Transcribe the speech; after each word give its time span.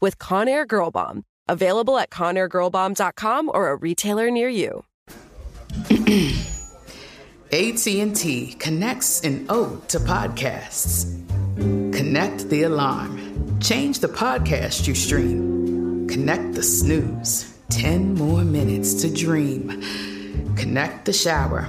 with 0.00 0.18
Conair 0.18 0.66
Girl 0.66 0.90
Bomb. 0.90 1.24
Available 1.48 1.98
at 1.98 2.10
ConairGirlBomb.com 2.10 3.50
or 3.52 3.70
a 3.70 3.76
retailer 3.76 4.30
near 4.30 4.48
you. 4.48 4.84
AT&T 7.52 8.56
connects 8.58 9.20
an 9.20 9.46
ode 9.48 9.88
to 9.88 9.98
podcasts. 10.00 11.20
Connect 11.56 12.48
the 12.48 12.62
alarm. 12.64 13.60
Change 13.60 14.00
the 14.00 14.08
podcast 14.08 14.88
you 14.88 14.94
stream. 14.94 16.08
Connect 16.08 16.54
the 16.54 16.62
snooze. 16.62 17.56
10 17.70 18.14
more 18.14 18.44
minutes 18.44 18.94
to 19.02 19.12
dream. 19.12 19.82
Connect 20.56 21.04
the 21.04 21.12
shower. 21.12 21.68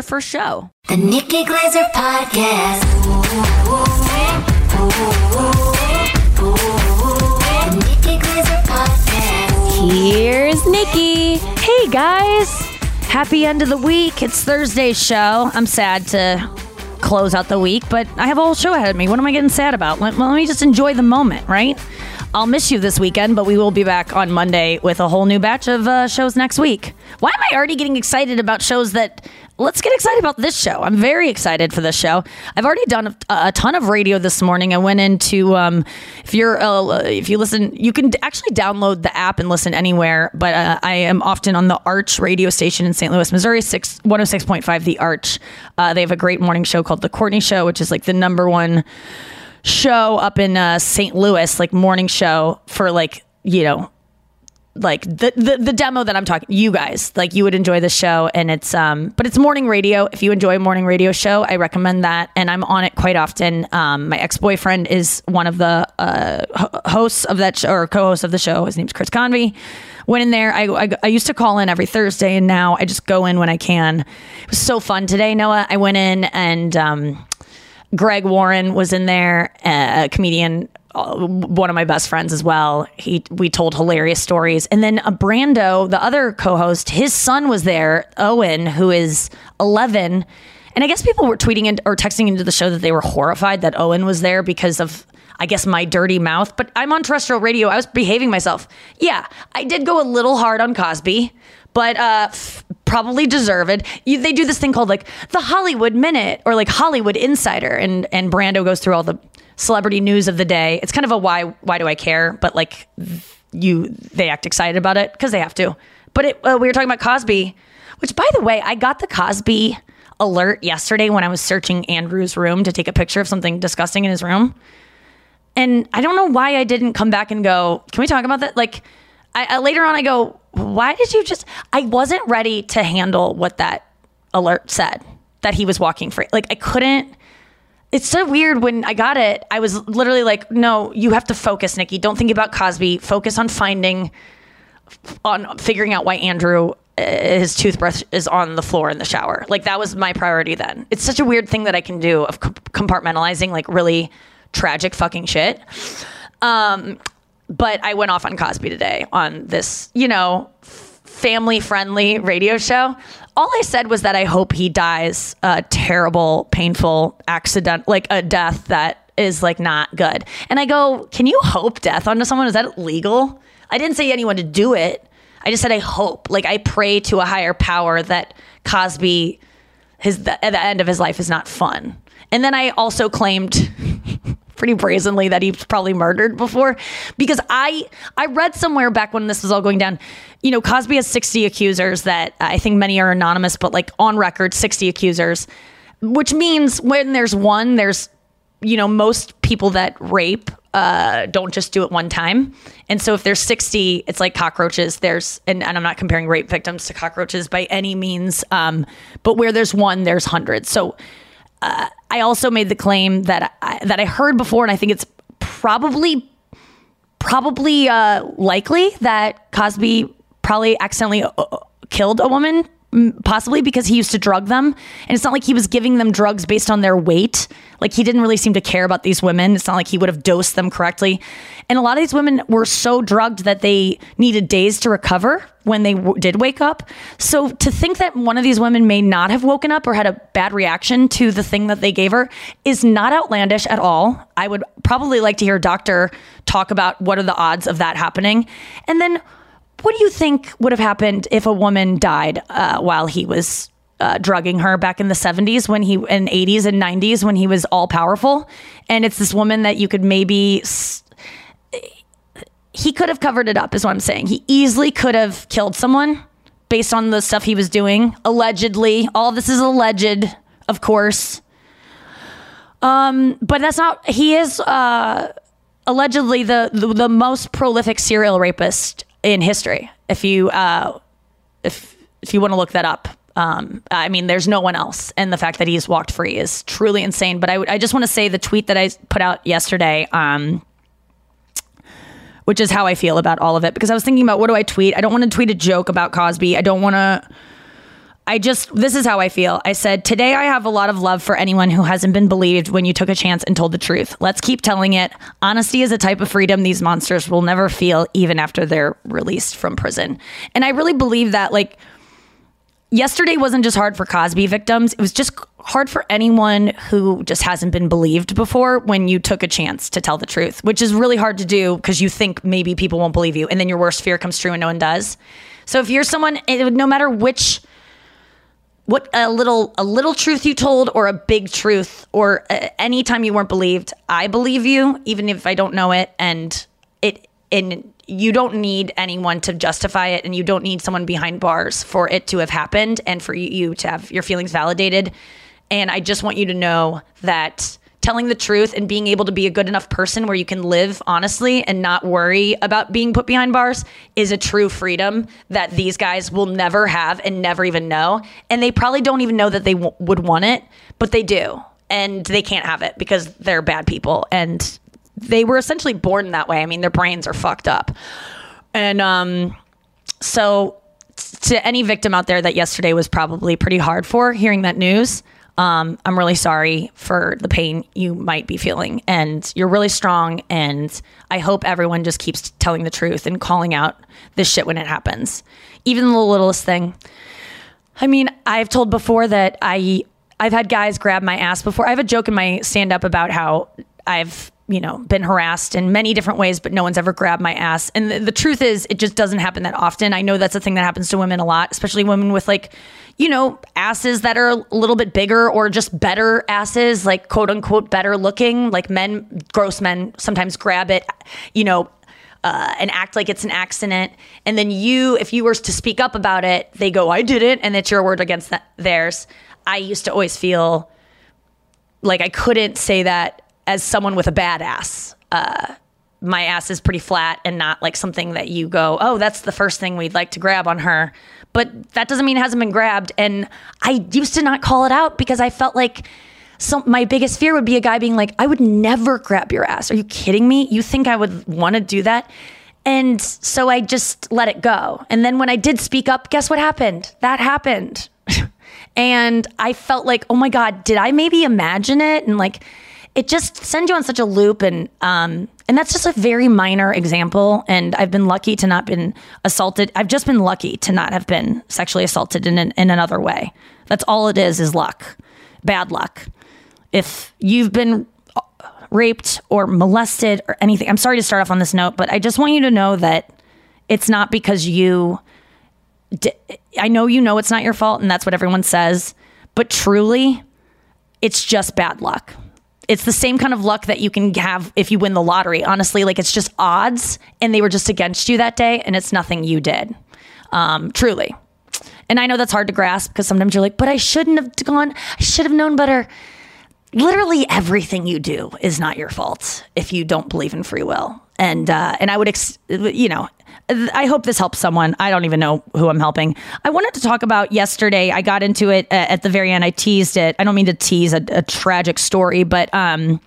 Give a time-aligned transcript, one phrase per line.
[0.03, 0.69] first show.
[0.87, 2.81] The Nikki Glazer Podcast.
[7.61, 9.91] The Nikki Glazer Podcast.
[9.91, 11.35] Here's Nikki.
[11.61, 12.49] Hey guys.
[13.07, 14.23] Happy end of the week.
[14.23, 15.51] It's Thursday's show.
[15.53, 16.49] I'm sad to
[17.01, 19.07] close out the week, but I have a whole show ahead of me.
[19.07, 19.99] What am I getting sad about?
[19.99, 21.77] Let, let me just enjoy the moment, right?
[22.33, 25.25] I'll miss you this weekend, but we will be back on Monday with a whole
[25.25, 26.93] new batch of uh, shows next week.
[27.19, 29.27] Why am I already getting excited about shows that
[29.61, 30.81] let's get excited about this show.
[30.81, 32.23] I'm very excited for this show.
[32.55, 34.73] I've already done a, a ton of radio this morning.
[34.73, 35.85] I went into um,
[36.23, 40.31] if you're uh, if you listen, you can actually download the app and listen anywhere.
[40.33, 43.11] But uh, I am often on the Arch radio station in St.
[43.11, 44.83] Louis, Missouri, six one hundred six point five.
[44.83, 45.39] The Arch.
[45.77, 48.13] Uh, they have a great morning show called the Courtney Show, which is like the
[48.13, 48.83] number one
[49.63, 51.15] show up in uh, St.
[51.15, 53.91] Louis, like morning show for like you know
[54.73, 57.89] like the, the the demo that I'm talking you guys like you would enjoy the
[57.89, 60.07] show and it's um but it's morning radio.
[60.13, 63.67] If you enjoy morning radio show I recommend that and I'm on it quite often.
[63.73, 68.31] Um my ex-boyfriend is one of the uh hosts of that show or co-host of
[68.31, 68.63] the show.
[68.63, 69.53] His name's Chris Convy.
[70.07, 70.53] Went in there.
[70.53, 73.39] I, I I used to call in every Thursday and now I just go in
[73.39, 73.99] when I can.
[73.99, 75.67] It was so fun today Noah.
[75.69, 77.25] I went in and um
[77.93, 82.87] Greg Warren was in there, a comedian, uh, one of my best friends as well.
[82.97, 87.63] He we told hilarious stories, and then a Brando, the other co-host, his son was
[87.63, 89.29] there, Owen, who is
[89.59, 90.25] eleven.
[90.73, 93.01] And I guess people were tweeting in, or texting into the show that they were
[93.01, 95.05] horrified that Owen was there because of,
[95.37, 96.55] I guess, my dirty mouth.
[96.55, 97.67] But I'm on terrestrial radio.
[97.67, 98.69] I was behaving myself.
[98.97, 101.33] Yeah, I did go a little hard on Cosby,
[101.73, 103.83] but uh, f- probably deserved.
[104.05, 108.07] You, they do this thing called like the Hollywood Minute or like Hollywood Insider, and
[108.11, 109.19] and Brando goes through all the
[109.55, 110.79] celebrity news of the day.
[110.81, 112.33] It's kind of a why why do I care?
[112.33, 112.87] But like
[113.51, 115.75] you, they act excited about it because they have to.
[116.13, 117.55] But it, uh, we were talking about Cosby,
[117.99, 119.77] which by the way, I got the Cosby
[120.19, 124.05] alert yesterday when I was searching Andrew's room to take a picture of something disgusting
[124.05, 124.55] in his room.
[125.55, 128.39] And I don't know why I didn't come back and go, can we talk about
[128.39, 128.55] that?
[128.55, 128.83] Like,
[129.33, 131.45] I, I later on I go, why did you just?
[131.71, 133.87] I wasn't ready to handle what that
[134.33, 135.03] alert said
[135.41, 136.27] that he was walking free.
[136.31, 137.15] Like I couldn't.
[137.91, 139.43] It's so weird when I got it.
[139.51, 141.97] I was literally like, no, you have to focus, Nikki.
[141.97, 142.99] Don't think about Cosby.
[142.99, 144.11] Focus on finding,
[145.25, 149.45] on figuring out why Andrew uh, his toothbrush is on the floor in the shower.
[149.47, 150.85] Like that was my priority then.
[150.91, 154.11] It's such a weird thing that I can do of compartmentalizing like really
[154.51, 155.61] tragic fucking shit.
[156.41, 156.99] Um,
[157.51, 162.95] but I went off on Cosby today on this, you know, family friendly radio show.
[163.35, 168.21] All I said was that I hope he dies a terrible, painful accident, like a
[168.21, 170.23] death that is like not good.
[170.49, 172.47] And I go, can you hope death onto someone?
[172.47, 173.41] Is that legal?
[173.69, 175.05] I didn't say anyone to do it.
[175.43, 176.29] I just said I hope.
[176.29, 178.33] Like I pray to a higher power that
[178.63, 179.39] Cosby,
[179.99, 181.97] his the, at the end of his life is not fun.
[182.31, 183.71] And then I also claimed
[184.61, 186.77] pretty brazenly that he's probably murdered before
[187.17, 187.83] because I
[188.15, 189.97] I read somewhere back when this was all going down,
[190.43, 194.17] you know, Cosby has 60 accusers that I think many are anonymous, but like on
[194.17, 195.47] record 60 accusers,
[195.99, 198.09] which means when there's one, there's
[198.61, 202.53] you know, most people that rape uh, don't just do it one time.
[202.87, 204.97] And so if there's 60, it's like cockroaches.
[204.99, 208.85] There's, and, and I'm not comparing rape victims to cockroaches by any means, um,
[209.23, 210.69] but where there's one, there's hundreds.
[210.69, 210.95] So
[211.61, 214.91] uh, I also made the claim that I, that I heard before, and I think
[214.91, 215.05] it's
[215.39, 216.27] probably
[217.19, 221.57] probably uh, likely that Cosby probably accidentally uh,
[221.89, 222.67] killed a woman,
[223.23, 224.65] possibly because he used to drug them.
[224.65, 227.47] And it's not like he was giving them drugs based on their weight.
[227.79, 229.55] Like he didn't really seem to care about these women.
[229.55, 231.21] It's not like he would have dosed them correctly.
[231.69, 235.43] And a lot of these women were so drugged that they needed days to recover
[235.63, 236.83] when they w- did wake up.
[237.17, 240.05] So to think that one of these women may not have woken up or had
[240.05, 242.29] a bad reaction to the thing that they gave her
[242.65, 244.27] is not outlandish at all.
[244.35, 246.11] I would probably like to hear a doctor
[246.45, 248.47] talk about what are the odds of that happening.
[248.87, 249.21] And then
[249.83, 253.69] what do you think would have happened if a woman died uh, while he was
[253.99, 257.47] uh, drugging her back in the 70s when he in 80s and 90s when he
[257.47, 258.49] was all powerful?
[258.89, 261.03] And it's this woman that you could maybe s-
[262.73, 264.27] he could have covered it up is what i'm saying.
[264.27, 266.23] He easily could have killed someone
[266.69, 269.09] based on the stuff he was doing allegedly.
[269.13, 270.25] All this is alleged
[270.69, 271.41] of course.
[272.81, 275.33] Um but that's not he is uh
[275.85, 280.99] allegedly the, the the most prolific serial rapist in history if you uh
[281.63, 285.13] if if you want to look that up um, I mean, there's no one else,
[285.15, 287.39] and the fact that he's walked free is truly insane.
[287.39, 290.65] But I, I just want to say the tweet that I put out yesterday, um,
[292.45, 294.47] which is how I feel about all of it, because I was thinking about what
[294.47, 294.97] do I tweet?
[294.97, 296.57] I don't want to tweet a joke about Cosby.
[296.57, 297.27] I don't want to.
[298.27, 299.61] I just, this is how I feel.
[299.65, 302.69] I said, Today I have a lot of love for anyone who hasn't been believed
[302.69, 304.15] when you took a chance and told the truth.
[304.19, 305.11] Let's keep telling it.
[305.41, 309.55] Honesty is a type of freedom these monsters will never feel, even after they're released
[309.55, 310.19] from prison.
[310.53, 311.77] And I really believe that, like,
[312.91, 314.93] yesterday wasn't just hard for Cosby victims.
[314.93, 319.41] It was just hard for anyone who just hasn't been believed before when you took
[319.41, 322.43] a chance to tell the truth, which is really hard to do because you think
[322.43, 323.47] maybe people won't believe you.
[323.47, 325.17] And then your worst fear comes true and no one does.
[325.65, 327.61] So if you're someone, it, no matter which,
[328.85, 333.23] what a little a little truth you told or a big truth or uh, anytime
[333.23, 333.93] you weren't believed.
[334.09, 336.65] I believe you even if i don't know it and
[337.01, 341.39] it and you don't need anyone to justify it and you don't need someone behind
[341.39, 345.11] bars for it to have happened and for you to have your feelings validated.
[345.69, 349.31] And i just want you to know that telling the truth and being able to
[349.31, 353.13] be a good enough person where you can live honestly and not worry about being
[353.13, 357.63] put behind bars is a true freedom that these guys will never have and never
[357.63, 360.63] even know and they probably don't even know that they w- would want it
[360.99, 364.79] but they do and they can't have it because they're bad people and
[365.17, 366.61] they were essentially born that way.
[366.61, 367.91] I mean, their brains are fucked up.
[368.73, 369.55] And um,
[370.19, 370.77] so,
[371.41, 375.21] to any victim out there that yesterday was probably pretty hard for hearing that news,
[375.61, 379.03] um, I'm really sorry for the pain you might be feeling.
[379.05, 380.41] And you're really strong.
[380.49, 380.99] And
[381.29, 383.99] I hope everyone just keeps telling the truth and calling out
[384.37, 385.43] this shit when it happens,
[385.85, 386.95] even the littlest thing.
[387.99, 390.03] I mean, I've told before that I
[390.39, 391.85] I've had guys grab my ass before.
[391.85, 393.69] I have a joke in my stand up about how
[394.07, 397.53] I've you know been harassed in many different ways, but no one's ever grabbed my
[397.53, 397.91] ass.
[397.93, 400.13] And the, the truth is, it just doesn't happen that often.
[400.13, 402.73] I know that's a thing that happens to women a lot, especially women with like
[403.17, 407.49] you know asses that are a little bit bigger or just better asses, like quote
[407.49, 408.71] unquote better looking.
[408.71, 411.05] Like men, gross men, sometimes grab it,
[411.53, 411.89] you know,
[412.43, 414.11] uh, and act like it's an accident.
[414.45, 417.43] And then you, if you were to speak up about it, they go, I did
[417.43, 417.59] it.
[417.61, 419.27] And it's your word against that, theirs.
[419.67, 420.89] I used to always feel
[422.01, 425.15] like I couldn't say that as someone with a badass.
[425.31, 425.75] Uh,
[426.21, 429.51] my ass is pretty flat and not like something that you go, oh, that's the
[429.51, 431.13] first thing we'd like to grab on her.
[431.53, 433.11] But that doesn't mean it hasn't been grabbed.
[433.17, 433.47] And
[433.81, 436.05] I used to not call it out because I felt like
[436.85, 439.89] my biggest fear would be a guy being like, I would never grab your ass.
[439.89, 440.67] Are you kidding me?
[440.69, 442.29] You think I would want to do that?
[442.85, 445.03] And so I just let it go.
[445.09, 447.15] And then when I did speak up, guess what happened?
[447.21, 448.09] That happened.
[448.95, 452.27] and I felt like, oh my God, did I maybe imagine it?
[452.27, 452.63] And like,
[453.15, 456.47] it just sends you on such a loop and um and that's just a very
[456.47, 457.63] minor example.
[457.67, 459.13] And i've been lucky to not been
[459.43, 459.91] assaulted.
[459.95, 463.53] I've just been lucky to not have been sexually assaulted in, an, in another way.
[463.87, 465.17] That's all it is is luck.
[465.63, 466.27] Bad luck.
[466.91, 468.41] If you've been uh,
[468.89, 472.19] raped or molested or anything i'm sorry to start off on this note but i
[472.19, 473.41] just want you to know that
[473.87, 475.17] it's not because you
[476.77, 479.15] i know you know it's not your fault and that's what everyone says
[479.55, 480.43] but truly
[481.21, 482.33] it's just bad luck
[482.91, 485.63] it's the same kind of luck that you can have if you win the lottery.
[485.63, 489.13] Honestly, like it's just odds and they were just against you that day and it's
[489.13, 489.95] nothing you did.
[490.51, 491.33] Um, truly.
[492.09, 494.53] And I know that's hard to grasp because sometimes you're like, but I shouldn't have
[494.65, 496.05] gone, I should have known better.
[496.93, 501.23] Literally everything you do is not your fault if you don't believe in free will.
[501.39, 503.29] And uh, and I would, ex- you know,
[503.93, 504.95] I hope this helps someone.
[504.99, 506.35] I don't even know who I'm helping.
[506.63, 508.11] I wanted to talk about yesterday.
[508.11, 509.63] I got into it at the very end.
[509.63, 510.35] I teased it.
[510.39, 513.19] I don't mean to tease a, a tragic story, but um,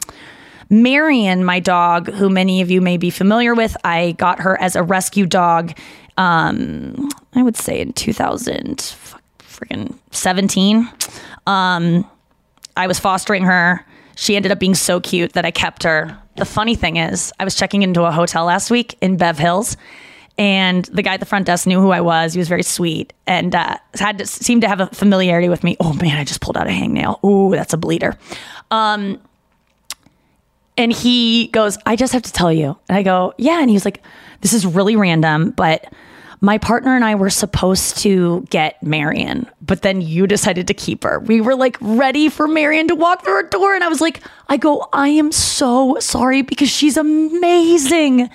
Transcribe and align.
Marion, 0.71 1.45
my 1.45 1.61
dog, 1.61 2.13
who 2.13 2.29
many 2.29 2.61
of 2.61 2.71
you 2.71 2.81
may 2.81 2.97
be 2.97 3.11
familiar 3.11 3.55
with, 3.55 3.77
I 3.85 4.13
got 4.13 4.41
her 4.41 4.61
as 4.61 4.77
a 4.77 4.83
rescue 4.83 5.27
dog. 5.27 5.77
Um, 6.17 7.11
I 7.35 7.43
would 7.43 7.57
say 7.57 7.81
in 7.81 7.93
2000, 7.93 8.79
freaking 9.39 9.97
17. 10.11 10.91
Um, 11.47 12.09
I 12.77 12.87
was 12.87 12.99
fostering 12.99 13.45
her. 13.45 13.85
She 14.17 14.37
ended 14.37 14.53
up 14.53 14.59
being 14.59 14.75
so 14.75 15.01
cute 15.01 15.33
that 15.33 15.45
I 15.45 15.51
kept 15.51 15.83
her. 15.83 16.19
The 16.37 16.45
funny 16.45 16.75
thing 16.75 16.97
is, 16.97 17.33
I 17.39 17.45
was 17.45 17.55
checking 17.55 17.83
into 17.83 18.03
a 18.03 18.11
hotel 18.11 18.45
last 18.45 18.71
week 18.71 18.97
in 19.01 19.17
Bev 19.17 19.39
Hills 19.39 19.77
and 20.37 20.85
the 20.87 21.03
guy 21.03 21.15
at 21.15 21.21
the 21.21 21.27
front 21.27 21.47
desk 21.47 21.67
knew 21.67 21.81
who 21.81 21.91
I 21.91 22.01
was. 22.01 22.33
He 22.33 22.39
was 22.39 22.49
very 22.49 22.63
sweet 22.63 23.13
and 23.27 23.55
uh, 23.55 23.77
had 23.95 24.19
to, 24.19 24.27
seemed 24.27 24.63
to 24.63 24.69
have 24.69 24.81
a 24.81 24.87
familiarity 24.89 25.49
with 25.49 25.63
me. 25.63 25.77
Oh 25.81 25.93
man, 25.93 26.19
I 26.19 26.25
just 26.25 26.41
pulled 26.41 26.57
out 26.57 26.67
a 26.67 26.71
hangnail. 26.71 27.23
Ooh, 27.25 27.55
that's 27.55 27.73
a 27.73 27.77
bleeder. 27.77 28.19
Um, 28.71 29.21
and 30.77 30.93
he 30.93 31.49
goes, 31.49 31.79
I 31.87 31.95
just 31.95 32.13
have 32.13 32.23
to 32.23 32.33
tell 32.33 32.53
you. 32.53 32.77
And 32.89 32.99
I 32.99 33.03
go, 33.03 33.33
yeah. 33.39 33.61
And 33.61 33.71
he 33.71 33.75
was 33.75 33.85
like, 33.85 34.03
this 34.41 34.53
is 34.53 34.67
really 34.67 34.97
random, 34.97 35.51
but 35.51 35.93
my 36.45 36.59
partner 36.59 36.95
and 36.95 37.05
I 37.05 37.15
were 37.15 37.31
supposed 37.31 37.97
to 37.99 38.47
get 38.51 38.83
Marion, 38.83 39.49
but 39.63 39.83
then 39.83 40.01
you 40.01 40.27
decided 40.27 40.67
to 40.69 40.75
keep 40.75 41.03
her. 41.05 41.19
We 41.19 41.41
were 41.41 41.55
like 41.55 41.79
ready 41.81 42.29
for 42.29 42.47
Marion 42.47 42.89
to 42.89 42.95
walk 42.95 43.25
through 43.25 43.35
her 43.35 43.49
door. 43.49 43.75
And 43.75 43.83
I 43.83 43.89
was 43.89 44.01
like, 44.01 44.21
I 44.49 44.59
go, 44.59 44.87
I 44.93 45.09
am 45.09 45.33
so 45.33 45.97
sorry 46.01 46.43
because 46.43 46.69
she's 46.69 46.97
amazing. 46.97 48.29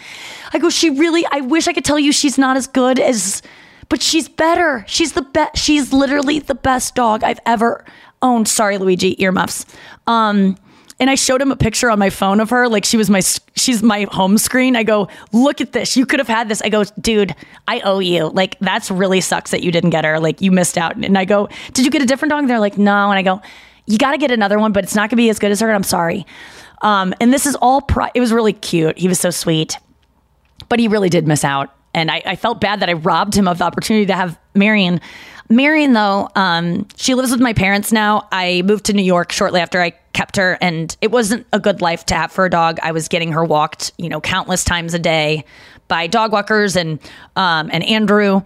I 0.53 0.57
go, 0.57 0.69
she 0.69 0.89
really, 0.89 1.25
I 1.31 1.41
wish 1.41 1.67
I 1.67 1.73
could 1.73 1.85
tell 1.85 1.99
you 1.99 2.11
she's 2.11 2.37
not 2.37 2.57
as 2.57 2.65
good 2.67 2.99
as, 2.99 3.43
but 3.89 4.01
she's 4.01 4.27
better. 4.27 4.83
She's 4.87 5.13
the 5.13 5.21
best. 5.21 5.57
She's 5.57 5.93
literally 5.93 6.39
the 6.39 6.55
best 6.55 6.95
dog 6.95 7.23
I've 7.23 7.39
ever 7.45 7.85
owned. 8.21 8.47
Sorry, 8.47 8.77
Luigi, 8.77 9.21
earmuffs. 9.21 9.65
Um, 10.07 10.57
and 10.99 11.09
I 11.09 11.15
showed 11.15 11.41
him 11.41 11.51
a 11.51 11.55
picture 11.55 11.89
on 11.89 11.97
my 11.97 12.09
phone 12.09 12.39
of 12.39 12.49
her, 12.49 12.67
like 12.67 12.83
she 12.83 12.97
was 12.97 13.09
my 13.09 13.21
she's 13.55 13.81
my 13.81 14.05
home 14.11 14.37
screen. 14.37 14.75
I 14.75 14.83
go, 14.83 15.07
look 15.31 15.61
at 15.61 15.71
this. 15.71 15.95
You 15.95 16.05
could 16.05 16.19
have 16.19 16.27
had 16.27 16.49
this. 16.49 16.61
I 16.61 16.69
go, 16.69 16.83
dude, 16.99 17.35
I 17.67 17.79
owe 17.81 17.99
you. 17.99 18.29
Like 18.29 18.59
that's 18.59 18.91
really 18.91 19.21
sucks 19.21 19.51
that 19.51 19.63
you 19.63 19.71
didn't 19.71 19.91
get 19.91 20.03
her. 20.03 20.19
Like 20.19 20.41
you 20.41 20.51
missed 20.51 20.77
out. 20.77 20.95
And 20.95 21.17
I 21.17 21.25
go, 21.25 21.47
did 21.73 21.85
you 21.85 21.91
get 21.91 22.01
a 22.01 22.05
different 22.05 22.31
dog? 22.31 22.41
And 22.41 22.49
they're 22.49 22.59
like, 22.59 22.77
no. 22.77 23.09
And 23.09 23.17
I 23.17 23.21
go, 23.21 23.41
you 23.85 23.97
got 23.97 24.11
to 24.11 24.17
get 24.17 24.29
another 24.31 24.59
one, 24.59 24.71
but 24.71 24.83
it's 24.83 24.95
not 24.95 25.09
gonna 25.09 25.17
be 25.17 25.29
as 25.29 25.39
good 25.39 25.51
as 25.51 25.61
her. 25.61 25.67
And 25.67 25.75
I'm 25.75 25.83
sorry. 25.83 26.25
Um, 26.81 27.13
and 27.19 27.33
this 27.33 27.45
is 27.45 27.55
all. 27.55 27.87
It 28.13 28.19
was 28.19 28.33
really 28.33 28.53
cute. 28.53 28.97
He 28.97 29.07
was 29.07 29.19
so 29.19 29.29
sweet, 29.29 29.77
but 30.67 30.79
he 30.79 30.87
really 30.87 31.09
did 31.09 31.27
miss 31.27 31.43
out. 31.43 31.73
And 31.93 32.11
I, 32.11 32.21
I 32.25 32.35
felt 32.35 32.61
bad 32.61 32.81
that 32.81 32.89
I 32.89 32.93
robbed 32.93 33.35
him 33.35 33.47
of 33.47 33.57
the 33.57 33.63
opportunity 33.63 34.05
to 34.07 34.13
have 34.13 34.37
Marion. 34.53 35.01
Marion, 35.49 35.93
though, 35.93 36.29
um, 36.35 36.87
she 36.95 37.15
lives 37.15 37.31
with 37.31 37.41
my 37.41 37.53
parents 37.53 37.91
now. 37.91 38.27
I 38.31 38.61
moved 38.63 38.85
to 38.85 38.93
New 38.93 39.03
York 39.03 39.31
shortly 39.31 39.59
after 39.59 39.81
I 39.81 39.93
kept 40.19 40.35
her, 40.35 40.57
and 40.59 40.97
it 40.99 41.11
wasn't 41.11 41.47
a 41.53 41.59
good 41.61 41.79
life 41.79 42.05
to 42.07 42.13
have 42.13 42.29
for 42.29 42.43
a 42.43 42.49
dog. 42.49 42.77
I 42.83 42.91
was 42.91 43.07
getting 43.07 43.31
her 43.31 43.45
walked, 43.45 43.93
you 43.97 44.09
know, 44.09 44.19
countless 44.19 44.65
times 44.65 44.93
a 44.93 44.99
day 44.99 45.45
by 45.87 46.07
dog 46.07 46.33
walkers 46.33 46.75
and 46.75 46.99
um, 47.37 47.69
and 47.71 47.85
Andrew 47.85 48.41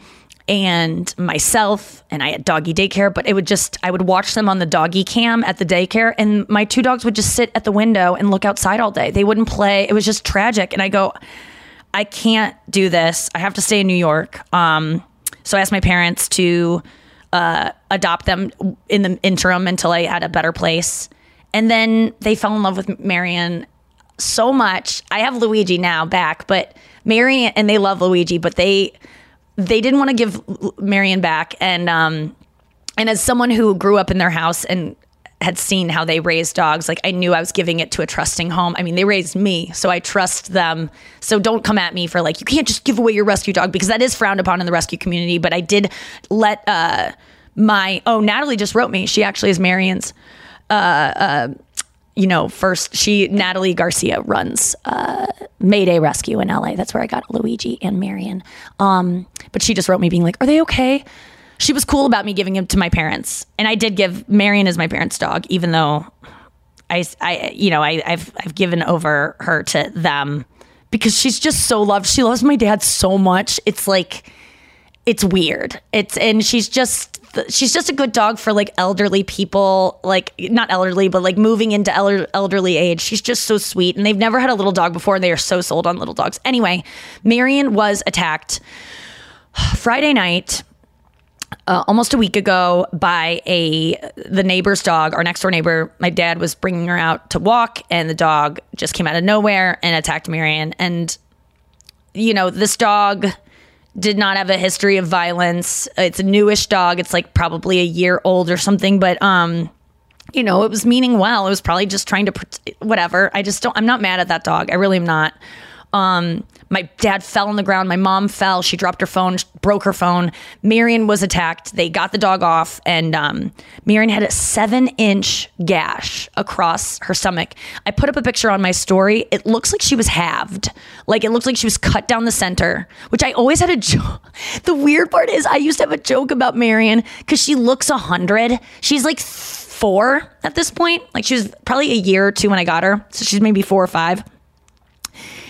and 0.47 1.11
myself, 1.17 2.03
and 2.11 2.21
I 2.21 2.29
had 2.29 2.45
doggy 2.45 2.75
daycare. 2.75 3.11
But 3.11 3.25
it 3.25 3.33
would 3.33 3.47
just 3.47 3.79
I 3.81 3.89
would 3.89 4.03
watch 4.03 4.35
them 4.35 4.49
on 4.49 4.59
the 4.59 4.67
doggy 4.67 5.03
cam 5.03 5.43
at 5.45 5.57
the 5.57 5.65
daycare, 5.65 6.13
and 6.19 6.47
my 6.47 6.63
two 6.63 6.83
dogs 6.83 7.03
would 7.05 7.15
just 7.15 7.35
sit 7.35 7.51
at 7.55 7.63
the 7.63 7.71
window 7.71 8.13
and 8.13 8.29
look 8.29 8.45
outside 8.45 8.79
all 8.79 8.91
day. 8.91 9.09
They 9.09 9.23
wouldn't 9.23 9.49
play. 9.49 9.87
It 9.89 9.93
was 9.93 10.05
just 10.05 10.23
tragic, 10.23 10.73
and 10.73 10.81
I 10.81 10.89
go. 10.89 11.13
I 11.95 12.03
can't 12.03 12.55
do 12.69 12.89
this. 12.89 13.29
I 13.33 13.39
have 13.39 13.55
to 13.55 13.61
stay 13.61 13.79
in 13.79 13.87
New 13.87 13.95
York. 13.95 14.41
Um, 14.53 15.03
so 15.43 15.57
I 15.57 15.61
asked 15.61 15.71
my 15.71 15.79
parents 15.79 16.29
to 16.29 16.83
uh, 17.31 17.71
adopt 17.89 18.27
them 18.27 18.51
in 18.89 19.01
the 19.01 19.19
interim 19.23 19.67
until 19.67 19.91
I 19.91 20.03
had 20.03 20.23
a 20.23 20.29
better 20.29 20.51
place. 20.51 21.09
And 21.53 21.69
then 21.69 22.13
they 22.19 22.35
fell 22.35 22.55
in 22.55 22.63
love 22.63 22.77
with 22.77 22.99
Marion 22.99 23.65
so 24.17 24.51
much. 24.51 25.03
I 25.11 25.19
have 25.19 25.37
Luigi 25.37 25.77
now 25.77 26.05
back, 26.05 26.47
but 26.47 26.75
Marion 27.05 27.53
and 27.55 27.69
they 27.69 27.77
love 27.77 28.01
Luigi, 28.01 28.37
but 28.37 28.55
they 28.55 28.93
they 29.55 29.81
didn't 29.81 29.99
want 29.99 30.09
to 30.09 30.15
give 30.15 30.79
Marion 30.79 31.21
back. 31.21 31.55
And 31.59 31.89
um, 31.89 32.35
and 32.97 33.09
as 33.09 33.21
someone 33.21 33.49
who 33.49 33.75
grew 33.75 33.97
up 33.97 34.11
in 34.11 34.17
their 34.17 34.29
house 34.29 34.65
and 34.65 34.95
had 35.43 35.57
seen 35.57 35.89
how 35.89 36.05
they 36.05 36.19
raised 36.19 36.55
dogs. 36.55 36.87
Like 36.87 36.99
I 37.03 37.11
knew 37.11 37.33
I 37.33 37.39
was 37.39 37.51
giving 37.51 37.79
it 37.79 37.91
to 37.91 38.01
a 38.01 38.07
trusting 38.07 38.49
home. 38.49 38.75
I 38.77 38.83
mean, 38.83 38.95
they 38.95 39.05
raised 39.05 39.35
me, 39.35 39.71
so 39.73 39.89
I 39.89 39.99
trust 39.99 40.53
them. 40.53 40.89
So 41.19 41.37
don't 41.37 41.63
come 41.63 41.77
at 41.77 41.93
me 41.93 42.07
for 42.07 42.21
like 42.21 42.39
you 42.39 42.45
can't 42.45 42.67
just 42.67 42.85
give 42.85 42.97
away 42.97 43.11
your 43.11 43.25
rescue 43.25 43.53
dog 43.53 43.71
because 43.71 43.89
that 43.89 44.01
is 44.01 44.15
frowned 44.15 44.39
upon 44.39 44.59
in 44.59 44.65
the 44.65 44.71
rescue 44.71 44.97
community. 44.97 45.37
But 45.37 45.53
I 45.53 45.59
did 45.59 45.91
let 46.29 46.63
uh, 46.65 47.11
my 47.55 48.01
oh 48.05 48.21
Natalie 48.21 48.55
just 48.55 48.73
wrote 48.73 48.89
me. 48.89 49.05
She 49.05 49.23
actually 49.23 49.49
is 49.51 49.59
Marion's. 49.59 50.13
Uh, 50.69 50.73
uh, 51.15 51.47
you 52.15 52.27
know, 52.27 52.47
first 52.47 52.95
she 52.95 53.27
Natalie 53.27 53.73
Garcia 53.73 54.21
runs 54.21 54.75
uh, 54.85 55.25
Mayday 55.59 55.99
Rescue 55.99 56.39
in 56.39 56.47
LA. 56.47 56.75
That's 56.75 56.93
where 56.93 57.01
I 57.01 57.07
got 57.07 57.29
Luigi 57.33 57.79
and 57.81 57.99
Marion. 57.99 58.43
Um, 58.79 59.25
but 59.51 59.61
she 59.61 59.73
just 59.73 59.89
wrote 59.89 59.99
me 59.99 60.09
being 60.09 60.23
like, 60.23 60.37
"Are 60.41 60.47
they 60.47 60.61
okay?" 60.61 61.03
she 61.63 61.73
was 61.73 61.85
cool 61.85 62.05
about 62.05 62.25
me 62.25 62.33
giving 62.33 62.55
him 62.55 62.67
to 62.67 62.77
my 62.77 62.89
parents, 62.89 63.45
and 63.57 63.67
I 63.67 63.75
did 63.75 63.95
give 63.95 64.27
Marion 64.27 64.67
as 64.67 64.77
my 64.77 64.87
parents' 64.87 65.17
dog, 65.17 65.45
even 65.49 65.71
though 65.71 66.05
I, 66.89 67.05
I, 67.21 67.51
you 67.55 67.69
know, 67.69 67.81
I, 67.81 68.01
I've 68.05 68.31
I've 68.43 68.53
given 68.53 68.83
over 68.83 69.35
her 69.39 69.63
to 69.63 69.91
them 69.95 70.45
because 70.91 71.17
she's 71.17 71.39
just 71.39 71.67
so 71.67 71.81
loved. 71.81 72.05
She 72.05 72.23
loves 72.23 72.43
my 72.43 72.55
dad 72.55 72.83
so 72.83 73.17
much. 73.17 73.59
It's 73.65 73.87
like 73.87 74.29
it's 75.05 75.23
weird. 75.23 75.79
It's 75.91 76.17
and 76.17 76.43
she's 76.43 76.69
just 76.69 77.19
she's 77.49 77.73
just 77.73 77.89
a 77.89 77.93
good 77.93 78.11
dog 78.11 78.37
for 78.37 78.53
like 78.53 78.73
elderly 78.77 79.23
people, 79.23 79.99
like 80.03 80.33
not 80.39 80.71
elderly, 80.71 81.07
but 81.07 81.21
like 81.21 81.37
moving 81.37 81.71
into 81.71 81.93
elder, 81.93 82.27
elderly 82.33 82.77
age. 82.77 83.01
She's 83.01 83.21
just 83.21 83.43
so 83.43 83.57
sweet, 83.57 83.97
and 83.97 84.05
they've 84.05 84.17
never 84.17 84.39
had 84.39 84.49
a 84.49 84.55
little 84.55 84.71
dog 84.71 84.93
before. 84.93 85.15
And 85.15 85.23
they 85.23 85.31
are 85.31 85.37
so 85.37 85.61
sold 85.61 85.87
on 85.87 85.97
little 85.97 86.13
dogs. 86.13 86.39
Anyway, 86.45 86.83
Marion 87.23 87.73
was 87.73 88.03
attacked 88.05 88.59
Friday 89.75 90.13
night 90.13 90.63
uh, 91.67 91.83
almost 91.87 92.13
a 92.13 92.17
week 92.17 92.35
ago 92.35 92.85
by 92.93 93.41
a 93.45 93.95
the 94.15 94.43
neighbor's 94.43 94.83
dog, 94.83 95.13
our 95.13 95.23
next 95.23 95.41
door 95.41 95.51
neighbor. 95.51 95.91
My 95.99 96.09
dad 96.09 96.39
was 96.39 96.55
bringing 96.55 96.87
her 96.87 96.97
out 96.97 97.29
to 97.31 97.39
walk, 97.39 97.81
and 97.89 98.09
the 98.09 98.15
dog 98.15 98.59
just 98.75 98.93
came 98.93 99.07
out 99.07 99.15
of 99.15 99.23
nowhere 99.23 99.79
and 99.83 99.95
attacked 99.95 100.27
Marion. 100.27 100.73
And 100.79 101.15
you 102.13 102.33
know, 102.33 102.49
this 102.49 102.77
dog 102.77 103.27
did 103.97 104.17
not 104.17 104.37
have 104.37 104.49
a 104.49 104.57
history 104.57 104.97
of 104.97 105.07
violence. 105.07 105.87
It's 105.97 106.19
a 106.19 106.23
newish 106.23 106.67
dog. 106.67 106.99
It's 106.99 107.13
like 107.13 107.33
probably 107.33 107.79
a 107.79 107.83
year 107.83 108.19
old 108.23 108.49
or 108.49 108.57
something, 108.57 108.99
but 108.99 109.21
um 109.21 109.69
you 110.33 110.43
know, 110.43 110.63
it 110.63 110.71
was 110.71 110.83
meaning 110.85 111.19
well. 111.19 111.45
It 111.45 111.51
was 111.51 111.61
probably 111.61 111.85
just 111.85 112.07
trying 112.07 112.25
to 112.25 112.33
whatever. 112.79 113.29
I 113.33 113.43
just 113.43 113.61
don't 113.61 113.77
I'm 113.77 113.85
not 113.85 114.01
mad 114.01 114.19
at 114.19 114.29
that 114.29 114.43
dog. 114.43 114.71
I 114.71 114.75
really 114.75 114.97
am 114.97 115.05
not. 115.05 115.33
Um, 115.93 116.43
my 116.73 116.89
dad 116.97 117.23
fell 117.23 117.47
on 117.47 117.55
the 117.55 117.63
ground. 117.63 117.87
My 117.87 117.95
mom 117.95 118.27
fell. 118.27 118.61
She 118.61 118.75
dropped 118.75 118.99
her 118.99 119.07
phone, 119.07 119.37
broke 119.61 119.83
her 119.83 119.93
phone. 119.93 120.31
Marion 120.63 121.07
was 121.07 121.21
attacked. 121.21 121.75
They 121.75 121.87
got 121.87 122.11
the 122.11 122.17
dog 122.17 122.41
off, 122.41 122.81
and 122.85 123.15
um, 123.15 123.51
Marion 123.85 124.09
had 124.09 124.23
a 124.23 124.31
seven 124.31 124.87
inch 124.97 125.49
gash 125.63 126.27
across 126.35 126.99
her 127.03 127.13
stomach. 127.13 127.53
I 127.85 127.91
put 127.91 128.09
up 128.09 128.17
a 128.17 128.23
picture 128.23 128.49
on 128.49 128.61
my 128.61 128.71
story. 128.71 129.25
It 129.31 129.45
looks 129.45 129.71
like 129.71 129.81
she 129.81 129.95
was 129.95 130.07
halved. 130.07 130.69
Like 131.05 131.23
it 131.23 131.29
looks 131.29 131.45
like 131.45 131.57
she 131.57 131.67
was 131.67 131.77
cut 131.77 132.07
down 132.07 132.25
the 132.25 132.31
center, 132.31 132.87
which 133.09 133.23
I 133.23 133.31
always 133.33 133.59
had 133.59 133.69
a 133.69 133.77
joke. 133.93 134.21
The 134.63 134.73
weird 134.73 135.11
part 135.11 135.29
is, 135.29 135.45
I 135.45 135.57
used 135.57 135.77
to 135.77 135.83
have 135.83 135.91
a 135.91 135.97
joke 135.97 136.31
about 136.31 136.57
Marion 136.57 137.03
because 137.19 137.41
she 137.41 137.53
looks 137.53 137.89
a 137.91 137.97
hundred. 137.97 138.59
She's 138.81 139.05
like 139.05 139.19
four 139.19 140.27
at 140.43 140.55
this 140.55 140.71
point. 140.71 141.03
Like 141.13 141.25
she 141.25 141.35
was 141.35 141.53
probably 141.65 141.91
a 141.91 141.95
year 141.95 142.25
or 142.27 142.31
two 142.31 142.49
when 142.49 142.57
I 142.57 142.63
got 142.63 142.83
her. 142.83 143.05
So 143.11 143.25
she's 143.25 143.41
maybe 143.41 143.61
four 143.61 143.83
or 143.83 143.87
five. 143.87 144.23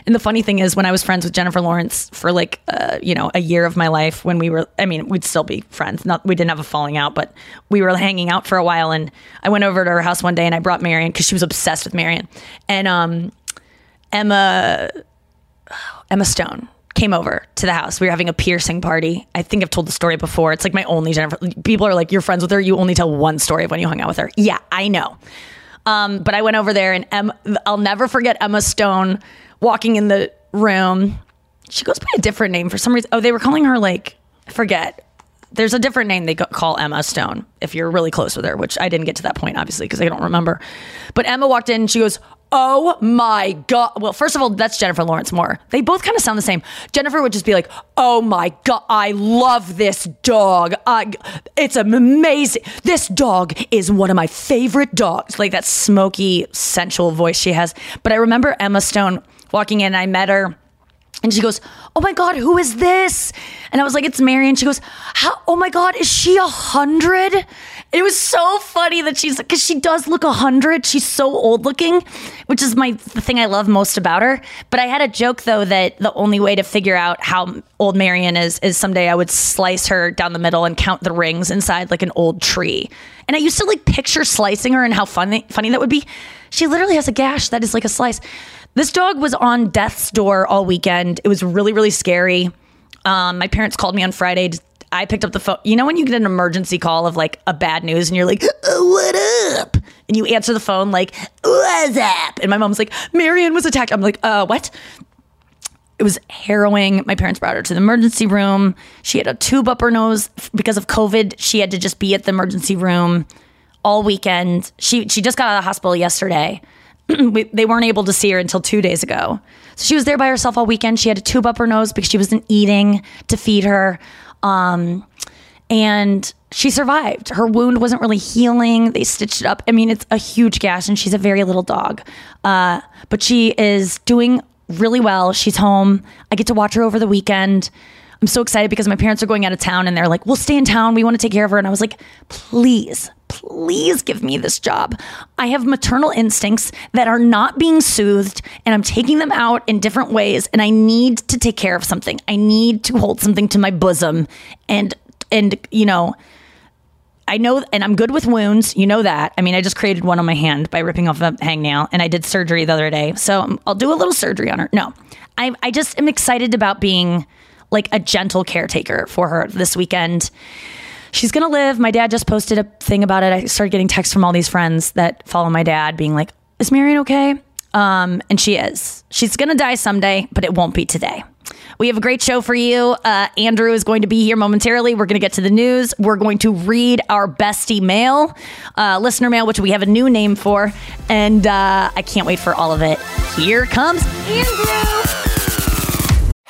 And 0.05 0.13
the 0.13 0.19
funny 0.19 0.41
thing 0.41 0.59
is, 0.59 0.75
when 0.75 0.85
I 0.85 0.91
was 0.91 1.03
friends 1.03 1.25
with 1.25 1.33
Jennifer 1.33 1.61
Lawrence 1.61 2.09
for 2.13 2.31
like, 2.31 2.59
uh, 2.67 2.99
you 3.01 3.15
know, 3.15 3.31
a 3.33 3.39
year 3.39 3.65
of 3.65 3.77
my 3.77 3.87
life, 3.87 4.25
when 4.25 4.37
we 4.37 4.49
were, 4.49 4.67
I 4.77 4.85
mean, 4.85 5.07
we'd 5.07 5.23
still 5.23 5.43
be 5.43 5.61
friends. 5.69 6.05
Not, 6.05 6.25
we 6.25 6.35
didn't 6.35 6.49
have 6.49 6.59
a 6.59 6.63
falling 6.63 6.97
out, 6.97 7.15
but 7.15 7.33
we 7.69 7.81
were 7.81 7.95
hanging 7.95 8.29
out 8.29 8.45
for 8.45 8.57
a 8.57 8.63
while. 8.63 8.91
And 8.91 9.11
I 9.43 9.49
went 9.49 9.63
over 9.63 9.83
to 9.83 9.89
her 9.89 10.01
house 10.01 10.21
one 10.21 10.35
day 10.35 10.45
and 10.45 10.53
I 10.53 10.59
brought 10.59 10.81
Marion 10.81 11.11
because 11.11 11.27
she 11.27 11.35
was 11.35 11.43
obsessed 11.43 11.85
with 11.85 11.93
Marion. 11.93 12.27
And 12.67 12.87
um, 12.87 13.31
Emma, 14.11 14.89
Emma 16.09 16.25
Stone 16.25 16.67
came 16.93 17.13
over 17.13 17.45
to 17.55 17.65
the 17.65 17.73
house. 17.73 17.99
We 17.99 18.07
were 18.07 18.11
having 18.11 18.29
a 18.29 18.33
piercing 18.33 18.81
party. 18.81 19.27
I 19.33 19.41
think 19.41 19.63
I've 19.63 19.69
told 19.69 19.87
the 19.87 19.91
story 19.91 20.15
before. 20.15 20.53
It's 20.53 20.63
like 20.63 20.73
my 20.73 20.83
only 20.83 21.13
Jennifer. 21.13 21.37
People 21.63 21.87
are 21.87 21.95
like, 21.95 22.11
"You're 22.11 22.21
friends 22.21 22.43
with 22.43 22.51
her. 22.51 22.59
You 22.59 22.77
only 22.77 22.93
tell 22.93 23.09
one 23.09 23.39
story 23.39 23.63
of 23.63 23.71
when 23.71 23.79
you 23.79 23.87
hung 23.87 24.01
out 24.01 24.07
with 24.07 24.17
her." 24.17 24.29
Yeah, 24.37 24.59
I 24.71 24.87
know. 24.87 25.17
Um, 25.85 26.19
but 26.19 26.33
I 26.33 26.41
went 26.43 26.55
over 26.55 26.71
there, 26.71 26.93
and 26.93 27.05
Emma, 27.11 27.35
I'll 27.65 27.77
never 27.77 28.07
forget 28.07 28.37
Emma 28.39 28.61
Stone 28.61 29.19
walking 29.63 29.95
in 29.95 30.09
the 30.09 30.31
room. 30.51 31.17
She 31.69 31.83
goes 31.85 31.97
by 31.97 32.07
a 32.15 32.21
different 32.21 32.51
name 32.51 32.69
for 32.69 32.77
some 32.77 32.93
reason. 32.93 33.09
Oh, 33.11 33.19
they 33.19 33.31
were 33.31 33.39
calling 33.39 33.65
her 33.65 33.79
like 33.79 34.17
forget. 34.49 35.07
There's 35.53 35.73
a 35.73 35.79
different 35.79 36.07
name 36.07 36.25
they 36.25 36.33
call 36.35 36.77
Emma 36.77 37.03
Stone 37.03 37.45
if 37.61 37.75
you're 37.75 37.89
really 37.89 38.09
close 38.09 38.35
with 38.35 38.43
her, 38.45 38.57
which 38.57 38.77
I 38.79 38.89
didn't 38.89 39.05
get 39.05 39.15
to 39.17 39.23
that 39.23 39.35
point 39.35 39.57
obviously 39.57 39.85
because 39.85 40.01
I 40.01 40.09
don't 40.09 40.23
remember. 40.23 40.59
But 41.13 41.27
Emma 41.27 41.47
walked 41.47 41.69
in. 41.69 41.81
and 41.81 41.91
She 41.91 41.99
goes, 41.99 42.19
Oh 42.55 42.97
my 43.01 43.53
God. 43.67 43.93
Well, 43.99 44.13
first 44.13 44.35
of 44.35 44.41
all, 44.41 44.51
that's 44.51 44.77
Jennifer 44.77 45.03
Lawrence 45.03 45.31
Moore. 45.31 45.59
They 45.71 45.81
both 45.81 46.03
kind 46.03 46.15
of 46.15 46.21
sound 46.21 46.37
the 46.37 46.43
same. 46.43 46.61
Jennifer 46.91 47.19
would 47.19 47.31
just 47.31 47.45
be 47.45 47.53
like, 47.55 47.69
Oh 47.97 48.21
my 48.21 48.53
God, 48.63 48.83
I 48.89 49.11
love 49.11 49.77
this 49.77 50.03
dog. 50.21 50.75
I, 50.85 51.11
it's 51.55 51.75
amazing. 51.75 52.63
This 52.83 53.07
dog 53.07 53.53
is 53.71 53.91
one 53.91 54.09
of 54.09 54.15
my 54.15 54.27
favorite 54.27 54.93
dogs. 54.93 55.39
Like 55.39 55.51
that 55.51 55.65
smoky, 55.65 56.45
sensual 56.51 57.11
voice 57.11 57.39
she 57.39 57.53
has. 57.53 57.73
But 58.03 58.11
I 58.11 58.15
remember 58.15 58.55
Emma 58.59 58.81
Stone 58.81 59.23
walking 59.53 59.81
in, 59.81 59.95
I 59.95 60.07
met 60.07 60.29
her. 60.29 60.57
And 61.21 61.33
she 61.33 61.39
goes, 61.39 61.61
"Oh 61.95 62.01
my 62.01 62.11
God, 62.11 62.35
who 62.35 62.57
is 62.57 62.75
this?" 62.75 63.31
And 63.71 63.79
I 63.79 63.85
was 63.85 63.93
like, 63.93 64.03
"It's 64.03 64.19
Mary." 64.19 64.49
And 64.49 64.59
she 64.59 64.65
goes, 64.65 64.81
"How? 65.13 65.39
Oh 65.47 65.55
my 65.55 65.69
God, 65.69 65.95
is 65.95 66.11
she 66.11 66.35
a 66.35 66.43
hundred? 66.43 67.45
It 67.93 68.03
was 68.03 68.19
so 68.19 68.59
funny 68.59 69.01
that 69.03 69.15
she's 69.15 69.37
because 69.37 69.63
she 69.63 69.79
does 69.79 70.05
look 70.05 70.25
a 70.25 70.33
hundred. 70.33 70.85
She's 70.85 71.07
so 71.07 71.27
old 71.27 71.63
looking, 71.63 72.03
which 72.47 72.61
is 72.61 72.75
my 72.75 72.91
the 72.91 73.21
thing 73.21 73.39
I 73.39 73.45
love 73.45 73.69
most 73.69 73.97
about 73.97 74.21
her. 74.21 74.41
But 74.69 74.81
I 74.81 74.87
had 74.87 75.01
a 75.01 75.07
joke 75.07 75.43
though 75.43 75.63
that 75.63 75.97
the 75.99 76.11
only 76.13 76.41
way 76.41 76.55
to 76.55 76.63
figure 76.63 76.95
out 76.95 77.23
how 77.23 77.61
old 77.79 77.95
Marion 77.95 78.35
is 78.35 78.59
is 78.59 78.75
someday 78.75 79.07
I 79.07 79.15
would 79.15 79.29
slice 79.29 79.87
her 79.87 80.11
down 80.11 80.33
the 80.33 80.39
middle 80.39 80.65
and 80.65 80.75
count 80.75 81.03
the 81.03 81.13
rings 81.13 81.51
inside 81.51 81.89
like 81.89 82.01
an 82.01 82.11
old 82.15 82.41
tree. 82.41 82.89
And 83.29 83.37
I 83.37 83.39
used 83.39 83.57
to 83.59 83.65
like 83.65 83.85
picture 83.85 84.25
slicing 84.25 84.73
her 84.73 84.83
and 84.83 84.93
how 84.93 85.05
funny 85.05 85.45
funny 85.49 85.69
that 85.69 85.79
would 85.79 85.89
be. 85.89 86.03
She 86.49 86.67
literally 86.67 86.95
has 86.95 87.07
a 87.07 87.13
gash 87.13 87.49
that 87.49 87.63
is 87.63 87.73
like 87.73 87.85
a 87.85 87.89
slice. 87.89 88.19
This 88.75 88.91
dog 88.91 89.19
was 89.19 89.33
on 89.33 89.69
death's 89.69 90.09
door 90.11 90.47
all 90.47 90.65
weekend. 90.65 91.21
It 91.23 91.27
was 91.27 91.43
really, 91.43 91.73
really 91.73 91.91
scary. 91.91 92.49
Um, 93.05 93.37
my 93.37 93.47
parents 93.47 93.75
called 93.75 93.95
me 93.95 94.03
on 94.03 94.11
Friday. 94.11 94.51
I 94.91 95.05
picked 95.05 95.25
up 95.25 95.31
the 95.31 95.39
phone. 95.39 95.57
You 95.63 95.75
know 95.75 95.85
when 95.85 95.97
you 95.97 96.05
get 96.05 96.15
an 96.15 96.25
emergency 96.25 96.77
call 96.77 97.07
of 97.07 97.15
like 97.15 97.39
a 97.47 97.53
bad 97.53 97.83
news 97.83 98.09
and 98.09 98.17
you're 98.17 98.25
like, 98.25 98.43
"Oh, 98.63 98.89
"What 98.91 99.59
up?" 99.59 99.77
and 100.07 100.15
you 100.15 100.25
answer 100.25 100.53
the 100.53 100.59
phone 100.59 100.91
like, 100.91 101.15
"What's 101.43 101.97
up?" 101.97 102.39
and 102.41 102.49
my 102.49 102.57
mom's 102.57 102.79
like, 102.79 102.91
"Marion 103.11 103.53
was 103.53 103.65
attacked." 103.65 103.91
I'm 103.91 104.01
like, 104.01 104.19
"Uh, 104.23 104.45
what?" 104.45 104.69
It 105.99 106.03
was 106.03 106.19
harrowing. 106.29 107.03
My 107.05 107.15
parents 107.15 107.39
brought 107.39 107.55
her 107.55 107.63
to 107.63 107.73
the 107.73 107.79
emergency 107.79 108.25
room. 108.25 108.75
She 109.03 109.19
had 109.19 109.27
a 109.27 109.35
tube 109.35 109.67
up 109.67 109.81
her 109.81 109.91
nose 109.91 110.29
because 110.53 110.75
of 110.77 110.87
COVID. 110.87 111.35
She 111.37 111.59
had 111.59 111.71
to 111.71 111.77
just 111.77 111.99
be 111.99 112.13
at 112.13 112.23
the 112.23 112.29
emergency 112.29 112.75
room 112.75 113.25
all 113.85 114.03
weekend. 114.03 114.71
She 114.79 115.07
she 115.07 115.21
just 115.21 115.37
got 115.37 115.49
out 115.49 115.57
of 115.57 115.63
the 115.63 115.65
hospital 115.65 115.95
yesterday. 115.95 116.61
we, 117.31 117.43
they 117.43 117.65
weren't 117.65 117.85
able 117.85 118.03
to 118.05 118.13
see 118.13 118.31
her 118.31 118.39
until 118.39 118.61
two 118.61 118.81
days 118.81 119.03
ago. 119.03 119.39
So 119.75 119.85
she 119.85 119.95
was 119.95 120.05
there 120.05 120.17
by 120.17 120.27
herself 120.27 120.57
all 120.57 120.65
weekend. 120.65 120.99
She 120.99 121.09
had 121.09 121.17
a 121.17 121.21
tube 121.21 121.45
up 121.45 121.57
her 121.57 121.67
nose 121.67 121.93
because 121.93 122.09
she 122.09 122.17
wasn't 122.17 122.45
eating 122.47 123.03
to 123.27 123.37
feed 123.37 123.63
her. 123.63 123.99
Um, 124.43 125.05
and 125.69 126.31
she 126.51 126.69
survived. 126.69 127.29
Her 127.29 127.47
wound 127.47 127.81
wasn't 127.81 128.01
really 128.01 128.17
healing. 128.17 128.91
They 128.91 129.03
stitched 129.03 129.41
it 129.41 129.47
up. 129.47 129.63
I 129.67 129.71
mean, 129.71 129.89
it's 129.89 130.05
a 130.11 130.17
huge 130.17 130.59
gash, 130.59 130.87
and 130.87 130.99
she's 130.99 131.13
a 131.13 131.17
very 131.17 131.43
little 131.43 131.63
dog. 131.63 132.01
Uh, 132.43 132.81
but 133.09 133.23
she 133.23 133.55
is 133.57 133.97
doing 133.99 134.41
really 134.69 134.99
well. 134.99 135.33
She's 135.33 135.57
home. 135.57 136.03
I 136.31 136.35
get 136.35 136.47
to 136.47 136.53
watch 136.53 136.75
her 136.75 136.83
over 136.83 136.99
the 136.99 137.07
weekend. 137.07 137.69
I'm 138.23 138.27
so 138.27 138.41
excited 138.41 138.69
because 138.69 138.87
my 138.87 138.95
parents 138.95 139.21
are 139.21 139.25
going 139.25 139.45
out 139.45 139.51
of 139.51 139.59
town 139.59 139.85
and 139.85 139.97
they're 139.97 140.07
like, 140.07 140.25
we'll 140.25 140.37
stay 140.37 140.55
in 140.55 140.63
town. 140.63 140.95
We 140.95 141.03
want 141.03 141.13
to 141.15 141.17
take 141.17 141.33
care 141.33 141.43
of 141.43 141.51
her. 141.51 141.57
And 141.57 141.67
I 141.67 141.69
was 141.69 141.81
like, 141.81 141.99
please, 142.29 143.11
please 143.27 144.01
give 144.01 144.23
me 144.23 144.37
this 144.37 144.59
job. 144.59 144.97
I 145.37 145.47
have 145.47 145.65
maternal 145.65 146.09
instincts 146.11 146.71
that 146.93 147.09
are 147.09 147.19
not 147.19 147.59
being 147.59 147.81
soothed 147.81 148.41
and 148.65 148.73
I'm 148.73 148.81
taking 148.81 149.19
them 149.19 149.33
out 149.33 149.61
in 149.67 149.81
different 149.81 150.13
ways. 150.13 150.47
And 150.53 150.61
I 150.61 150.69
need 150.69 151.17
to 151.17 151.37
take 151.37 151.57
care 151.57 151.75
of 151.75 151.83
something. 151.83 152.17
I 152.29 152.37
need 152.37 152.85
to 152.85 152.97
hold 152.97 153.19
something 153.19 153.49
to 153.49 153.59
my 153.59 153.71
bosom 153.71 154.29
and, 154.69 154.93
and, 155.29 155.57
you 155.69 155.85
know, 155.85 156.15
I 157.27 157.37
know, 157.37 157.61
and 157.73 157.83
I'm 157.83 157.97
good 157.97 158.11
with 158.11 158.25
wounds. 158.25 158.73
You 158.77 158.87
know 158.87 159.03
that. 159.03 159.33
I 159.37 159.41
mean, 159.41 159.53
I 159.53 159.59
just 159.59 159.75
created 159.75 160.05
one 160.05 160.17
on 160.17 160.25
my 160.25 160.35
hand 160.35 160.69
by 160.69 160.79
ripping 160.79 161.09
off 161.09 161.19
a 161.19 161.33
hangnail, 161.33 161.89
and 161.91 162.01
I 162.01 162.07
did 162.07 162.25
surgery 162.25 162.63
the 162.63 162.73
other 162.73 162.89
day. 162.89 163.15
So 163.15 163.41
um, 163.41 163.59
I'll 163.65 163.75
do 163.75 163.91
a 163.91 163.95
little 163.95 164.13
surgery 164.13 164.49
on 164.51 164.59
her. 164.59 164.69
No, 164.73 164.93
I, 165.37 165.53
I 165.63 165.71
just 165.71 165.97
am 165.97 166.07
excited 166.07 166.53
about 166.53 166.81
being 166.81 167.25
like 167.73 167.89
a 167.91 167.99
gentle 167.99 168.43
caretaker 168.45 169.05
for 169.07 169.27
her 169.27 169.47
this 169.49 169.75
weekend. 169.75 170.31
She's 171.11 171.31
gonna 171.31 171.49
live. 171.49 171.79
My 171.79 171.91
dad 171.91 172.09
just 172.09 172.25
posted 172.25 172.57
a 172.57 172.63
thing 172.79 173.03
about 173.03 173.23
it. 173.23 173.33
I 173.33 173.45
started 173.45 173.71
getting 173.71 173.87
texts 173.87 174.13
from 174.13 174.23
all 174.23 174.31
these 174.31 174.47
friends 174.47 174.93
that 174.93 175.27
follow 175.27 175.49
my 175.49 175.63
dad, 175.63 175.97
being 175.97 176.15
like, 176.15 176.31
"Is 176.59 176.71
Marion 176.71 176.99
okay?" 176.99 177.35
Um, 177.73 178.21
and 178.29 178.39
she 178.39 178.55
is. 178.55 179.03
She's 179.09 179.35
gonna 179.35 179.55
die 179.55 179.75
someday, 179.75 180.27
but 180.31 180.43
it 180.45 180.53
won't 180.53 180.73
be 180.73 180.85
today. 180.85 181.23
We 181.79 181.87
have 181.87 181.97
a 181.97 182.01
great 182.01 182.21
show 182.21 182.41
for 182.41 182.53
you. 182.53 182.95
Uh, 183.03 183.27
Andrew 183.37 183.73
is 183.73 183.83
going 183.83 184.03
to 184.03 184.07
be 184.07 184.23
here 184.23 184.35
momentarily. 184.35 184.95
We're 184.95 185.05
going 185.07 185.15
to 185.15 185.19
get 185.19 185.33
to 185.33 185.41
the 185.41 185.49
news. 185.49 185.93
We're 185.97 186.15
going 186.15 186.37
to 186.39 186.53
read 186.53 187.01
our 187.09 187.27
bestie 187.27 187.81
mail, 187.81 188.35
uh, 188.77 188.99
listener 189.01 189.29
mail, 189.29 189.47
which 189.47 189.59
we 189.59 189.71
have 189.71 189.81
a 189.81 189.87
new 189.87 190.09
name 190.09 190.35
for. 190.35 190.71
And 191.09 191.45
uh, 191.45 191.89
I 191.95 192.01
can't 192.03 192.27
wait 192.27 192.39
for 192.39 192.53
all 192.53 192.71
of 192.71 192.81
it. 192.81 192.99
Here 193.35 193.65
comes 193.65 194.05
Andrew. 194.27 195.32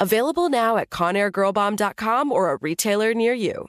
Available 0.00 0.48
now 0.48 0.76
at 0.76 0.90
ConairGirlBomb.com 0.90 2.32
or 2.32 2.50
a 2.50 2.56
retailer 2.56 3.14
near 3.14 3.32
you. 3.32 3.68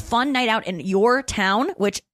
fun 0.01 0.31
night 0.31 0.49
out 0.49 0.67
in 0.67 0.79
your 0.79 1.21
town, 1.21 1.69
which 1.77 2.01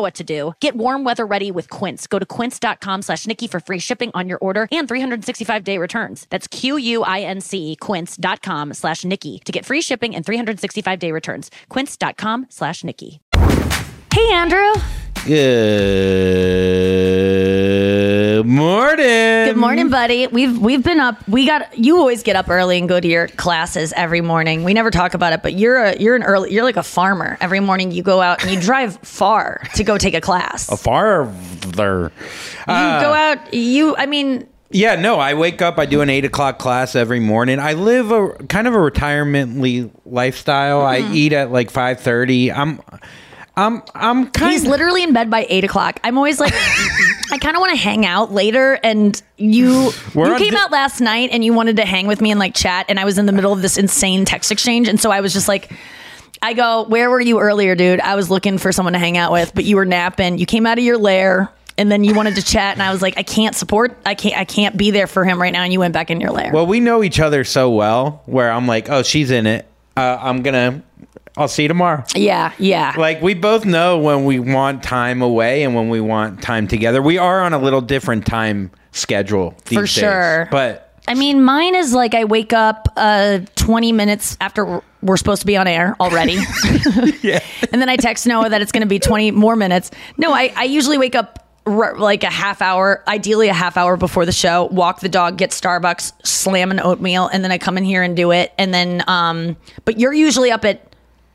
what 0.00 0.14
to 0.14 0.24
do. 0.24 0.52
Get 0.60 0.76
warm 0.76 1.04
weather 1.04 1.26
ready 1.26 1.50
with 1.50 1.68
Quince. 1.70 2.06
Go 2.06 2.18
to 2.18 2.26
quince.com 2.26 3.02
slash 3.02 3.26
Nikki 3.26 3.46
for 3.46 3.60
free 3.60 3.78
shipping 3.78 4.10
on 4.14 4.28
your 4.28 4.38
order 4.38 4.68
and 4.72 4.88
365 4.88 5.64
day 5.64 5.78
returns. 5.78 6.26
That's 6.30 6.48
Q-U-I-N-C 6.48 7.76
quince.com 7.80 8.74
slash 8.74 9.04
Nikki 9.04 9.40
to 9.44 9.52
get 9.52 9.64
free 9.64 9.82
shipping 9.82 10.14
and 10.14 10.24
365 10.24 10.98
day 10.98 11.12
returns. 11.12 11.50
Quince.com 11.68 12.46
slash 12.48 12.84
Nikki. 12.84 13.20
Hey, 14.12 14.32
Andrew. 14.32 14.72
Good 15.26 17.49
morning. 18.46 19.04
Good 19.06 19.56
morning, 19.56 19.88
buddy. 19.90 20.26
We've 20.26 20.58
we've 20.58 20.82
been 20.82 21.00
up. 21.00 21.16
We 21.28 21.46
got 21.46 21.78
you 21.78 21.98
always 21.98 22.22
get 22.22 22.36
up 22.36 22.48
early 22.48 22.78
and 22.78 22.88
go 22.88 23.00
to 23.00 23.06
your 23.08 23.28
classes 23.28 23.92
every 23.96 24.20
morning. 24.20 24.64
We 24.64 24.74
never 24.74 24.90
talk 24.90 25.14
about 25.14 25.32
it, 25.32 25.42
but 25.42 25.54
you're 25.54 25.76
a 25.82 25.96
you're 25.98 26.16
an 26.16 26.22
early 26.22 26.52
you're 26.52 26.64
like 26.64 26.76
a 26.76 26.82
farmer. 26.82 27.36
Every 27.40 27.60
morning 27.60 27.90
you 27.92 28.02
go 28.02 28.20
out 28.20 28.42
and 28.42 28.52
you 28.52 28.60
drive 28.70 28.96
far 28.98 29.60
to 29.74 29.84
go 29.84 29.98
take 29.98 30.14
a 30.14 30.20
class. 30.20 30.70
A 30.70 30.76
farther. 30.76 32.12
you 32.60 32.66
go 32.66 33.12
out. 33.12 33.52
You 33.54 33.96
I 33.96 34.06
mean 34.06 34.46
Yeah, 34.70 34.94
no, 34.96 35.18
I 35.18 35.34
wake 35.34 35.60
up, 35.62 35.78
I 35.78 35.86
do 35.86 36.00
an 36.00 36.08
eight 36.10 36.24
o'clock 36.24 36.58
class 36.58 36.94
every 36.94 37.18
morning. 37.20 37.58
I 37.58 37.72
live 37.72 38.10
a 38.12 38.30
kind 38.48 38.68
of 38.68 38.74
a 38.74 38.78
retiremently 38.80 39.90
lifestyle. 40.06 40.82
I 40.86 41.00
Mm-hmm. 41.00 41.14
eat 41.14 41.32
at 41.32 41.50
like 41.50 41.70
five 41.70 42.00
thirty. 42.00 42.52
I'm 42.52 42.80
I'm 43.60 43.82
I'm 43.94 44.30
kind 44.30 44.52
He's 44.52 44.64
literally 44.64 45.02
in 45.02 45.12
bed 45.12 45.30
by 45.30 45.46
eight 45.48 45.64
o'clock. 45.64 46.00
I'm 46.02 46.16
always 46.16 46.40
like, 46.40 46.52
I 47.32 47.38
kind 47.38 47.56
of 47.56 47.60
want 47.60 47.72
to 47.72 47.76
hang 47.78 48.06
out 48.06 48.32
later. 48.32 48.78
And 48.82 49.20
you, 49.36 49.92
We're 50.14 50.32
you 50.32 50.38
came 50.38 50.54
di- 50.54 50.56
out 50.56 50.70
last 50.70 51.00
night 51.00 51.30
and 51.32 51.44
you 51.44 51.52
wanted 51.52 51.76
to 51.76 51.84
hang 51.84 52.06
with 52.06 52.20
me 52.20 52.30
and 52.30 52.40
like 52.40 52.54
chat. 52.54 52.86
And 52.88 52.98
I 52.98 53.04
was 53.04 53.18
in 53.18 53.26
the 53.26 53.32
middle 53.32 53.52
of 53.52 53.60
this 53.60 53.76
insane 53.76 54.24
text 54.24 54.50
exchange, 54.50 54.88
and 54.88 54.98
so 55.00 55.10
I 55.10 55.20
was 55.20 55.32
just 55.32 55.48
like. 55.48 55.70
I 56.42 56.54
go, 56.54 56.84
where 56.84 57.10
were 57.10 57.20
you 57.20 57.38
earlier, 57.38 57.74
dude? 57.74 58.00
I 58.00 58.14
was 58.14 58.30
looking 58.30 58.56
for 58.56 58.72
someone 58.72 58.94
to 58.94 58.98
hang 58.98 59.18
out 59.18 59.30
with, 59.30 59.54
but 59.54 59.64
you 59.64 59.76
were 59.76 59.84
napping. 59.84 60.38
You 60.38 60.46
came 60.46 60.64
out 60.64 60.78
of 60.78 60.84
your 60.84 60.96
lair 60.96 61.52
and 61.76 61.92
then 61.92 62.02
you 62.02 62.14
wanted 62.14 62.36
to 62.36 62.42
chat 62.42 62.72
and 62.72 62.82
I 62.82 62.90
was 62.92 63.02
like, 63.02 63.18
I 63.18 63.22
can't 63.22 63.54
support 63.54 63.94
I 64.06 64.14
can't 64.14 64.38
I 64.38 64.46
can't 64.46 64.74
be 64.74 64.90
there 64.90 65.06
for 65.06 65.22
him 65.22 65.38
right 65.38 65.52
now 65.52 65.64
and 65.64 65.70
you 65.70 65.80
went 65.80 65.92
back 65.92 66.10
in 66.10 66.18
your 66.18 66.30
lair. 66.30 66.50
Well, 66.50 66.66
we 66.66 66.80
know 66.80 67.02
each 67.02 67.20
other 67.20 67.44
so 67.44 67.68
well 67.68 68.22
where 68.24 68.50
I'm 68.50 68.66
like, 68.66 68.88
oh, 68.88 69.02
she's 69.02 69.30
in 69.30 69.46
it. 69.46 69.66
Uh, 69.98 70.16
I'm 70.18 70.42
gonna. 70.42 70.82
I'll 71.36 71.48
see 71.48 71.62
you 71.62 71.68
tomorrow. 71.68 72.04
yeah, 72.14 72.52
yeah. 72.58 72.94
Like 72.98 73.22
we 73.22 73.34
both 73.34 73.64
know 73.64 73.98
when 73.98 74.24
we 74.24 74.38
want 74.38 74.82
time 74.82 75.22
away 75.22 75.62
and 75.62 75.74
when 75.74 75.88
we 75.88 76.00
want 76.00 76.42
time 76.42 76.66
together. 76.68 77.00
We 77.00 77.18
are 77.18 77.42
on 77.42 77.52
a 77.52 77.58
little 77.58 77.80
different 77.80 78.26
time 78.26 78.70
schedule 78.92 79.54
these 79.66 79.76
For 79.78 79.82
days. 79.82 79.90
sure. 79.90 80.48
But 80.50 80.86
I 81.08 81.14
mean, 81.14 81.42
mine 81.42 81.74
is 81.74 81.92
like 81.94 82.14
I 82.14 82.24
wake 82.24 82.52
up 82.52 82.88
uh, 82.96 83.40
20 83.56 83.92
minutes 83.92 84.36
after 84.40 84.64
we're- 84.64 84.80
we're 85.02 85.16
supposed 85.16 85.40
to 85.40 85.46
be 85.46 85.56
on 85.56 85.66
air 85.66 85.96
already. 85.98 86.34
yeah, 87.22 87.40
and 87.72 87.80
then 87.80 87.88
I 87.88 87.96
text 87.96 88.26
Noah 88.26 88.50
that 88.50 88.60
it's 88.60 88.70
going 88.70 88.82
to 88.82 88.86
be 88.86 88.98
20 88.98 89.30
more 89.30 89.56
minutes. 89.56 89.90
No, 90.18 90.30
I, 90.34 90.52
I 90.54 90.64
usually 90.64 90.98
wake 90.98 91.14
up 91.14 91.48
r- 91.64 91.96
like 91.96 92.22
a 92.22 92.28
half 92.30 92.60
hour, 92.60 93.02
ideally 93.08 93.48
a 93.48 93.54
half 93.54 93.78
hour 93.78 93.96
before 93.96 94.26
the 94.26 94.32
show, 94.32 94.64
walk 94.66 95.00
the 95.00 95.08
dog, 95.08 95.38
get 95.38 95.52
Starbucks, 95.52 96.12
slam 96.26 96.70
an 96.70 96.80
oatmeal, 96.80 97.28
and 97.28 97.42
then 97.42 97.50
I 97.50 97.56
come 97.56 97.78
in 97.78 97.84
here 97.84 98.02
and 98.02 98.14
do 98.14 98.30
it. 98.30 98.52
And 98.58 98.74
then, 98.74 99.02
um, 99.08 99.56
but 99.86 99.98
you're 99.98 100.12
usually 100.12 100.50
up 100.50 100.66
at 100.66 100.89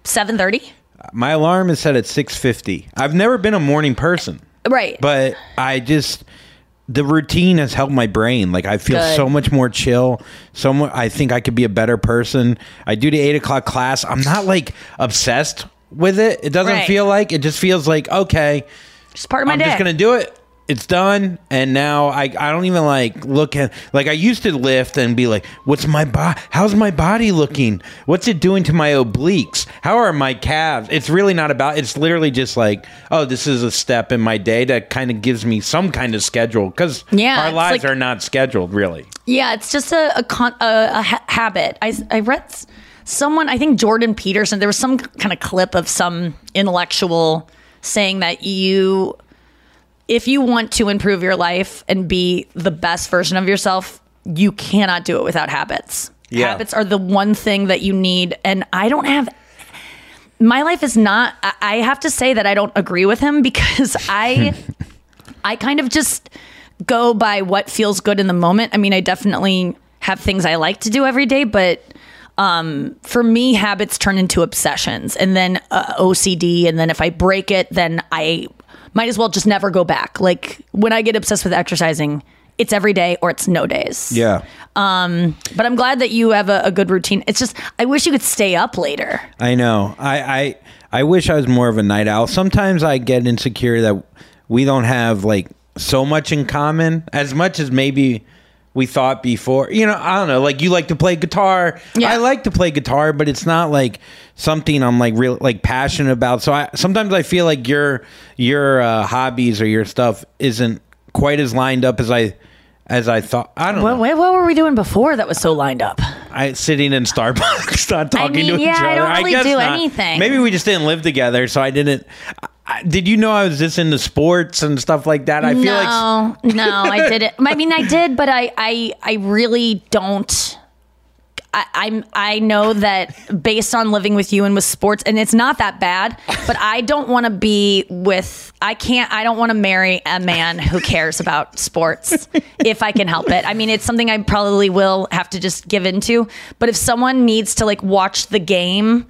7.30? 0.05 0.71
my 1.13 1.31
alarm 1.31 1.69
is 1.69 1.79
set 1.79 1.95
at 1.95 2.05
6:50. 2.05 2.87
I've 2.97 3.13
never 3.13 3.37
been 3.37 3.53
a 3.53 3.59
morning 3.59 3.93
person, 3.93 4.41
Right. 4.67 4.97
but 5.01 5.35
I 5.57 5.79
just 5.79 6.23
the 6.89 7.03
routine 7.03 7.57
has 7.59 7.73
helped 7.73 7.93
my 7.93 8.07
brain. 8.07 8.51
Like 8.51 8.65
I 8.65 8.77
feel 8.77 8.97
Good. 8.99 9.15
so 9.15 9.27
much 9.29 9.51
more 9.51 9.69
chill. 9.69 10.21
So 10.53 10.73
mu- 10.73 10.89
I 10.91 11.09
think 11.09 11.31
I 11.31 11.41
could 11.41 11.53
be 11.55 11.63
a 11.63 11.69
better 11.69 11.97
person. 11.97 12.57
I 12.87 12.95
do 12.95 13.09
the 13.11 13.19
eight 13.19 13.35
o'clock 13.35 13.65
class. 13.65 14.03
I'm 14.05 14.21
not 14.21 14.45
like 14.45 14.73
obsessed 14.99 15.65
with 15.91 16.19
it. 16.19 16.39
It 16.43 16.53
doesn't 16.53 16.73
Right. 16.73 16.87
feel 16.87 17.05
like 17.05 17.31
it 17.31 17.39
just 17.41 17.59
feels 17.59 17.87
like 17.87 18.09
okay. 18.09 18.63
Just 19.13 19.29
part 19.29 19.43
of 19.43 19.47
my 19.47 19.55
day. 19.57 19.63
I'm 19.63 19.67
day. 19.69 19.71
just 19.73 19.77
gonna 19.79 19.93
do 19.93 20.13
it. 20.15 20.35
It's 20.67 20.88
done, 20.88 21.38
and 21.51 21.75
now 21.75 22.08
I 22.08 22.23
I 22.23 22.51
don't 22.51 22.65
even 22.65 22.86
like 22.86 23.23
look 23.23 23.56
at 23.56 23.71
like 23.93 24.08
I 24.08 24.13
used 24.13 24.41
to 24.43 24.51
lift 24.58 24.97
and 24.97 25.15
be 25.15 25.28
like, 25.28 25.45
what's 25.65 25.86
my 25.86 26.06
body? 26.06 26.41
How's 26.49 26.73
my 26.73 26.89
body 26.89 27.32
looking? 27.32 27.84
What's 28.08 28.28
it 28.28 28.39
doing 28.39 28.63
to 28.63 28.73
my 28.73 28.89
obliques? 28.89 29.67
How 29.84 29.97
are 29.97 30.12
my 30.12 30.34
calves? 30.34 30.89
It's 30.91 31.08
really 31.08 31.36
not 31.36 31.51
about. 31.51 31.78
It's 31.78 31.95
literally 31.97 32.32
just 32.32 32.58
like, 32.58 32.88
oh, 33.12 33.25
this 33.25 33.45
is 33.45 33.62
a 33.62 33.69
step 33.69 34.12
in 34.12 34.21
my 34.21 34.39
day 34.39 34.65
that 34.65 34.89
kind 34.89 35.12
of 35.12 35.21
gives 35.21 35.45
me 35.45 35.60
some 35.60 35.91
kind 35.91 36.15
of 36.15 36.23
schedule 36.23 36.71
because 36.71 37.04
Yeah, 37.12 37.45
our 37.45 37.51
lives 37.51 37.84
like- 37.84 37.91
are 37.91 37.95
not 37.95 38.23
scheduled 38.23 38.73
really. 38.73 39.06
Yeah, 39.28 39.54
it's 39.54 39.71
just 39.71 39.91
a 39.91 40.17
a, 40.17 40.23
con- 40.23 40.56
a, 40.62 40.89
a 40.93 41.01
ha- 41.04 41.23
habit. 41.28 41.78
I 41.84 41.93
I 42.10 42.21
read 42.21 42.41
s- 42.45 42.65
someone. 43.04 43.49
I 43.49 43.60
think 43.60 43.80
Jordan 43.80 44.15
Peterson. 44.15 44.58
There 44.58 44.67
was 44.69 44.78
some 44.78 44.97
kind 44.97 45.32
of 45.32 45.39
clip 45.39 45.75
of 45.75 45.88
some 45.88 46.34
intellectual 46.56 47.47
saying 47.82 48.19
that 48.21 48.43
you, 48.43 49.15
if 50.07 50.27
you 50.27 50.41
want 50.41 50.71
to 50.73 50.89
improve 50.89 51.23
your 51.23 51.35
life 51.35 51.83
and 51.87 52.07
be 52.07 52.47
the 52.53 52.71
best 52.71 53.09
version 53.09 53.37
of 53.37 53.47
yourself, 53.47 54.01
you 54.25 54.51
cannot 54.51 55.05
do 55.05 55.17
it 55.17 55.23
without 55.23 55.49
habits. 55.49 56.11
Yeah. 56.29 56.49
Habits 56.49 56.73
are 56.73 56.83
the 56.83 56.97
one 56.97 57.33
thing 57.33 57.67
that 57.67 57.81
you 57.81 57.93
need, 57.93 58.37
and 58.43 58.65
I 58.73 58.89
don't 58.89 59.05
have. 59.05 59.29
My 60.39 60.63
life 60.63 60.83
is 60.83 60.97
not. 60.97 61.35
I- 61.61 61.77
have 61.77 61.99
to 62.01 62.09
say 62.09 62.33
that 62.33 62.45
I 62.45 62.53
don't 62.53 62.71
agree 62.75 63.05
with 63.05 63.19
him 63.19 63.41
because 63.49 63.95
I. 64.09 64.53
I 65.43 65.55
kind 65.55 65.79
of 65.79 65.89
just 65.89 66.29
go 66.87 67.13
by 67.13 67.43
what 67.43 67.69
feels 67.69 67.99
good 67.99 68.19
in 68.19 68.25
the 68.27 68.33
moment. 68.33 68.73
I 68.73 68.77
mean, 68.77 68.93
I 68.93 68.99
definitely 68.99 69.75
have 69.99 70.19
things 70.19 70.43
I 70.45 70.55
like 70.55 70.81
to 70.81 70.89
do 70.89 71.05
every 71.05 71.27
day, 71.27 71.43
but 71.43 71.83
um, 72.37 72.95
for 73.03 73.23
me, 73.23 73.53
habits 73.53 73.97
turn 73.99 74.17
into 74.17 74.41
obsessions 74.41 75.15
and 75.15 75.35
then 75.35 75.61
uh, 75.71 75.93
OCD. 75.99 76.67
And 76.67 76.77
then 76.79 76.89
if 76.89 76.99
I 76.99 77.11
break 77.11 77.51
it, 77.51 77.67
then 77.69 78.03
I 78.11 78.47
might 78.95 79.08
as 79.10 79.17
well 79.17 79.29
just 79.29 79.45
never 79.45 79.69
go 79.69 79.84
back. 79.84 80.19
Like 80.19 80.60
when 80.71 80.91
I 80.91 81.03
get 81.03 81.15
obsessed 81.15 81.43
with 81.43 81.53
exercising, 81.53 82.23
it's 82.58 82.73
every 82.73 82.93
day 82.93 83.17
or 83.21 83.29
it's 83.29 83.47
no 83.47 83.67
days. 83.67 84.12
Yeah. 84.12 84.43
Um, 84.75 85.36
But 85.55 85.65
I'm 85.65 85.75
glad 85.75 85.99
that 85.99 86.10
you 86.12 86.31
have 86.31 86.49
a, 86.49 86.62
a 86.63 86.71
good 86.71 86.89
routine. 86.89 87.23
It's 87.27 87.38
just, 87.39 87.55
I 87.77 87.86
wish 87.86 88.05
you 88.05 88.12
could 88.12 88.21
stay 88.23 88.55
up 88.55 88.77
later. 88.77 89.21
I 89.39 89.55
know. 89.55 89.93
I, 89.99 90.21
I 90.21 90.55
I 90.99 91.03
wish 91.03 91.29
I 91.29 91.36
was 91.36 91.47
more 91.47 91.67
of 91.67 91.77
a 91.77 91.84
night 91.84 92.08
owl. 92.08 92.25
Sometimes 92.27 92.81
I 92.81 92.97
get 92.97 93.27
insecure 93.27 93.81
that 93.81 94.01
we 94.47 94.63
don't 94.63 94.86
have 94.86 95.25
like 95.25 95.49
so 95.77 96.05
much 96.05 96.31
in 96.31 96.45
common 96.45 97.03
as 97.12 97.34
much 97.34 97.60
as 97.60 97.69
maybe 97.69 98.23
we 98.75 98.85
thought 98.85 99.23
before. 99.23 99.71
You 99.71 99.88
know, 99.88 99.97
I 99.99 100.17
don't 100.19 100.27
know. 100.27 100.41
Like 100.41 100.61
you 100.61 100.69
like 100.69 100.89
to 100.89 100.95
play 100.95 101.15
guitar. 101.15 101.79
Yeah. 101.95 102.11
I 102.11 102.17
like 102.17 102.43
to 102.43 102.51
play 102.51 102.69
guitar, 102.69 103.11
but 103.13 103.27
it's 103.27 103.45
not 103.45 103.71
like 103.71 103.99
something 104.35 104.83
I'm 104.83 104.99
like 104.99 105.15
real 105.17 105.38
like 105.41 105.63
passionate 105.63 106.11
about. 106.11 106.43
So 106.43 106.53
I 106.53 106.69
sometimes 106.75 107.11
I 107.13 107.23
feel 107.23 107.45
like 107.45 107.67
your 107.67 108.03
your 108.38 108.81
uh, 108.81 109.03
hobbies 109.07 109.61
or 109.61 109.65
your 109.65 109.85
stuff 109.85 110.23
isn't 110.38 110.81
quite 111.13 111.39
as 111.39 111.53
lined 111.55 111.85
up 111.85 111.99
as 111.99 112.11
I 112.11 112.35
as 112.88 113.07
I 113.07 113.21
thought. 113.21 113.51
I 113.57 113.71
don't 113.71 113.81
What, 113.81 113.93
know. 113.93 113.99
what, 113.99 114.17
what 114.17 114.33
were 114.33 114.45
we 114.45 114.53
doing 114.53 114.75
before 114.75 115.15
that 115.15 115.27
was 115.27 115.39
so 115.39 115.53
lined 115.53 115.81
up? 115.81 115.99
I 116.29 116.51
sitting 116.53 116.91
in 116.93 117.03
Starbucks, 117.05 117.89
not 117.91 118.11
talking 118.11 118.35
mean, 118.35 118.57
to 118.57 118.61
yeah, 118.61 118.71
each 118.73 118.77
other. 118.77 118.88
I 118.88 118.95
don't 118.95 119.17
really 119.19 119.31
guess 119.31 119.43
do 119.45 119.51
not. 119.53 119.71
anything. 119.73 120.19
Maybe 120.19 120.38
we 120.38 120.51
just 120.51 120.65
didn't 120.65 120.85
live 120.85 121.01
together, 121.01 121.47
so 121.47 121.61
I 121.61 121.71
didn't. 121.71 122.05
I, 122.67 122.82
did 122.84 123.08
you 123.08 123.15
know 123.15 123.32
I 123.32 123.45
was 123.45 123.60
just 123.60 123.78
into 123.78 123.99
sports 123.99 124.63
and 124.63 124.80
stuff 124.80 125.06
like 125.06 125.28
that? 125.28 125.45
I 125.45 125.54
feel 125.54 125.73
like 125.73 126.43
no, 126.43 126.54
no, 126.54 126.71
I 126.91 127.10
didn't. 127.10 127.36
I 127.38 127.54
mean, 127.54 127.71
I 127.71 127.88
did, 127.88 128.17
but 128.17 128.28
I, 128.28 128.51
I, 128.58 128.93
I 129.04 129.13
really 129.21 129.84
don't. 129.91 130.58
I, 131.54 131.65
I'm. 131.73 132.06
I 132.12 132.39
know 132.39 132.73
that 132.73 133.43
based 133.43 133.75
on 133.75 133.91
living 133.91 134.15
with 134.15 134.34
you 134.34 134.45
and 134.45 134.56
with 134.56 134.63
sports, 134.63 135.04
and 135.06 135.19
it's 135.19 135.34
not 135.34 135.60
that 135.60 135.80
bad. 135.80 136.19
But 136.47 136.58
I 136.58 136.82
don't 136.82 137.08
want 137.08 137.28
to 137.28 137.30
be 137.30 137.86
with. 137.88 138.51
I 138.62 138.73
can't. 138.73 139.13
I 139.13 139.23
don't 139.23 139.38
want 139.38 139.51
to 139.51 139.58
marry 139.58 140.01
a 140.06 140.19
man 140.19 140.58
who 140.58 140.82
cares 140.82 141.19
about 141.19 141.60
sports 141.60 142.28
if 142.60 142.82
I 142.82 142.91
can 142.91 143.08
help 143.08 143.30
it. 143.30 143.45
I 143.45 143.54
mean, 143.54 143.69
it's 143.69 143.86
something 143.86 144.10
I 144.10 144.17
probably 144.23 144.71
will 144.71 145.08
have 145.12 145.30
to 145.30 145.39
just 145.39 145.67
give 145.67 145.86
into. 145.86 146.28
But 146.58 146.69
if 146.69 146.75
someone 146.75 147.25
needs 147.25 147.56
to 147.56 147.65
like 147.65 147.84
watch 147.84 148.28
the 148.28 148.39
game 148.39 149.06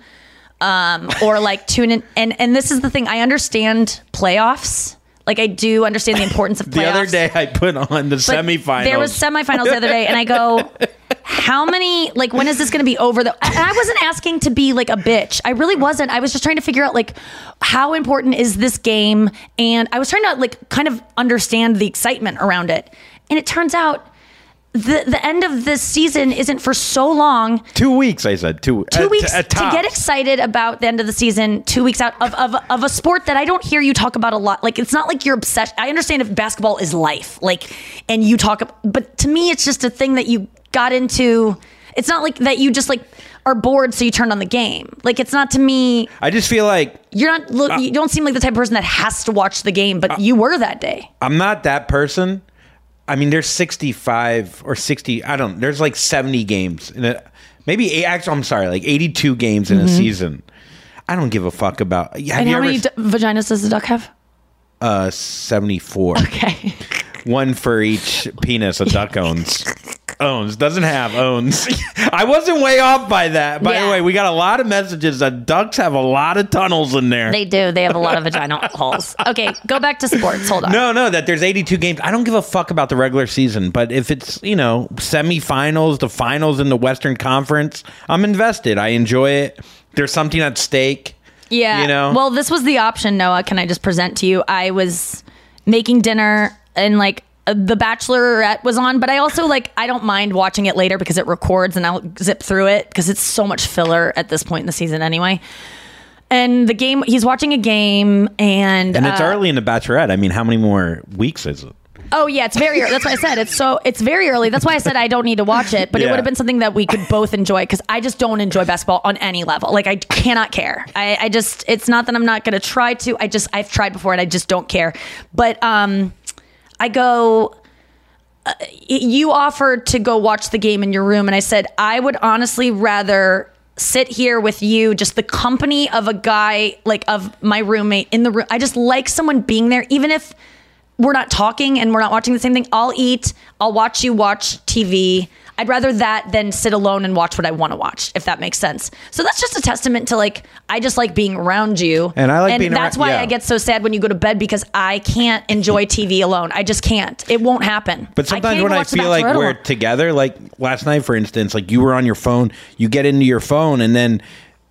um, 0.65 1.09
or 1.21 1.39
like 1.39 1.67
tune 1.67 1.91
in. 1.91 2.03
And 2.17 2.39
and 2.41 2.55
this 2.55 2.71
is 2.71 2.81
the 2.81 2.89
thing. 2.89 3.07
I 3.07 3.19
understand 3.19 4.01
playoffs. 4.11 4.95
Like 5.27 5.39
I 5.39 5.47
do 5.47 5.85
understand 5.85 6.19
the 6.19 6.23
importance 6.23 6.59
of 6.59 6.67
playoffs. 6.67 6.73
the 6.73 6.85
other 6.85 7.05
day 7.05 7.31
I 7.33 7.45
put 7.45 7.77
on 7.77 8.09
the 8.09 8.17
semifinals. 8.17 8.83
There 8.83 8.99
was 8.99 9.17
semifinals 9.17 9.65
the 9.65 9.75
other 9.75 9.87
day, 9.87 10.05
and 10.07 10.15
I 10.15 10.23
go, 10.23 10.71
"How 11.23 11.65
many? 11.65 12.11
Like, 12.11 12.31
when 12.33 12.47
is 12.47 12.57
this 12.57 12.69
going 12.69 12.79
to 12.79 12.85
be 12.85 12.97
over?" 12.97 13.23
The 13.23 13.33
and 13.43 13.57
I 13.57 13.71
wasn't 13.73 14.03
asking 14.03 14.41
to 14.41 14.49
be 14.49 14.73
like 14.73 14.89
a 14.89 14.97
bitch. 14.97 15.41
I 15.45 15.51
really 15.51 15.75
wasn't. 15.75 16.11
I 16.11 16.19
was 16.19 16.31
just 16.31 16.43
trying 16.43 16.57
to 16.57 16.61
figure 16.61 16.83
out 16.83 16.93
like 16.93 17.15
how 17.61 17.93
important 17.93 18.35
is 18.35 18.57
this 18.57 18.77
game, 18.77 19.29
and 19.57 19.87
I 19.91 19.99
was 19.99 20.09
trying 20.09 20.23
to 20.23 20.33
like 20.35 20.69
kind 20.69 20.87
of 20.87 21.01
understand 21.17 21.77
the 21.77 21.87
excitement 21.87 22.37
around 22.39 22.69
it. 22.69 22.93
And 23.29 23.39
it 23.39 23.47
turns 23.47 23.73
out 23.73 24.05
the 24.75 25.05
the 25.07 25.25
end 25.25 25.45
of 25.45 25.63
this 25.63 25.81
season 25.81 26.33
isn't 26.33 26.59
for 26.59 26.73
so 26.73 27.09
long. 27.09 27.63
Two 27.75 27.95
weeks. 27.95 28.25
I 28.25 28.35
said. 28.35 28.61
Two. 28.61 28.85
two 28.91 29.03
at- 29.03 29.09
weeks 29.09 29.33
at 29.33 29.49
to 29.49 29.59
get 29.71 29.85
excited 29.85 30.39
about 30.39 30.81
the 30.81 30.87
end 30.87 30.99
of 30.99 31.05
the 31.05 31.13
season 31.13 31.63
two 31.63 31.83
weeks 31.83 32.01
out 32.01 32.13
of, 32.21 32.33
of, 32.35 32.55
of 32.69 32.83
a 32.83 32.89
sport 32.89 33.25
that 33.25 33.37
i 33.37 33.45
don't 33.45 33.63
hear 33.63 33.79
you 33.79 33.93
talk 33.93 34.15
about 34.15 34.33
a 34.33 34.37
lot. 34.37 34.63
Like 34.63 34.77
it's 34.77 34.91
not 34.91 35.07
like 35.07 35.25
you're 35.25 35.35
obsessed. 35.35 35.73
I 35.77 35.87
understand 35.89 36.21
if 36.21 36.33
basketball 36.33 36.77
is 36.77 36.93
life 36.93 37.41
like 37.41 37.71
and 38.09 38.23
you 38.23 38.35
talk 38.35 38.77
but 38.83 39.17
to 39.19 39.27
me 39.29 39.49
it's 39.49 39.63
just 39.63 39.83
a 39.83 39.89
thing 39.89 40.15
that 40.15 40.27
you 40.27 40.47
got 40.73 40.91
into. 40.91 41.57
It's 41.95 42.09
not 42.09 42.21
like 42.21 42.39
that 42.39 42.57
you 42.57 42.71
just 42.71 42.89
like 42.89 43.01
are 43.45 43.55
bored 43.55 43.93
so 43.93 44.03
you 44.03 44.11
turned 44.11 44.33
on 44.33 44.39
the 44.39 44.45
game. 44.45 44.89
Like 45.03 45.21
it's 45.21 45.31
not 45.31 45.51
to 45.51 45.59
me. 45.59 46.09
I 46.21 46.31
just 46.31 46.49
feel 46.49 46.65
like 46.65 46.99
you're 47.11 47.31
not 47.31 47.49
look 47.49 47.79
you 47.79 47.91
don't 47.91 48.11
seem 48.11 48.25
like 48.25 48.33
the 48.33 48.41
type 48.41 48.51
of 48.51 48.55
person 48.57 48.73
that 48.73 48.83
has 48.83 49.23
to 49.23 49.31
watch 49.31 49.63
the 49.63 49.71
game 49.71 50.01
but 50.01 50.19
you 50.19 50.35
were 50.35 50.57
that 50.57 50.81
day. 50.81 51.09
I'm 51.21 51.37
not 51.37 51.63
that 51.63 51.87
person. 51.87 52.41
I 53.07 53.15
mean, 53.15 53.29
there's 53.29 53.47
65 53.47 54.63
or 54.65 54.75
60. 54.75 55.23
I 55.23 55.35
don't. 55.35 55.59
There's 55.59 55.79
like 55.79 55.95
70 55.95 56.43
games 56.43 56.89
in 56.91 57.05
a 57.05 57.21
maybe 57.67 57.91
eight, 57.91 58.05
actually. 58.05 58.33
I'm 58.37 58.43
sorry, 58.43 58.67
like 58.67 58.83
82 58.83 59.35
games 59.35 59.69
in 59.71 59.79
a 59.79 59.87
season. 59.87 60.41
I 61.07 61.15
don't 61.15 61.29
give 61.29 61.45
a 61.45 61.51
fuck 61.51 61.81
about. 61.81 62.17
Have 62.17 62.21
Mm-hmm. 62.23 62.39
and 62.39 62.49
how 62.49 62.61
many 62.61 62.79
d- 62.79 62.89
vaginas 62.97 63.49
does 63.49 63.61
the 63.61 63.69
duck 63.69 63.83
have 63.85 64.09
uh 64.81 65.09
74. 65.11 66.17
okay 66.17 66.73
One 67.25 67.53
for 67.53 67.81
each 67.81 68.27
penis 68.41 68.81
a 68.81 68.85
duck 68.85 69.15
owns. 69.25 69.63
Owns 70.19 70.55
doesn't 70.55 70.83
have 70.83 71.15
owns. 71.15 71.67
I 71.97 72.25
wasn't 72.25 72.61
way 72.61 72.79
off 72.79 73.09
by 73.09 73.29
that. 73.29 73.63
By 73.63 73.81
the 73.81 73.89
way, 73.89 74.01
we 74.01 74.13
got 74.13 74.25
a 74.27 74.35
lot 74.35 74.59
of 74.59 74.67
messages 74.67 75.19
that 75.19 75.45
ducks 75.45 75.77
have 75.77 75.93
a 75.93 76.01
lot 76.01 76.37
of 76.37 76.49
tunnels 76.49 76.93
in 76.95 77.09
there. 77.09 77.31
they 77.31 77.45
do 77.45 77.71
they 77.71 77.83
have 77.83 77.95
a 77.95 77.99
lot 77.99 78.17
of 78.17 78.23
vaginal 78.23 78.59
holes 78.73 79.15
okay 79.25 79.53
go 79.67 79.79
back 79.79 79.99
to 79.99 80.07
sports 80.07 80.47
hold 80.47 80.63
on 80.63 80.71
no, 80.71 80.91
no, 80.91 81.09
that 81.09 81.25
there's 81.25 81.41
82 81.43 81.77
games. 81.77 81.99
I 82.03 82.11
don't 82.11 82.23
give 82.25 82.33
a 82.33 82.41
fuck 82.41 82.69
about 82.71 82.89
the 82.89 82.95
regular 82.95 83.27
season, 83.27 83.69
but 83.71 83.91
if 83.91 84.11
it's, 84.11 84.41
you 84.43 84.55
know, 84.55 84.87
semifinals, 84.95 85.99
the 85.99 86.09
finals 86.09 86.59
in 86.59 86.69
the 86.69 86.77
Western 86.77 87.15
Conference, 87.15 87.83
I'm 88.09 88.23
invested. 88.23 88.77
I 88.77 88.89
enjoy 88.89 89.29
it. 89.31 89.59
There's 89.93 90.11
something 90.11 90.41
at 90.41 90.57
stake. 90.57 91.15
Yeah. 91.49 91.81
You 91.81 91.87
know? 91.87 92.13
Well, 92.13 92.29
this 92.29 92.49
was 92.51 92.63
the 92.63 92.77
option, 92.79 93.17
Noah. 93.17 93.43
Can 93.43 93.57
I 93.59 93.65
just 93.65 93.81
present 93.81 94.17
to 94.17 94.25
you? 94.25 94.43
I 94.47 94.71
was 94.71 95.23
making 95.65 96.01
dinner 96.01 96.57
and 96.75 96.97
like 96.97 97.23
The 97.45 97.75
Bachelorette 97.75 98.63
was 98.63 98.77
on, 98.77 98.99
but 98.99 99.09
I 99.09 99.17
also 99.17 99.45
like 99.45 99.71
I 99.77 99.85
don't 99.85 100.03
mind 100.03 100.33
watching 100.33 100.65
it 100.65 100.75
later 100.75 100.97
because 100.97 101.17
it 101.17 101.27
records 101.27 101.77
and 101.77 101.85
I'll 101.85 102.01
zip 102.19 102.41
through 102.41 102.67
it 102.67 102.89
because 102.89 103.07
it's 103.07 103.21
so 103.21 103.45
much 103.45 103.67
filler 103.67 104.13
at 104.15 104.29
this 104.29 104.41
point 104.43 104.61
in 104.61 104.65
the 104.65 104.71
season 104.71 105.01
anyway. 105.01 105.39
And 106.31 106.67
the 106.67 106.73
game, 106.73 107.03
he's 107.03 107.23
watching 107.23 107.53
a 107.53 107.57
game, 107.57 108.29
and 108.39 108.95
And 108.95 109.05
it's 109.05 109.21
uh, 109.21 109.25
early 109.25 109.47
in 109.47 109.53
the 109.53 109.61
Bachelorette. 109.61 110.09
I 110.09 110.15
mean, 110.15 110.31
how 110.31 110.43
many 110.43 110.57
more 110.57 111.03
weeks 111.15 111.45
is 111.45 111.63
it? 111.63 111.75
Oh 112.11 112.27
yeah, 112.27 112.45
it's 112.45 112.57
very 112.57 112.81
early. 112.81 112.91
That's 112.91 113.05
what 113.05 113.13
I 113.13 113.17
said. 113.17 113.37
It's 113.37 113.55
so 113.55 113.79
it's 113.83 113.99
very 113.99 114.29
early. 114.29 114.49
That's 114.49 114.65
why 114.65 114.73
I 114.75 114.77
said 114.77 114.95
I 114.95 115.07
don't 115.07 115.25
need 115.25 115.37
to 115.37 115.43
watch 115.43 115.73
it. 115.73 115.91
But 115.91 116.01
it 116.01 116.05
would 116.05 116.15
have 116.15 116.25
been 116.25 116.35
something 116.35 116.59
that 116.59 116.73
we 116.73 116.85
could 116.85 117.05
both 117.09 117.33
enjoy 117.33 117.63
because 117.63 117.81
I 117.89 117.99
just 117.99 118.19
don't 118.19 118.41
enjoy 118.41 118.63
basketball 118.65 119.01
on 119.03 119.17
any 119.17 119.43
level. 119.43 119.73
Like 119.73 119.87
I 119.87 119.95
cannot 119.95 120.51
care. 120.51 120.85
I, 120.95 121.17
I 121.19 121.29
just 121.29 121.65
it's 121.67 121.87
not 121.87 122.05
that 122.05 122.15
I'm 122.15 122.25
not 122.25 122.43
gonna 122.43 122.59
try 122.59 122.93
to. 122.95 123.17
I 123.19 123.27
just 123.27 123.47
I've 123.53 123.71
tried 123.71 123.93
before 123.93 124.13
and 124.13 124.21
I 124.21 124.25
just 124.25 124.47
don't 124.47 124.67
care. 124.69 124.93
But 125.33 125.61
um, 125.63 126.13
I 126.79 126.89
go. 126.89 127.55
uh, 128.45 128.53
You 128.87 129.31
offered 129.31 129.85
to 129.87 129.99
go 129.99 130.17
watch 130.17 130.49
the 130.49 130.57
game 130.57 130.83
in 130.83 130.93
your 130.93 131.03
room, 131.03 131.27
and 131.27 131.35
I 131.35 131.39
said 131.39 131.67
I 131.77 131.99
would 131.99 132.15
honestly 132.17 132.71
rather 132.71 133.51
sit 133.77 134.07
here 134.07 134.39
with 134.39 134.61
you, 134.61 134.95
just 134.95 135.15
the 135.15 135.23
company 135.23 135.89
of 135.89 136.07
a 136.07 136.13
guy 136.13 136.77
like 136.85 137.03
of 137.07 137.41
my 137.43 137.59
roommate 137.59 138.07
in 138.11 138.23
the 138.23 138.31
room. 138.31 138.45
I 138.49 138.57
just 138.57 138.75
like 138.77 139.09
someone 139.09 139.41
being 139.41 139.69
there, 139.69 139.85
even 139.89 140.11
if 140.11 140.33
we're 140.97 141.11
not 141.13 141.29
talking 141.29 141.77
and 141.79 141.93
we're 141.93 141.99
not 141.99 142.11
watching 142.11 142.33
the 142.33 142.39
same 142.39 142.53
thing. 142.53 142.67
I'll 142.71 142.93
eat. 142.95 143.33
I'll 143.59 143.73
watch 143.73 144.03
you 144.03 144.13
watch 144.13 144.65
TV. 144.65 145.27
I'd 145.57 145.69
rather 145.69 145.93
that 145.93 146.31
than 146.31 146.51
sit 146.51 146.73
alone 146.73 147.05
and 147.05 147.15
watch 147.15 147.37
what 147.37 147.45
I 147.45 147.51
want 147.51 147.71
to 147.71 147.77
watch, 147.77 148.11
if 148.13 148.25
that 148.25 148.39
makes 148.41 148.57
sense. 148.59 148.91
So 149.11 149.23
that's 149.23 149.39
just 149.39 149.57
a 149.57 149.61
testament 149.61 150.09
to 150.09 150.17
like 150.17 150.43
I 150.69 150.79
just 150.79 150.97
like 150.97 151.15
being 151.15 151.35
around 151.35 151.79
you, 151.79 152.11
And 152.17 152.31
I 152.31 152.41
like 152.41 152.59
being 152.59 152.71
that's 152.71 152.97
around- 152.97 153.01
why 153.07 153.13
yeah. 153.15 153.21
I 153.21 153.25
get 153.25 153.41
so 153.43 153.57
sad 153.57 153.81
when 153.83 153.93
you 153.93 153.99
go 153.99 154.07
to 154.09 154.15
bed 154.15 154.37
because 154.37 154.65
I 154.73 154.99
can't 154.99 155.43
enjoy 155.49 155.85
TV 155.85 156.21
alone. 156.21 156.51
I 156.53 156.63
just 156.63 156.81
can't. 156.83 157.23
It 157.29 157.39
won't 157.41 157.63
happen. 157.63 158.07
But 158.15 158.27
sometimes 158.27 158.55
can't 158.55 158.63
when 158.69 158.73
I 158.73 158.83
feel 158.83 159.07
like 159.09 159.23
we're 159.23 159.51
alone. 159.51 159.57
together, 159.63 160.11
like 160.11 160.35
last 160.59 160.85
night, 160.85 161.05
for 161.05 161.15
instance, 161.15 161.53
like 161.53 161.71
you 161.71 161.81
were 161.81 161.93
on 161.93 162.05
your 162.05 162.15
phone, 162.15 162.51
you 162.77 162.89
get 162.89 163.05
into 163.05 163.23
your 163.25 163.39
phone, 163.39 163.79
and 163.81 163.95
then 163.95 164.21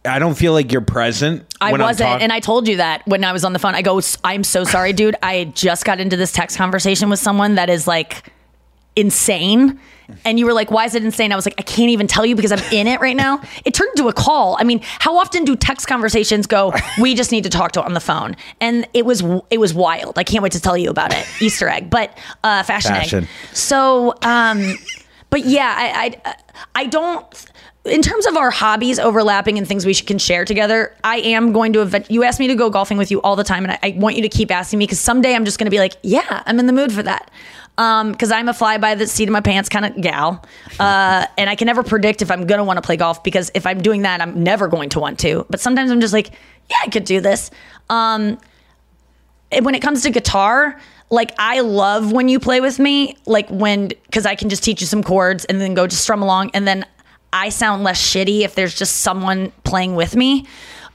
I 0.06 0.18
don't 0.18 0.34
feel 0.34 0.52
like 0.52 0.70
you're 0.70 0.82
present. 0.82 1.44
I 1.62 1.72
wasn't, 1.72 2.10
talk- 2.10 2.20
and 2.20 2.30
I 2.30 2.40
told 2.40 2.68
you 2.68 2.76
that 2.76 3.06
when 3.06 3.24
I 3.24 3.32
was 3.32 3.42
on 3.42 3.54
the 3.54 3.58
phone. 3.58 3.74
I 3.74 3.80
go, 3.80 4.02
"I'm 4.22 4.44
so 4.44 4.64
sorry, 4.64 4.92
dude. 4.92 5.16
I 5.22 5.44
just 5.54 5.86
got 5.86 5.98
into 5.98 6.18
this 6.18 6.30
text 6.30 6.58
conversation 6.58 7.08
with 7.08 7.20
someone 7.20 7.54
that 7.54 7.70
is 7.70 7.86
like 7.86 8.30
insane." 8.96 9.80
And 10.24 10.38
you 10.38 10.46
were 10.46 10.52
like, 10.52 10.70
"Why 10.70 10.84
is 10.84 10.94
it 10.94 11.04
insane?" 11.04 11.32
I 11.32 11.36
was 11.36 11.46
like, 11.46 11.54
"I 11.58 11.62
can't 11.62 11.90
even 11.90 12.06
tell 12.06 12.26
you 12.26 12.36
because 12.36 12.52
I'm 12.52 12.62
in 12.72 12.86
it 12.86 13.00
right 13.00 13.16
now." 13.16 13.40
It 13.64 13.72
turned 13.72 13.90
into 13.96 14.08
a 14.08 14.12
call. 14.12 14.56
I 14.60 14.64
mean, 14.64 14.80
how 14.98 15.16
often 15.16 15.44
do 15.44 15.56
text 15.56 15.86
conversations 15.86 16.46
go? 16.46 16.72
We 17.00 17.14
just 17.14 17.32
need 17.32 17.44
to 17.44 17.50
talk 17.50 17.72
to 17.72 17.82
on 17.82 17.94
the 17.94 18.00
phone, 18.00 18.36
and 18.60 18.86
it 18.92 19.06
was 19.06 19.22
it 19.50 19.58
was 19.58 19.72
wild. 19.72 20.18
I 20.18 20.24
can't 20.24 20.42
wait 20.42 20.52
to 20.52 20.60
tell 20.60 20.76
you 20.76 20.90
about 20.90 21.14
it. 21.14 21.26
Easter 21.40 21.68
egg, 21.68 21.88
but 21.88 22.16
uh, 22.42 22.62
fashion, 22.62 22.92
Fashion. 22.92 23.24
egg. 23.24 23.30
So, 23.54 24.14
um, 24.22 24.74
but 25.30 25.44
yeah, 25.46 25.74
I, 25.76 26.20
I 26.26 26.34
I 26.74 26.86
don't. 26.86 27.46
In 27.84 28.00
terms 28.00 28.24
of 28.26 28.36
our 28.36 28.50
hobbies 28.50 28.98
overlapping 28.98 29.58
and 29.58 29.68
things 29.68 29.84
we 29.84 29.94
can 29.94 30.18
share 30.18 30.44
together, 30.46 30.96
I 31.04 31.16
am 31.18 31.52
going 31.52 31.72
to. 31.74 31.80
Event, 31.82 32.10
you 32.10 32.24
ask 32.24 32.40
me 32.40 32.46
to 32.48 32.54
go 32.54 32.70
golfing 32.70 32.96
with 32.98 33.10
you 33.10 33.20
all 33.22 33.36
the 33.36 33.44
time, 33.44 33.64
and 33.64 33.72
I, 33.72 33.78
I 33.82 33.94
want 33.98 34.16
you 34.16 34.22
to 34.22 34.28
keep 34.28 34.50
asking 34.50 34.78
me 34.78 34.86
because 34.86 35.00
someday 35.00 35.34
I'm 35.34 35.44
just 35.44 35.58
going 35.58 35.66
to 35.66 35.70
be 35.70 35.78
like, 35.78 35.96
yeah, 36.02 36.42
I'm 36.46 36.58
in 36.58 36.66
the 36.66 36.72
mood 36.72 36.92
for 36.92 37.02
that. 37.02 37.30
Because 37.76 38.30
I'm 38.30 38.48
a 38.48 38.54
fly 38.54 38.78
by 38.78 38.94
the 38.94 39.06
seat 39.06 39.28
of 39.28 39.32
my 39.32 39.40
pants 39.40 39.68
kind 39.68 39.84
of 39.84 40.00
gal, 40.00 40.44
uh, 40.78 41.26
and 41.36 41.50
I 41.50 41.56
can 41.56 41.66
never 41.66 41.82
predict 41.82 42.22
if 42.22 42.30
I'm 42.30 42.46
to 42.46 42.62
want 42.62 42.76
to 42.76 42.82
play 42.82 42.96
golf 42.96 43.24
because 43.24 43.50
if 43.54 43.66
I'm 43.66 43.82
doing 43.82 44.02
that, 44.02 44.20
I'm 44.20 44.44
never 44.44 44.68
going 44.68 44.90
to 44.90 45.00
want 45.00 45.18
to. 45.20 45.44
But 45.50 45.58
sometimes 45.58 45.90
I'm 45.90 46.00
just 46.00 46.12
like, 46.12 46.30
yeah, 46.70 46.76
I 46.84 46.88
could 46.88 47.04
do 47.04 47.20
this. 47.20 47.50
Um, 47.90 48.38
when 49.60 49.74
it 49.74 49.82
comes 49.82 50.02
to 50.02 50.10
guitar, 50.10 50.80
like 51.10 51.32
I 51.38 51.60
love 51.60 52.12
when 52.12 52.28
you 52.28 52.38
play 52.38 52.60
with 52.60 52.78
me, 52.78 53.16
like 53.26 53.48
when 53.48 53.88
because 53.88 54.26
I 54.26 54.34
can 54.34 54.48
just 54.48 54.62
teach 54.62 54.80
you 54.80 54.86
some 54.86 55.02
chords 55.02 55.44
and 55.44 55.60
then 55.60 55.74
go 55.74 55.86
just 55.86 56.02
strum 56.02 56.22
along, 56.22 56.52
and 56.54 56.66
then 56.66 56.86
I 57.32 57.48
sound 57.48 57.82
less 57.82 58.00
shitty 58.00 58.42
if 58.42 58.54
there's 58.54 58.74
just 58.74 58.98
someone 58.98 59.52
playing 59.64 59.96
with 59.96 60.14
me. 60.14 60.46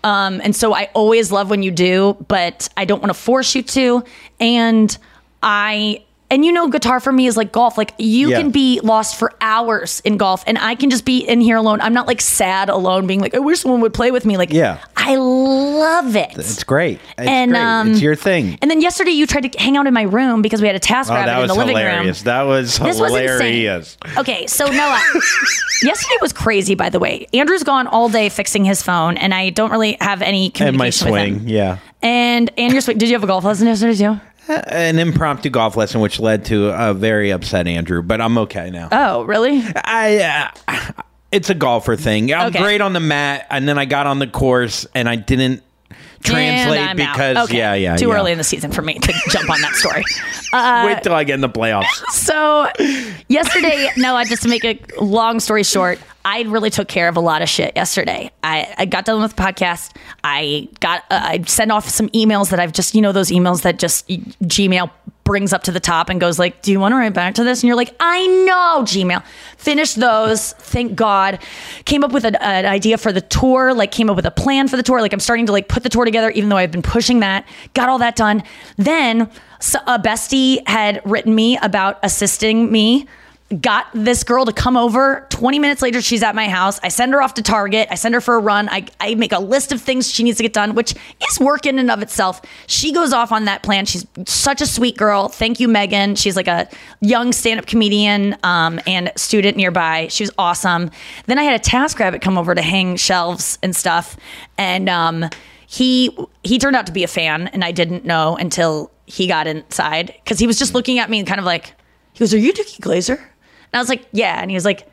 Um, 0.03 0.39
and 0.43 0.55
so 0.55 0.73
I 0.73 0.89
always 0.93 1.31
love 1.31 1.49
when 1.49 1.61
you 1.61 1.71
do, 1.71 2.15
but 2.27 2.69
I 2.77 2.85
don't 2.85 3.01
want 3.01 3.09
to 3.09 3.19
force 3.19 3.53
you 3.55 3.63
to. 3.63 4.03
And 4.39 4.97
I 5.43 6.03
and 6.31 6.45
you 6.45 6.51
know 6.51 6.67
guitar 6.69 6.99
for 6.99 7.11
me 7.11 7.25
is 7.27 7.35
like 7.37 7.51
golf 7.51 7.77
like 7.77 7.93
you 7.97 8.29
Yeah. 8.29 8.37
can 8.41 8.51
be 8.51 8.79
lost 8.81 9.15
for 9.17 9.33
hours 9.41 10.01
in 10.05 10.17
golf 10.17 10.43
and 10.47 10.57
i 10.57 10.75
can 10.75 10.89
just 10.89 11.05
be 11.05 11.19
in 11.19 11.41
here 11.41 11.57
alone 11.57 11.81
i'm 11.81 11.93
not 11.93 12.07
like 12.07 12.21
sad 12.21 12.69
alone 12.69 13.07
being 13.07 13.19
like 13.19 13.33
i 13.35 13.39
wish 13.39 13.59
someone 13.61 13.81
would 13.81 13.93
play 13.93 14.11
with 14.11 14.25
me 14.25 14.37
like 14.37 14.51
Yeah. 14.51 14.77
i 14.97 15.15
love 15.15 16.15
it 16.15 16.31
it's 16.37 16.63
great. 16.63 16.99
It's 17.17 17.27
And, 17.27 17.51
great. 17.51 17.61
um, 17.61 17.91
it's 17.91 18.01
your 18.01 18.15
thing. 18.15 18.57
and 18.61 18.69
then 18.69 18.81
yesterday 18.81 19.11
you 19.11 19.25
tried 19.25 19.51
to 19.51 19.59
hang 19.59 19.77
out 19.77 19.87
in 19.87 19.93
my 19.93 20.03
room 20.03 20.41
because 20.41 20.61
we 20.61 20.67
had 20.67 20.75
a 20.75 20.79
task 20.79 21.11
Oh, 21.11 21.15
rabbit 21.15 21.27
that 21.27 21.35
in 21.35 21.41
was 21.41 21.51
the 21.51 21.55
living 21.57 21.77
hilarious. 21.77 22.19
room. 22.19 22.25
That 22.25 22.41
was 22.43 22.77
This 22.77 22.99
was 22.99 23.09
hilarious. 23.11 23.97
insane. 24.03 24.17
Okay, 24.19 24.47
so 24.47 24.65
Noah, 24.67 25.01
yesterday 25.83 26.15
was 26.21 26.33
crazy. 26.33 26.75
By 26.75 26.89
the 26.89 26.99
way, 26.99 27.27
Andrew's 27.33 27.63
gone 27.63 27.87
all 27.87 28.09
day 28.09 28.29
fixing 28.29 28.65
his 28.65 28.81
phone, 28.83 29.17
and 29.17 29.33
I 29.33 29.49
don't 29.49 29.71
really 29.71 29.97
have 30.01 30.21
any 30.21 30.51
and 30.59 30.77
my 30.77 30.89
communication 30.91 31.11
with 31.11 31.21
him. 31.21 31.39
swing, 31.39 31.49
yeah. 31.49 31.77
And 32.01 32.51
and 32.57 32.71
your 32.71 32.81
swing. 32.81 32.97
Did 32.97 33.09
you 33.09 33.15
have 33.15 33.23
a 33.23 33.27
golf 33.27 33.43
lesson 33.43 33.67
yesterday 33.67 33.95
too? 33.97 34.19
An 34.49 34.97
impromptu 34.97 35.49
golf 35.49 35.77
lesson, 35.77 36.01
which 36.01 36.19
led 36.19 36.45
to 36.45 36.69
a 36.69 36.93
very 36.93 37.31
upset 37.31 37.67
Andrew, 37.67 38.01
but 38.01 38.19
I'm 38.19 38.37
okay 38.39 38.69
now. 38.71 38.89
Oh, 38.91 39.23
really? 39.23 39.63
I. 39.75 40.51
Uh, 40.67 41.03
it's 41.31 41.49
a 41.51 41.53
golfer 41.55 41.95
thing. 41.95 42.33
I'm 42.33 42.47
Okay. 42.47 42.59
great 42.59 42.81
on 42.81 42.93
the 42.93 42.99
mat, 42.99 43.45
and 43.51 43.67
then 43.67 43.77
I 43.77 43.85
got 43.85 44.07
on 44.07 44.17
the 44.17 44.25
course, 44.27 44.87
and 44.95 45.07
I 45.07 45.15
didn't 45.15 45.61
translate 46.23 46.95
because 46.97 47.37
Okay. 47.49 47.57
yeah, 47.57 47.73
yeah, 47.73 47.95
too 47.97 48.09
yeah. 48.09 48.15
early 48.15 48.31
in 48.31 48.37
the 48.37 48.43
season 48.43 48.71
for 48.71 48.81
me 48.81 48.95
to 48.99 49.13
jump 49.29 49.49
on 49.49 49.61
that 49.61 49.73
story. 49.75 50.03
Uh, 50.51 50.85
Wait 50.87 51.03
till 51.03 51.13
I 51.13 51.23
get 51.25 51.35
in 51.35 51.41
the 51.41 51.49
playoffs. 51.49 51.85
So 52.11 52.67
yesterday, 53.27 53.87
Noah, 53.97 54.25
just 54.25 54.41
to 54.41 54.49
make 54.49 54.65
a 54.65 54.79
long 54.99 55.39
story 55.39 55.63
short, 55.63 55.99
I 56.25 56.41
really 56.41 56.71
took 56.71 56.87
care 56.87 57.07
of 57.07 57.17
a 57.17 57.19
lot 57.19 57.43
of 57.43 57.49
shit 57.49 57.73
yesterday. 57.75 58.31
I, 58.43 58.73
I 58.77 58.85
got 58.85 59.05
done 59.05 59.21
with 59.21 59.35
the 59.35 59.41
podcast. 59.43 59.95
I 60.23 60.67
got 60.79 61.01
uh, 61.11 61.19
I 61.21 61.43
sent 61.43 61.71
off 61.71 61.87
some 61.87 62.09
emails 62.09 62.49
that 62.49 62.59
I've 62.59 62.73
just 62.73 62.95
you 62.95 63.01
know 63.01 63.11
those 63.11 63.29
emails 63.29 63.61
that 63.61 63.77
just 63.77 64.07
Gmail 64.07 64.89
brings 65.29 65.53
up 65.53 65.61
to 65.61 65.71
the 65.71 65.79
top 65.79 66.09
and 66.09 66.19
goes 66.19 66.39
like, 66.39 66.63
"Do 66.63 66.71
you 66.71 66.79
want 66.79 66.93
to 66.93 66.95
write 66.95 67.13
back 67.13 67.35
to 67.35 67.43
this?" 67.43 67.61
And 67.61 67.67
you're 67.67 67.77
like, 67.77 67.93
"I 67.99 68.25
know, 68.47 68.81
Gmail." 68.83 69.23
Finished 69.57 69.99
those. 69.99 70.53
Thank 70.53 70.95
God. 70.95 71.37
Came 71.85 72.03
up 72.03 72.11
with 72.11 72.25
an, 72.25 72.35
an 72.37 72.65
idea 72.65 72.97
for 72.97 73.11
the 73.11 73.21
tour. 73.21 73.75
Like 73.75 73.91
came 73.91 74.09
up 74.09 74.15
with 74.15 74.25
a 74.25 74.31
plan 74.31 74.67
for 74.67 74.75
the 74.75 74.81
tour. 74.81 75.01
Like 75.01 75.13
I'm 75.13 75.19
starting 75.19 75.45
to 75.45 75.51
like 75.51 75.67
put 75.67 75.83
the 75.83 75.89
tour 75.89 76.03
together, 76.03 76.31
even 76.31 76.49
though 76.49 76.57
I've 76.57 76.71
been 76.71 76.81
pushing 76.81 77.19
that. 77.19 77.47
Got 77.75 77.89
all 77.89 77.99
that 77.99 78.15
done. 78.15 78.41
Then 78.77 79.29
so 79.59 79.77
a 79.85 79.99
bestie 79.99 80.67
had 80.67 80.99
written 81.05 81.35
me 81.35 81.57
about 81.57 81.99
assisting 82.01 82.71
me 82.71 83.05
got 83.61 83.87
this 83.93 84.23
girl 84.23 84.45
to 84.45 84.53
come 84.53 84.77
over. 84.77 85.25
20 85.29 85.57
minutes 85.57 85.81
later 85.81 86.01
she's 86.01 86.21
at 86.21 86.35
my 86.35 86.47
house. 86.47 86.79
I 86.83 86.89
send 86.89 87.13
her 87.13 87.21
off 87.21 87.33
to 87.35 87.41
target. 87.41 87.87
I 87.89 87.95
send 87.95 88.13
her 88.13 88.21
for 88.21 88.35
a 88.35 88.39
run. 88.39 88.69
I, 88.69 88.85
I 88.99 89.15
make 89.15 89.31
a 89.31 89.39
list 89.39 89.71
of 89.71 89.81
things 89.81 90.11
she 90.11 90.23
needs 90.23 90.37
to 90.37 90.43
get 90.43 90.53
done 90.53 90.75
which 90.75 90.93
is 91.29 91.39
work 91.39 91.65
in 91.65 91.79
and 91.79 91.89
of 91.89 92.01
itself. 92.01 92.41
She 92.67 92.91
goes 92.91 93.11
off 93.11 93.31
on 93.31 93.45
that 93.45 93.63
plan. 93.63 93.85
She's 93.85 94.05
such 94.27 94.61
a 94.61 94.67
sweet 94.67 94.97
girl. 94.97 95.29
Thank 95.29 95.59
you 95.59 95.67
megan. 95.67 96.15
She's 96.15 96.35
like 96.35 96.47
a 96.47 96.69
young 97.01 97.31
stand-up 97.31 97.65
comedian 97.65 98.37
um, 98.43 98.79
and 98.85 99.11
student 99.15 99.57
nearby. 99.57 100.07
She 100.09 100.23
was 100.23 100.31
awesome. 100.37 100.91
Then 101.25 101.39
i 101.39 101.43
had 101.43 101.59
a 101.59 101.63
task 101.63 101.99
rabbit 101.99 102.21
come 102.21 102.37
over 102.37 102.53
to 102.53 102.61
hang 102.61 102.95
shelves 102.95 103.57
and 103.63 103.75
stuff 103.75 104.17
and 104.57 104.89
um, 104.89 105.29
he 105.67 106.15
he 106.43 106.59
turned 106.59 106.75
out 106.75 106.85
to 106.85 106.91
be 106.91 107.03
a 107.03 107.07
fan 107.07 107.47
and 107.47 107.63
i 107.63 107.71
didn't 107.71 108.05
know 108.05 108.35
until 108.37 108.91
he 109.05 109.27
got 109.27 109.47
inside 109.47 110.13
because 110.23 110.39
he 110.39 110.47
was 110.47 110.59
just 110.59 110.73
looking 110.73 110.99
at 110.99 111.09
me 111.09 111.19
and 111.19 111.27
kind 111.27 111.39
of 111.39 111.45
like 111.45 111.73
he 112.19 112.19
goes, 112.19 112.33
"Are 112.33 112.37
you 112.37 112.53
Dookie 112.53 112.81
Glaser?" 112.81 113.31
And 113.71 113.79
I 113.79 113.81
was 113.81 113.89
like, 113.89 114.05
"Yeah." 114.11 114.41
And 114.41 114.49
he 114.51 114.55
was 114.55 114.65
like, 114.65 114.87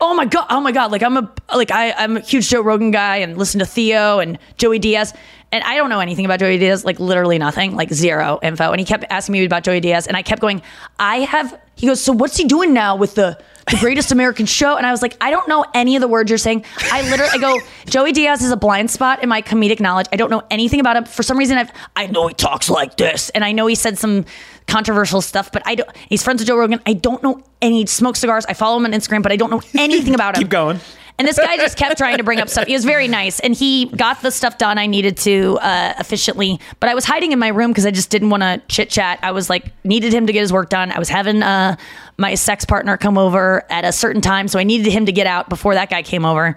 "Oh 0.00 0.14
my 0.14 0.24
god, 0.24 0.46
oh 0.50 0.60
my 0.60 0.72
god!" 0.72 0.92
Like 0.92 1.02
I'm 1.02 1.16
a 1.16 1.32
like 1.54 1.70
I 1.70 1.92
I'm 1.92 2.16
a 2.16 2.20
huge 2.20 2.48
Joe 2.48 2.60
Rogan 2.60 2.90
guy 2.90 3.16
and 3.16 3.36
listen 3.36 3.58
to 3.60 3.66
Theo 3.66 4.18
and 4.18 4.38
Joey 4.58 4.78
Diaz, 4.78 5.12
and 5.52 5.62
I 5.64 5.76
don't 5.76 5.90
know 5.90 6.00
anything 6.00 6.24
about 6.24 6.40
Joey 6.40 6.58
Diaz, 6.58 6.84
like 6.84 6.98
literally 7.00 7.38
nothing, 7.38 7.74
like 7.74 7.92
zero 7.92 8.38
info. 8.42 8.70
And 8.70 8.80
he 8.80 8.86
kept 8.86 9.04
asking 9.10 9.32
me 9.32 9.44
about 9.44 9.64
Joey 9.64 9.80
Diaz, 9.80 10.06
and 10.06 10.16
I 10.16 10.22
kept 10.22 10.40
going, 10.40 10.62
"I 10.98 11.20
have." 11.20 11.58
He 11.74 11.86
goes, 11.86 12.02
"So 12.02 12.12
what's 12.12 12.36
he 12.36 12.44
doing 12.44 12.72
now 12.72 12.96
with 12.96 13.14
the?" 13.14 13.38
The 13.70 13.78
greatest 13.80 14.12
American 14.12 14.46
show, 14.46 14.76
and 14.76 14.86
I 14.86 14.92
was 14.92 15.02
like, 15.02 15.16
I 15.20 15.32
don't 15.32 15.48
know 15.48 15.64
any 15.74 15.96
of 15.96 16.00
the 16.00 16.06
words 16.06 16.30
you're 16.30 16.38
saying. 16.38 16.64
I 16.92 17.02
literally, 17.10 17.32
I 17.32 17.38
go, 17.38 17.58
Joey 17.86 18.12
Diaz 18.12 18.40
is 18.40 18.52
a 18.52 18.56
blind 18.56 18.92
spot 18.92 19.24
in 19.24 19.28
my 19.28 19.42
comedic 19.42 19.80
knowledge. 19.80 20.06
I 20.12 20.16
don't 20.16 20.30
know 20.30 20.44
anything 20.52 20.78
about 20.78 20.96
him. 20.96 21.04
For 21.04 21.24
some 21.24 21.36
reason, 21.36 21.58
I've, 21.58 21.72
I 21.96 22.06
know 22.06 22.28
he 22.28 22.34
talks 22.34 22.70
like 22.70 22.96
this, 22.96 23.28
and 23.30 23.44
I 23.44 23.50
know 23.50 23.66
he 23.66 23.74
said 23.74 23.98
some 23.98 24.24
controversial 24.68 25.20
stuff, 25.20 25.50
but 25.50 25.62
I 25.66 25.74
don't. 25.74 25.90
He's 26.08 26.22
friends 26.22 26.40
with 26.40 26.46
Joe 26.46 26.56
Rogan. 26.56 26.80
I 26.86 26.92
don't 26.92 27.22
know 27.24 27.42
any. 27.60 27.80
He 27.80 27.86
smokes 27.86 28.20
cigars. 28.20 28.46
I 28.46 28.52
follow 28.52 28.76
him 28.76 28.84
on 28.84 28.92
Instagram, 28.92 29.22
but 29.22 29.32
I 29.32 29.36
don't 29.36 29.50
know 29.50 29.62
anything 29.76 30.14
about 30.14 30.36
him. 30.36 30.42
Keep 30.42 30.50
going. 30.50 30.78
And 31.18 31.26
this 31.26 31.38
guy 31.38 31.56
just 31.56 31.78
kept 31.78 31.96
trying 31.96 32.18
to 32.18 32.24
bring 32.24 32.40
up 32.40 32.48
stuff. 32.50 32.66
He 32.66 32.74
was 32.74 32.84
very 32.84 33.08
nice, 33.08 33.40
and 33.40 33.54
he 33.54 33.86
got 33.86 34.20
the 34.20 34.30
stuff 34.30 34.58
done 34.58 34.76
I 34.76 34.86
needed 34.86 35.16
to 35.18 35.58
uh, 35.62 35.94
efficiently. 35.98 36.60
But 36.78 36.90
I 36.90 36.94
was 36.94 37.06
hiding 37.06 37.32
in 37.32 37.38
my 37.38 37.48
room 37.48 37.70
because 37.70 37.86
I 37.86 37.90
just 37.90 38.10
didn't 38.10 38.28
want 38.28 38.42
to 38.42 38.60
chit 38.68 38.90
chat. 38.90 39.18
I 39.22 39.32
was 39.32 39.48
like 39.48 39.72
needed 39.84 40.12
him 40.12 40.26
to 40.26 40.32
get 40.32 40.40
his 40.40 40.52
work 40.52 40.68
done. 40.68 40.92
I 40.92 40.98
was 40.98 41.08
having 41.08 41.42
uh, 41.42 41.76
my 42.18 42.34
sex 42.34 42.66
partner 42.66 42.98
come 42.98 43.16
over 43.16 43.64
at 43.70 43.84
a 43.84 43.92
certain 43.92 44.20
time, 44.20 44.46
so 44.46 44.58
I 44.58 44.64
needed 44.64 44.92
him 44.92 45.06
to 45.06 45.12
get 45.12 45.26
out 45.26 45.48
before 45.48 45.74
that 45.74 45.88
guy 45.88 46.02
came 46.02 46.26
over. 46.26 46.54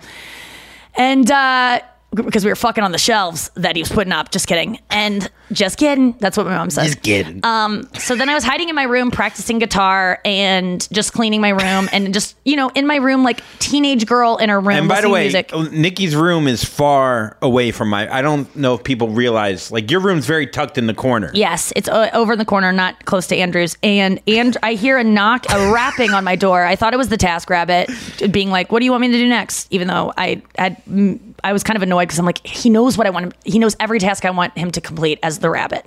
And 0.95 1.31
uh, 1.31 1.79
because 2.11 2.43
we 2.43 2.51
were 2.51 2.55
fucking 2.55 2.83
on 2.83 2.91
the 2.91 2.97
shelves 2.97 3.51
that 3.55 3.75
he 3.75 3.81
was 3.81 3.89
putting 3.89 4.13
up. 4.13 4.31
Just 4.31 4.47
kidding. 4.47 4.79
And 4.89 5.29
just 5.51 5.77
kidding. 5.77 6.15
That's 6.19 6.37
what 6.37 6.45
my 6.45 6.57
mom 6.57 6.69
says. 6.69 6.87
Just 6.87 7.01
kidding. 7.03 7.39
Um, 7.43 7.87
so 7.95 8.15
then 8.15 8.29
I 8.29 8.33
was 8.33 8.43
hiding 8.43 8.69
in 8.69 8.75
my 8.75 8.83
room 8.83 9.11
practicing 9.11 9.59
guitar 9.59 10.19
and 10.25 10.87
just 10.91 11.13
cleaning 11.13 11.41
my 11.41 11.49
room 11.49 11.89
and 11.91 12.13
just, 12.13 12.35
you 12.45 12.55
know, 12.55 12.69
in 12.69 12.87
my 12.87 12.97
room 12.97 13.23
like 13.23 13.41
teenage 13.59 14.05
girl 14.05 14.37
in 14.37 14.49
her 14.49 14.59
room 14.59 14.77
and 14.77 14.87
by 14.87 15.01
the 15.01 15.09
way, 15.09 15.23
music. 15.23 15.51
Nikki's 15.71 16.15
room 16.15 16.47
is 16.47 16.63
far 16.63 17.37
away 17.41 17.71
from 17.71 17.89
my. 17.89 18.11
I 18.13 18.21
don't 18.21 18.53
know 18.55 18.75
if 18.75 18.83
people 18.83 19.09
realize. 19.09 19.71
Like 19.71 19.91
your 19.91 19.99
room's 19.99 20.25
very 20.25 20.47
tucked 20.47 20.77
in 20.77 20.87
the 20.87 20.93
corner. 20.93 21.31
Yes, 21.33 21.71
it's 21.75 21.87
uh, 21.89 22.09
over 22.13 22.33
in 22.33 22.39
the 22.39 22.45
corner, 22.45 22.71
not 22.71 23.05
close 23.05 23.27
to 23.27 23.35
Andrew's. 23.35 23.77
And 23.83 24.19
and 24.27 24.57
I 24.63 24.73
hear 24.73 24.97
a 24.97 25.03
knock, 25.03 25.45
a 25.51 25.71
rapping 25.71 26.11
on 26.11 26.23
my 26.23 26.35
door. 26.35 26.63
I 26.63 26.75
thought 26.75 26.93
it 26.93 26.97
was 26.97 27.09
the 27.09 27.17
Task 27.17 27.49
Rabbit, 27.49 27.89
being 28.31 28.49
like, 28.49 28.71
"What 28.71 28.79
do 28.79 28.85
you 28.85 28.91
want 28.91 29.01
me 29.01 29.07
to 29.09 29.17
do 29.17 29.27
next?" 29.27 29.67
Even 29.71 29.87
though 29.87 30.13
I 30.17 30.41
had, 30.57 30.81
I 31.43 31.53
was 31.53 31.63
kind 31.63 31.77
of 31.77 31.83
annoyed 31.83 32.07
because 32.07 32.19
I'm 32.19 32.25
like, 32.25 32.45
he 32.45 32.69
knows 32.69 32.97
what 32.97 33.07
I 33.07 33.09
want 33.09 33.25
him. 33.27 33.33
He 33.45 33.59
knows 33.59 33.75
every 33.79 33.99
task 33.99 34.25
I 34.25 34.29
want 34.31 34.57
him 34.57 34.71
to 34.71 34.81
complete 34.81 35.19
as 35.23 35.39
the 35.39 35.49
rabbit. 35.49 35.85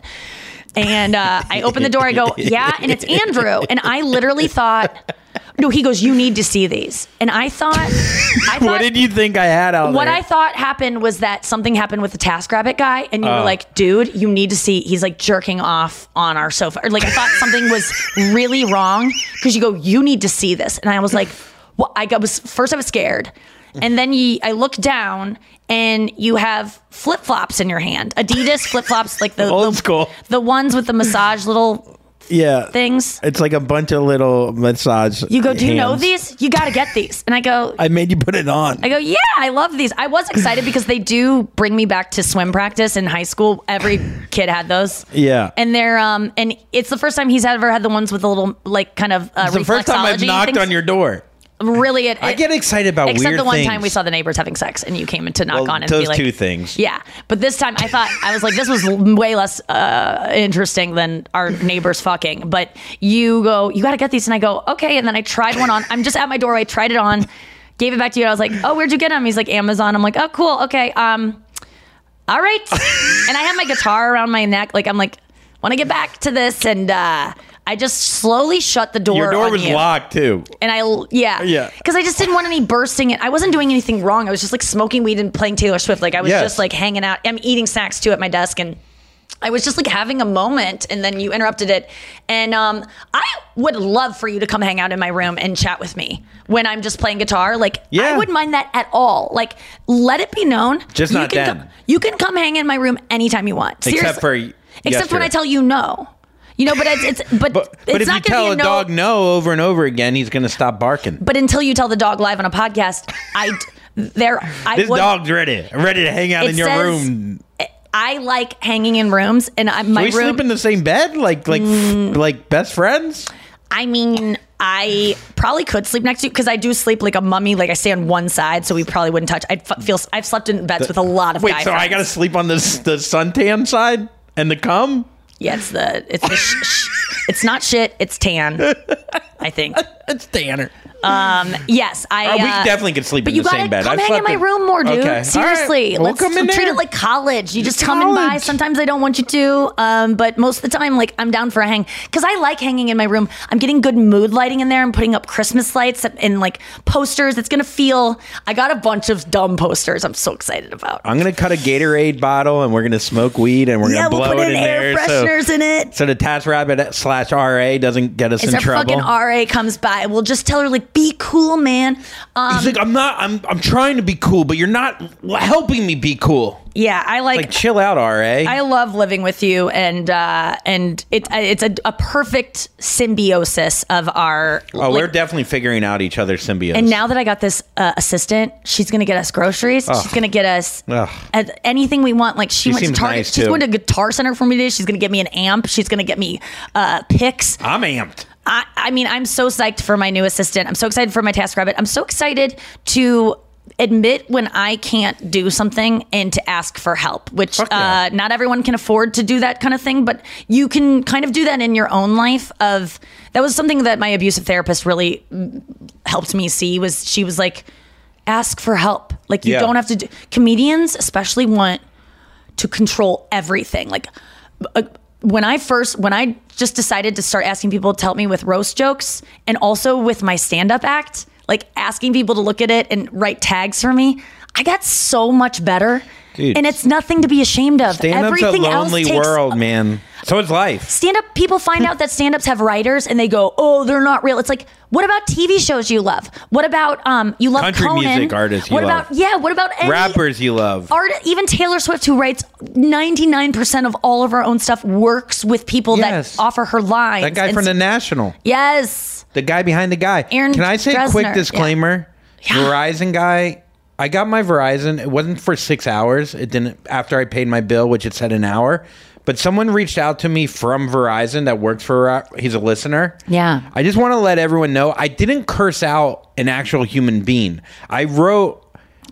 And 0.74 1.14
uh, 1.14 1.42
I 1.50 1.62
open 1.62 1.82
the 1.82 1.90
door. 1.90 2.02
I 2.06 2.12
go, 2.12 2.32
"Yeah," 2.38 2.72
and 2.80 2.90
it's 2.90 3.04
Andrew. 3.04 3.60
And 3.68 3.78
I 3.82 4.00
literally 4.00 4.48
thought, 4.48 5.12
"No." 5.58 5.68
He 5.68 5.82
goes, 5.82 6.02
"You 6.02 6.14
need 6.14 6.36
to 6.36 6.44
see 6.44 6.66
these." 6.66 7.08
And 7.20 7.30
I 7.30 7.50
thought, 7.50 7.76
I 7.76 7.88
thought 8.58 8.62
What 8.62 8.80
did 8.80 8.96
you 8.96 9.06
think 9.08 9.36
I 9.36 9.44
had 9.44 9.74
out 9.74 9.92
what 9.92 10.06
there? 10.06 10.14
I 10.14 10.22
thought 10.22 10.56
happened 10.56 11.02
was 11.02 11.18
that 11.18 11.44
something 11.44 11.74
happened 11.74 12.00
with 12.00 12.12
the 12.12 12.18
Task 12.18 12.50
Rabbit 12.52 12.78
guy, 12.78 13.06
and 13.12 13.22
you 13.22 13.28
Oh. 13.28 13.40
were 13.40 13.44
like, 13.44 13.74
"Dude, 13.74 14.14
you 14.14 14.32
need 14.32 14.48
to 14.48 14.56
see." 14.56 14.80
He's 14.80 15.02
like 15.02 15.18
jerking 15.18 15.60
off 15.60 16.08
on 16.16 16.38
our 16.38 16.50
sofa, 16.50 16.80
or 16.82 16.88
like 16.88 17.04
I 17.04 17.10
thought 17.10 17.28
something 17.32 17.68
was 17.70 17.92
really 18.16 18.64
wrong 18.64 19.12
because 19.34 19.54
you 19.54 19.60
go, 19.60 19.74
"You 19.74 20.02
need 20.02 20.22
to 20.22 20.28
see 20.30 20.54
this," 20.54 20.78
and 20.78 20.88
I 20.90 21.00
was 21.00 21.12
like, 21.12 21.28
well, 21.76 21.92
I 21.96 22.06
was 22.18 22.38
first 22.38 22.72
I 22.72 22.76
was 22.76 22.86
scared, 22.86 23.30
and 23.80 23.96
then 23.98 24.12
you, 24.12 24.38
I 24.42 24.52
look 24.52 24.74
down 24.76 25.38
and 25.68 26.10
you 26.18 26.36
have 26.36 26.80
flip 26.90 27.20
flops 27.20 27.60
in 27.60 27.68
your 27.70 27.78
hand, 27.80 28.14
Adidas 28.16 28.66
flip 28.68 28.84
flops, 28.84 29.20
like 29.20 29.34
the 29.36 29.48
Old 29.50 29.72
the, 29.74 29.76
school. 29.78 30.10
the 30.28 30.40
ones 30.40 30.74
with 30.74 30.86
the 30.86 30.92
massage 30.92 31.46
little 31.46 31.98
Yeah. 32.28 32.66
things. 32.70 33.20
It's 33.22 33.40
like 33.40 33.52
a 33.54 33.60
bunch 33.60 33.90
of 33.92 34.02
little 34.02 34.52
massage. 34.52 35.22
You 35.30 35.42
go, 35.42 35.54
do 35.54 35.66
you 35.66 35.74
know 35.74 35.96
these? 35.96 36.40
You 36.42 36.50
got 36.50 36.64
to 36.66 36.70
get 36.72 36.88
these. 36.94 37.24
And 37.26 37.34
I 37.34 37.40
go, 37.40 37.74
I 37.78 37.88
made 37.88 38.10
you 38.10 38.16
put 38.16 38.34
it 38.34 38.48
on. 38.48 38.84
I 38.84 38.88
go, 38.90 38.98
yeah, 38.98 39.16
I 39.36 39.48
love 39.48 39.76
these. 39.78 39.92
I 39.96 40.06
was 40.08 40.28
excited 40.30 40.64
because 40.64 40.84
they 40.86 40.98
do 40.98 41.44
bring 41.56 41.74
me 41.74 41.84
back 41.86 42.10
to 42.12 42.22
swim 42.22 42.52
practice 42.52 42.96
in 42.96 43.06
high 43.06 43.22
school. 43.24 43.64
Every 43.68 43.98
kid 44.30 44.48
had 44.48 44.68
those. 44.68 45.06
Yeah. 45.12 45.50
And 45.56 45.74
they're 45.74 45.98
um 45.98 46.32
and 46.36 46.54
it's 46.72 46.90
the 46.90 46.98
first 46.98 47.16
time 47.16 47.28
he's 47.28 47.44
ever 47.44 47.70
had 47.72 47.82
the 47.82 47.88
ones 47.88 48.12
with 48.12 48.20
the 48.22 48.28
little 48.28 48.56
like 48.64 48.94
kind 48.96 49.12
of 49.12 49.30
uh, 49.36 49.44
it's 49.46 49.54
the 49.54 49.64
first 49.64 49.86
time 49.86 50.04
I've 50.04 50.22
knocked 50.22 50.46
things. 50.52 50.58
on 50.58 50.70
your 50.70 50.82
door. 50.82 51.24
Really, 51.62 52.08
it, 52.08 52.22
I 52.22 52.32
get 52.34 52.50
excited 52.50 52.92
about 52.92 53.08
it. 53.08 53.16
except 53.16 53.36
the 53.36 53.44
one 53.44 53.56
things. 53.56 53.68
time 53.68 53.82
we 53.82 53.88
saw 53.88 54.02
the 54.02 54.10
neighbors 54.10 54.36
having 54.36 54.56
sex 54.56 54.82
and 54.82 54.96
you 54.96 55.06
came 55.06 55.26
in 55.26 55.32
to 55.34 55.44
knock 55.44 55.62
Well, 55.62 55.70
on 55.70 55.82
and 55.82 55.90
those 55.90 56.02
be 56.02 56.08
like, 56.08 56.16
two 56.16 56.32
things. 56.32 56.78
Yeah, 56.78 57.00
but 57.28 57.40
this 57.40 57.56
time 57.56 57.74
I 57.78 57.88
thought 57.88 58.10
I 58.22 58.32
was 58.34 58.42
like, 58.42 58.54
this 58.54 58.68
was 58.68 58.84
way 58.86 59.36
less 59.36 59.60
uh, 59.68 60.30
interesting 60.34 60.94
than 60.94 61.26
our 61.34 61.50
neighbors 61.50 62.00
fucking. 62.00 62.50
But 62.50 62.76
you 63.00 63.42
go, 63.44 63.70
you 63.70 63.82
got 63.82 63.92
to 63.92 63.96
get 63.96 64.10
these, 64.10 64.26
and 64.26 64.34
I 64.34 64.38
go, 64.38 64.62
okay. 64.68 64.98
And 64.98 65.06
then 65.06 65.16
I 65.16 65.22
tried 65.22 65.56
one 65.56 65.70
on. 65.70 65.84
I'm 65.90 66.02
just 66.02 66.16
at 66.16 66.28
my 66.28 66.36
doorway, 66.36 66.64
tried 66.64 66.90
it 66.90 66.96
on, 66.96 67.26
gave 67.78 67.92
it 67.92 67.98
back 67.98 68.12
to 68.12 68.20
you. 68.20 68.24
And 68.24 68.30
I 68.30 68.32
was 68.32 68.40
like, 68.40 68.52
oh, 68.64 68.74
where'd 68.74 68.92
you 68.92 68.98
get 68.98 69.10
them? 69.10 69.24
He's 69.24 69.36
like, 69.36 69.48
Amazon. 69.48 69.94
I'm 69.94 70.02
like, 70.02 70.16
oh, 70.16 70.28
cool, 70.28 70.60
okay. 70.62 70.92
Um, 70.92 71.42
all 72.28 72.40
right. 72.40 72.60
and 73.28 73.36
I 73.36 73.42
have 73.42 73.56
my 73.56 73.64
guitar 73.64 74.12
around 74.14 74.30
my 74.30 74.44
neck, 74.44 74.74
like 74.74 74.86
I'm 74.86 74.96
like, 74.96 75.16
want 75.62 75.72
to 75.72 75.76
get 75.76 75.88
back 75.88 76.18
to 76.18 76.30
this, 76.30 76.64
and 76.66 76.90
uh, 76.90 77.34
I 77.66 77.76
just 77.76 77.98
slowly 77.98 78.58
shut 78.60 78.92
the 78.92 78.98
door. 78.98 79.16
Your 79.16 79.30
door 79.30 79.50
was 79.50 79.64
you. 79.64 79.74
locked 79.74 80.12
too. 80.12 80.42
And 80.60 80.70
I, 80.72 80.82
yeah, 81.10 81.42
Yeah. 81.42 81.70
because 81.78 81.94
I 81.94 82.02
just 82.02 82.18
didn't 82.18 82.34
want 82.34 82.46
any 82.46 82.60
bursting 82.60 83.10
it. 83.10 83.20
I 83.20 83.28
wasn't 83.28 83.52
doing 83.52 83.70
anything 83.70 84.02
wrong. 84.02 84.26
I 84.26 84.32
was 84.32 84.40
just 84.40 84.52
like 84.52 84.62
smoking 84.62 85.04
weed 85.04 85.20
and 85.20 85.32
playing 85.32 85.56
Taylor 85.56 85.78
Swift. 85.78 86.02
Like 86.02 86.14
I 86.16 86.22
was 86.22 86.30
Yes. 86.30 86.42
just 86.42 86.58
like 86.58 86.72
hanging 86.72 87.04
out. 87.04 87.20
I'm 87.24 87.38
eating 87.42 87.66
snacks 87.66 88.00
too 88.00 88.10
at 88.10 88.18
my 88.18 88.26
desk, 88.28 88.58
and 88.58 88.76
I 89.40 89.50
was 89.50 89.62
just 89.64 89.76
like 89.76 89.86
having 89.86 90.20
a 90.20 90.24
moment. 90.24 90.86
And 90.90 91.04
then 91.04 91.20
you 91.20 91.32
interrupted 91.32 91.70
it. 91.70 91.88
And 92.28 92.52
um, 92.52 92.84
I 93.14 93.24
would 93.54 93.76
love 93.76 94.16
for 94.16 94.26
you 94.26 94.40
to 94.40 94.46
come 94.46 94.60
hang 94.60 94.80
out 94.80 94.90
in 94.90 94.98
my 94.98 95.08
room 95.08 95.38
and 95.40 95.56
chat 95.56 95.78
with 95.78 95.96
me 95.96 96.24
when 96.48 96.66
I'm 96.66 96.82
just 96.82 96.98
playing 96.98 97.18
guitar. 97.18 97.56
Like 97.56 97.78
I 97.96 98.16
wouldn't 98.18 98.34
mind 98.34 98.54
that 98.54 98.70
at 98.74 98.88
all. 98.92 99.30
Like 99.32 99.54
let 99.86 100.18
it 100.18 100.32
be 100.32 100.44
known. 100.44 100.80
Just 100.94 101.12
you 101.12 101.18
not 101.20 101.30
can 101.30 101.46
then. 101.46 101.58
Come, 101.60 101.68
you 101.86 102.00
can 102.00 102.18
come 102.18 102.36
hang 102.36 102.56
in 102.56 102.66
my 102.66 102.74
room 102.74 102.98
anytime 103.08 103.46
you 103.46 103.54
want. 103.54 103.86
Except 103.86 104.20
for 104.20 104.34
Seriously. 104.34 104.54
except 104.84 105.12
when. 105.12 105.22
I 105.22 105.28
tell 105.28 105.44
you 105.44 105.62
no. 105.62 106.08
You 106.62 106.68
know, 106.68 106.76
but 106.76 106.86
it's, 106.86 107.20
it's 107.20 107.30
but, 107.32 107.52
But, 107.52 107.72
it's 107.72 107.92
but 107.92 108.02
if 108.02 108.08
you 108.08 108.20
tell 108.20 108.52
a 108.52 108.56
no, 108.56 108.62
dog 108.62 108.88
no 108.88 109.32
over 109.32 109.50
and 109.50 109.60
over 109.60 109.84
again, 109.84 110.14
he's 110.14 110.30
going 110.30 110.44
to 110.44 110.48
stop 110.48 110.78
barking. 110.78 111.18
but 111.20 111.36
until 111.36 111.60
you 111.60 111.74
tell 111.74 111.88
the 111.88 111.96
dog 111.96 112.20
live 112.20 112.38
on 112.38 112.44
a 112.44 112.50
podcast, 112.50 113.12
I 113.34 113.50
there 113.96 114.38
I 114.64 114.76
this 114.76 114.88
would, 114.88 114.98
dog's 114.98 115.28
ready, 115.28 115.68
ready 115.74 116.04
to 116.04 116.12
hang 116.12 116.32
out 116.32 116.46
in 116.46 116.56
your 116.56 116.68
says- 116.68 117.08
room. 117.08 117.40
I 117.92 118.18
like 118.18 118.62
hanging 118.62 118.94
in 118.94 119.10
rooms, 119.10 119.50
and 119.56 119.68
I, 119.68 119.82
my 119.82 120.04
we 120.04 120.12
room. 120.12 120.28
sleep 120.28 120.40
in 120.40 120.48
the 120.48 120.56
same 120.56 120.84
bed, 120.84 121.16
like 121.16 121.48
like 121.48 121.62
mm. 121.62 122.16
like 122.16 122.48
best 122.48 122.74
friends. 122.74 123.28
I 123.72 123.84
mean, 123.84 124.38
I 124.60 125.16
probably 125.34 125.64
could 125.64 125.86
sleep 125.86 126.04
next 126.04 126.20
to 126.20 126.28
you 126.28 126.30
because 126.30 126.46
I 126.46 126.56
do 126.56 126.72
sleep 126.74 127.02
like 127.02 127.16
a 127.16 127.20
mummy. 127.20 127.54
Like 127.56 127.70
I 127.70 127.74
stay 127.74 127.90
on 127.90 128.06
one 128.06 128.28
side, 128.28 128.64
so 128.64 128.74
we 128.74 128.84
probably 128.84 129.10
wouldn't 129.10 129.28
touch. 129.28 129.44
I 129.50 129.56
feel 129.56 129.98
I've 130.12 130.24
slept 130.24 130.48
in 130.48 130.66
beds 130.66 130.86
with 130.86 130.96
a 130.96 131.02
lot 131.02 131.34
of 131.34 131.42
Wait, 131.42 131.54
so 131.64 131.72
I 131.72 131.88
got 131.88 131.98
to 131.98 132.04
sleep 132.04 132.36
on 132.36 132.46
the 132.46 132.54
the 132.84 132.96
suntan 132.96 133.66
side 133.66 134.08
and 134.36 134.50
the 134.50 134.56
cum? 134.56 135.04
Yeah, 135.42 135.56
it's 135.56 135.70
the 135.70 136.04
it's 136.08 136.28
the 136.28 136.36
sh- 136.36 136.62
sh- 136.62 136.88
it's 137.28 137.42
not 137.44 137.62
shit. 137.62 137.94
It's 137.98 138.16
tan. 138.18 138.58
I 139.42 139.50
think. 139.50 139.76
It's 140.08 140.26
Tanner. 140.26 140.68
Yes, 141.68 142.06
I. 142.10 142.26
Oh, 142.32 142.36
we 142.36 142.42
uh, 142.42 142.64
definitely 142.64 142.92
could 142.92 143.06
sleep 143.06 143.24
But 143.24 143.30
in 143.30 143.36
you 143.36 143.42
the 143.42 143.50
gotta 143.50 143.62
same 143.62 143.70
bed. 143.70 143.84
come 143.84 143.92
I've 143.92 144.00
hang 144.00 144.18
in 144.18 144.24
my 144.24 144.32
room 144.34 144.66
more, 144.66 144.82
dude. 144.82 144.98
Okay. 144.98 145.08
All 145.08 145.14
right. 145.14 145.24
Seriously, 145.26 145.92
We'll 145.92 146.02
let's 146.02 146.20
come 146.20 146.36
in 146.36 146.46
treat 146.48 146.56
there. 146.64 146.72
it 146.72 146.76
like 146.76 146.90
college. 146.90 147.54
You 147.54 147.62
just 147.62 147.78
It's 147.78 147.86
come 147.86 148.02
and 148.02 148.14
by. 148.14 148.38
Sometimes 148.38 148.78
I 148.80 148.84
don't 148.84 149.00
want 149.00 149.18
you 149.18 149.24
to, 149.24 149.72
um, 149.78 150.14
but 150.16 150.38
most 150.38 150.56
of 150.56 150.62
the 150.70 150.76
time, 150.76 150.96
like 150.96 151.14
I'm 151.18 151.30
down 151.30 151.50
for 151.50 151.62
a 151.62 151.68
hang 151.68 151.86
because 152.04 152.24
I 152.24 152.36
like 152.40 152.58
hanging 152.60 152.88
in 152.88 152.96
my 152.96 153.04
room. 153.04 153.28
I'm 153.50 153.58
getting 153.58 153.80
good 153.80 153.96
mood 153.96 154.32
lighting 154.32 154.58
in 154.60 154.68
there. 154.68 154.82
I'm 154.82 154.92
putting 154.92 155.14
up 155.14 155.26
Christmas 155.26 155.74
lights 155.76 156.04
and 156.04 156.40
like 156.40 156.58
posters. 156.84 157.38
It's 157.38 157.48
gonna 157.48 157.62
feel. 157.64 158.20
I 158.48 158.54
got 158.54 158.70
a 158.72 158.76
bunch 158.76 159.08
of 159.08 159.30
dumb 159.30 159.56
posters. 159.56 160.04
I'm 160.04 160.14
so 160.14 160.32
excited 160.32 160.72
about. 160.72 161.00
I'm 161.04 161.16
gonna 161.16 161.32
cut 161.32 161.52
a 161.52 161.56
Gatorade 161.56 162.20
bottle 162.20 162.64
and 162.64 162.72
we're 162.72 162.82
gonna 162.82 162.98
smoke 163.00 163.38
weed 163.38 163.68
and 163.68 163.80
we're 163.80 163.90
yeah, 163.92 164.08
gonna 164.08 164.16
we'll 164.16 164.26
blow 164.26 164.36
put 164.36 164.48
it 164.48 164.50
in 164.50 164.56
in 164.56 164.62
air 164.64 164.94
there. 164.96 165.06
so, 165.08 165.24
fresheners 165.26 165.54
in 165.54 165.62
it. 165.62 165.94
so 165.94 166.06
the 166.06 166.14
Task 166.16 166.46
Rabbit 166.46 166.92
slash 166.94 167.30
RA 167.32 167.78
doesn't 167.78 168.16
get 168.16 168.32
us 168.32 168.42
As 168.42 168.48
in 168.50 168.54
our 168.56 168.60
trouble. 168.60 168.94
fucking 169.00 169.04
RA 169.04 169.31
comes 169.48 169.76
by, 169.78 170.06
we'll 170.06 170.22
just 170.22 170.46
tell 170.46 170.60
her 170.60 170.68
like, 170.68 170.92
"Be 170.92 171.14
cool, 171.18 171.56
man." 171.56 171.96
Um, 172.36 172.54
He's 172.56 172.66
like, 172.66 172.78
I'm 172.78 172.92
not. 172.92 173.16
I'm. 173.18 173.40
I'm 173.48 173.60
trying 173.60 173.96
to 173.96 174.02
be 174.02 174.14
cool, 174.14 174.44
but 174.44 174.56
you're 174.56 174.68
not 174.68 175.00
helping 175.38 175.86
me 175.86 175.94
be 175.94 176.16
cool. 176.16 176.60
yeah, 176.74 177.02
I 177.06 177.20
like. 177.20 177.36
Like, 177.36 177.50
chill 177.50 177.78
out, 177.78 177.96
RA. 177.96 178.50
I 178.50 178.60
love 178.60 178.94
living 178.94 179.22
with 179.22 179.42
you, 179.42 179.68
and 179.68 180.08
uh, 180.08 180.56
and 180.64 181.04
it, 181.10 181.26
it's 181.30 181.62
a, 181.62 181.74
a 181.84 181.92
perfect 181.92 182.68
symbiosis 182.78 183.82
of 183.90 184.08
our. 184.14 184.62
oh, 184.74 184.78
like- 184.78 184.92
we're 184.92 185.08
definitely 185.08 185.44
figuring 185.44 185.84
out 185.84 186.00
each 186.02 186.18
other's 186.18 186.42
symbiosis. 186.42 186.78
and 186.78 186.88
now 186.90 187.06
that 187.06 187.16
I 187.16 187.24
got 187.24 187.40
this 187.40 187.62
uh, 187.76 187.92
assistant, 187.96 188.52
she's 188.64 188.90
gonna 188.90 189.04
get 189.04 189.16
us 189.16 189.30
groceries. 189.30 189.86
She's 189.86 190.12
gonna 190.12 190.28
get 190.28 190.44
us 190.44 190.82
Ugh. 190.88 191.08
uh, 191.34 191.44
anything 191.64 192.02
we 192.02 192.12
want. 192.12 192.36
Like 192.36 192.50
she, 192.50 192.70
She 192.70 192.74
went 192.74 192.86
to 192.86 192.92
Target. 192.92 193.16
nice, 193.18 193.34
she's 193.34 193.46
going 193.46 193.60
to 193.60 193.66
Guitar 193.68 194.12
Center 194.12 194.34
for 194.34 194.46
me 194.46 194.56
today. 194.56 194.70
She's 194.70 194.86
gonna 194.86 194.98
get 194.98 195.10
me 195.10 195.20
an 195.20 195.26
amp. 195.28 195.66
She's 195.68 195.88
gonna 195.88 196.04
get 196.04 196.18
me 196.18 196.40
uh, 196.74 197.02
picks. 197.08 197.58
I'm 197.60 197.82
amped. 197.82 198.26
I, 198.46 198.64
I 198.76 198.90
mean, 198.90 199.06
I'm 199.06 199.24
so 199.24 199.48
psyched 199.48 199.82
for 199.82 199.96
my 199.96 200.10
new 200.10 200.24
assistant. 200.24 200.68
I'm 200.68 200.74
so 200.74 200.86
excited 200.86 201.12
for 201.12 201.22
my 201.22 201.32
task 201.32 201.56
rabbit. 201.56 201.76
I'm 201.78 201.86
so 201.86 202.02
excited 202.02 202.58
to 202.86 203.36
admit 203.78 204.28
when 204.28 204.48
I 204.48 204.76
can't 204.76 205.30
do 205.30 205.48
something 205.48 206.04
and 206.12 206.32
to 206.32 206.50
ask 206.50 206.78
for 206.78 206.94
help, 206.94 207.32
which 207.32 207.58
yeah. 207.58 208.08
uh, 208.10 208.14
not 208.14 208.32
everyone 208.32 208.62
can 208.62 208.74
afford 208.74 209.14
to 209.14 209.22
do 209.22 209.40
that 209.40 209.60
kind 209.60 209.72
of 209.72 209.80
thing, 209.80 210.04
but 210.04 210.20
you 210.48 210.68
can 210.68 211.04
kind 211.04 211.24
of 211.24 211.32
do 211.32 211.44
that 211.44 211.60
in 211.60 211.74
your 211.74 211.90
own 211.92 212.16
life. 212.16 212.50
Of 212.60 212.98
that 213.32 213.40
was 213.40 213.54
something 213.54 213.84
that 213.84 213.98
my 213.98 214.08
abusive 214.08 214.44
therapist 214.44 214.84
really 214.84 215.24
helped 216.06 216.34
me 216.34 216.48
see 216.48 216.78
was 216.78 217.08
she 217.08 217.22
was 217.24 217.38
like, 217.38 217.64
ask 218.26 218.60
for 218.60 218.76
help. 218.76 219.14
Like 219.28 219.44
you 219.44 219.54
Yeah. 219.54 219.60
don't 219.60 219.76
have 219.76 219.86
to 219.88 219.96
do. 219.96 220.08
Comedians 220.30 220.96
especially 220.96 221.46
want 221.46 221.80
to 222.56 222.68
control 222.68 223.28
everything. 223.32 223.88
Like 223.88 224.06
when 225.22 225.44
I 225.44 225.58
first, 225.58 225.98
when 225.98 226.12
I 226.12 226.36
just 226.56 226.76
decided 226.76 227.16
to 227.16 227.22
start 227.22 227.44
asking 227.44 227.70
people 227.70 227.94
to 227.94 228.04
help 228.04 228.16
me 228.16 228.26
with 228.26 228.44
roast 228.44 228.76
jokes 228.76 229.22
and 229.46 229.56
also 229.58 229.96
with 229.96 230.22
my 230.22 230.36
stand 230.36 230.70
up 230.70 230.84
act, 230.84 231.26
like 231.48 231.64
asking 231.76 232.12
people 232.12 232.34
to 232.34 232.40
look 232.40 232.60
at 232.60 232.70
it 232.70 232.86
and 232.90 233.08
write 233.12 233.40
tags 233.40 233.80
for 233.80 233.92
me, 233.92 234.22
I 234.54 234.62
got 234.62 234.84
so 234.84 235.32
much 235.32 235.64
better. 235.64 236.02
Dude. 236.34 236.56
and 236.56 236.66
it's 236.66 236.86
nothing 236.86 237.20
to 237.20 237.28
be 237.28 237.42
ashamed 237.42 237.82
of. 237.82 237.96
Stand 237.96 238.24
up's 238.24 238.40
a 238.42 238.52
lonely 238.52 239.04
takes 239.04 239.26
world, 239.26 239.54
man. 239.58 240.00
So 240.24 240.38
is 240.38 240.50
life. 240.50 240.88
stand 240.88 241.16
up 241.18 241.26
people 241.34 241.58
find 241.58 241.84
out 241.84 241.98
that 241.98 242.10
stand 242.10 242.34
ups 242.34 242.46
have 242.46 242.62
writers 242.62 243.06
and 243.06 243.20
they 243.20 243.28
go, 243.28 243.52
oh, 243.58 243.84
they're 243.84 244.02
not 244.02 244.24
real. 244.24 244.38
It's 244.38 244.48
like, 244.48 244.66
what 244.92 245.04
about 245.04 245.26
TV 245.26 245.58
shows 245.58 245.90
you 245.90 246.00
love? 246.02 246.28
What 246.50 246.64
about 246.64 247.04
um 247.06 247.34
you 247.38 247.50
love 247.50 247.62
Country 247.62 247.86
Conan? 247.86 248.04
music 248.04 248.32
artists 248.32 248.70
you 248.70 248.74
what 248.74 248.84
love. 248.84 249.06
about 249.06 249.16
yeah? 249.16 249.36
What 249.36 249.50
about 249.52 249.70
any 249.80 249.90
Rappers 249.90 250.40
you 250.40 250.54
love. 250.54 250.92
art? 250.92 251.10
Even 251.24 251.46
Taylor 251.46 251.80
Swift, 251.80 252.04
who 252.04 252.18
writes 252.20 252.44
ninety 252.74 253.26
nine 253.26 253.52
percent 253.52 253.86
of 253.86 253.94
all 254.02 254.22
of 254.22 254.30
her 254.30 254.42
own 254.44 254.58
stuff, 254.58 254.84
works 254.84 255.44
with 255.44 255.66
people 255.66 255.96
Yes. 255.98 256.36
that 256.36 256.42
offer 256.42 256.64
her 256.66 256.80
lines. 256.80 257.24
That 257.24 257.34
guy 257.34 257.46
And 257.46 257.54
from 257.54 257.64
the 257.64 257.74
National. 257.74 258.34
yes, 258.44 259.24
The 259.32 259.42
guy 259.42 259.62
behind 259.62 259.90
the 259.90 259.96
guy. 259.96 260.24
Aaron 260.30 260.52
Can 260.52 260.62
I 260.62 260.76
say 260.76 260.92
a 260.92 260.96
Dessner, 260.98 261.10
quick 261.10 261.24
yeah. 261.24 261.34
disclaimer? 261.34 262.08
Yeah. 262.42 262.54
Verizon 262.56 263.12
guy. 263.12 263.62
I 263.98 264.08
got 264.08 264.26
my 264.28 264.42
Verizon. 264.42 264.98
It 265.00 265.10
wasn't 265.10 265.40
for 265.40 265.54
six 265.56 265.86
hours. 265.86 266.34
It 266.34 266.50
didn't 266.50 266.78
after 266.90 267.18
I 267.18 267.24
paid 267.24 267.48
my 267.48 267.60
bill, 267.60 267.88
which 267.88 268.04
it 268.04 268.12
said 268.14 268.32
an 268.32 268.44
hour. 268.44 268.84
But 269.24 269.38
someone 269.38 269.70
reached 269.70 269.98
out 269.98 270.18
to 270.20 270.28
me 270.28 270.46
from 270.46 270.88
Verizon 270.88 271.44
that 271.44 271.58
works 271.58 271.84
for. 271.84 272.10
Uh, 272.10 272.24
he's 272.38 272.54
a 272.54 272.58
listener. 272.58 273.16
Yeah. 273.28 273.62
I 273.74 273.82
just 273.82 273.96
want 273.96 274.12
to 274.12 274.16
let 274.18 274.38
everyone 274.38 274.72
know 274.72 274.94
I 274.96 275.08
didn't 275.08 275.46
curse 275.46 275.82
out 275.82 276.30
an 276.36 276.48
actual 276.48 276.82
human 276.82 277.22
being. 277.22 277.60
I 277.88 278.04
wrote 278.04 278.58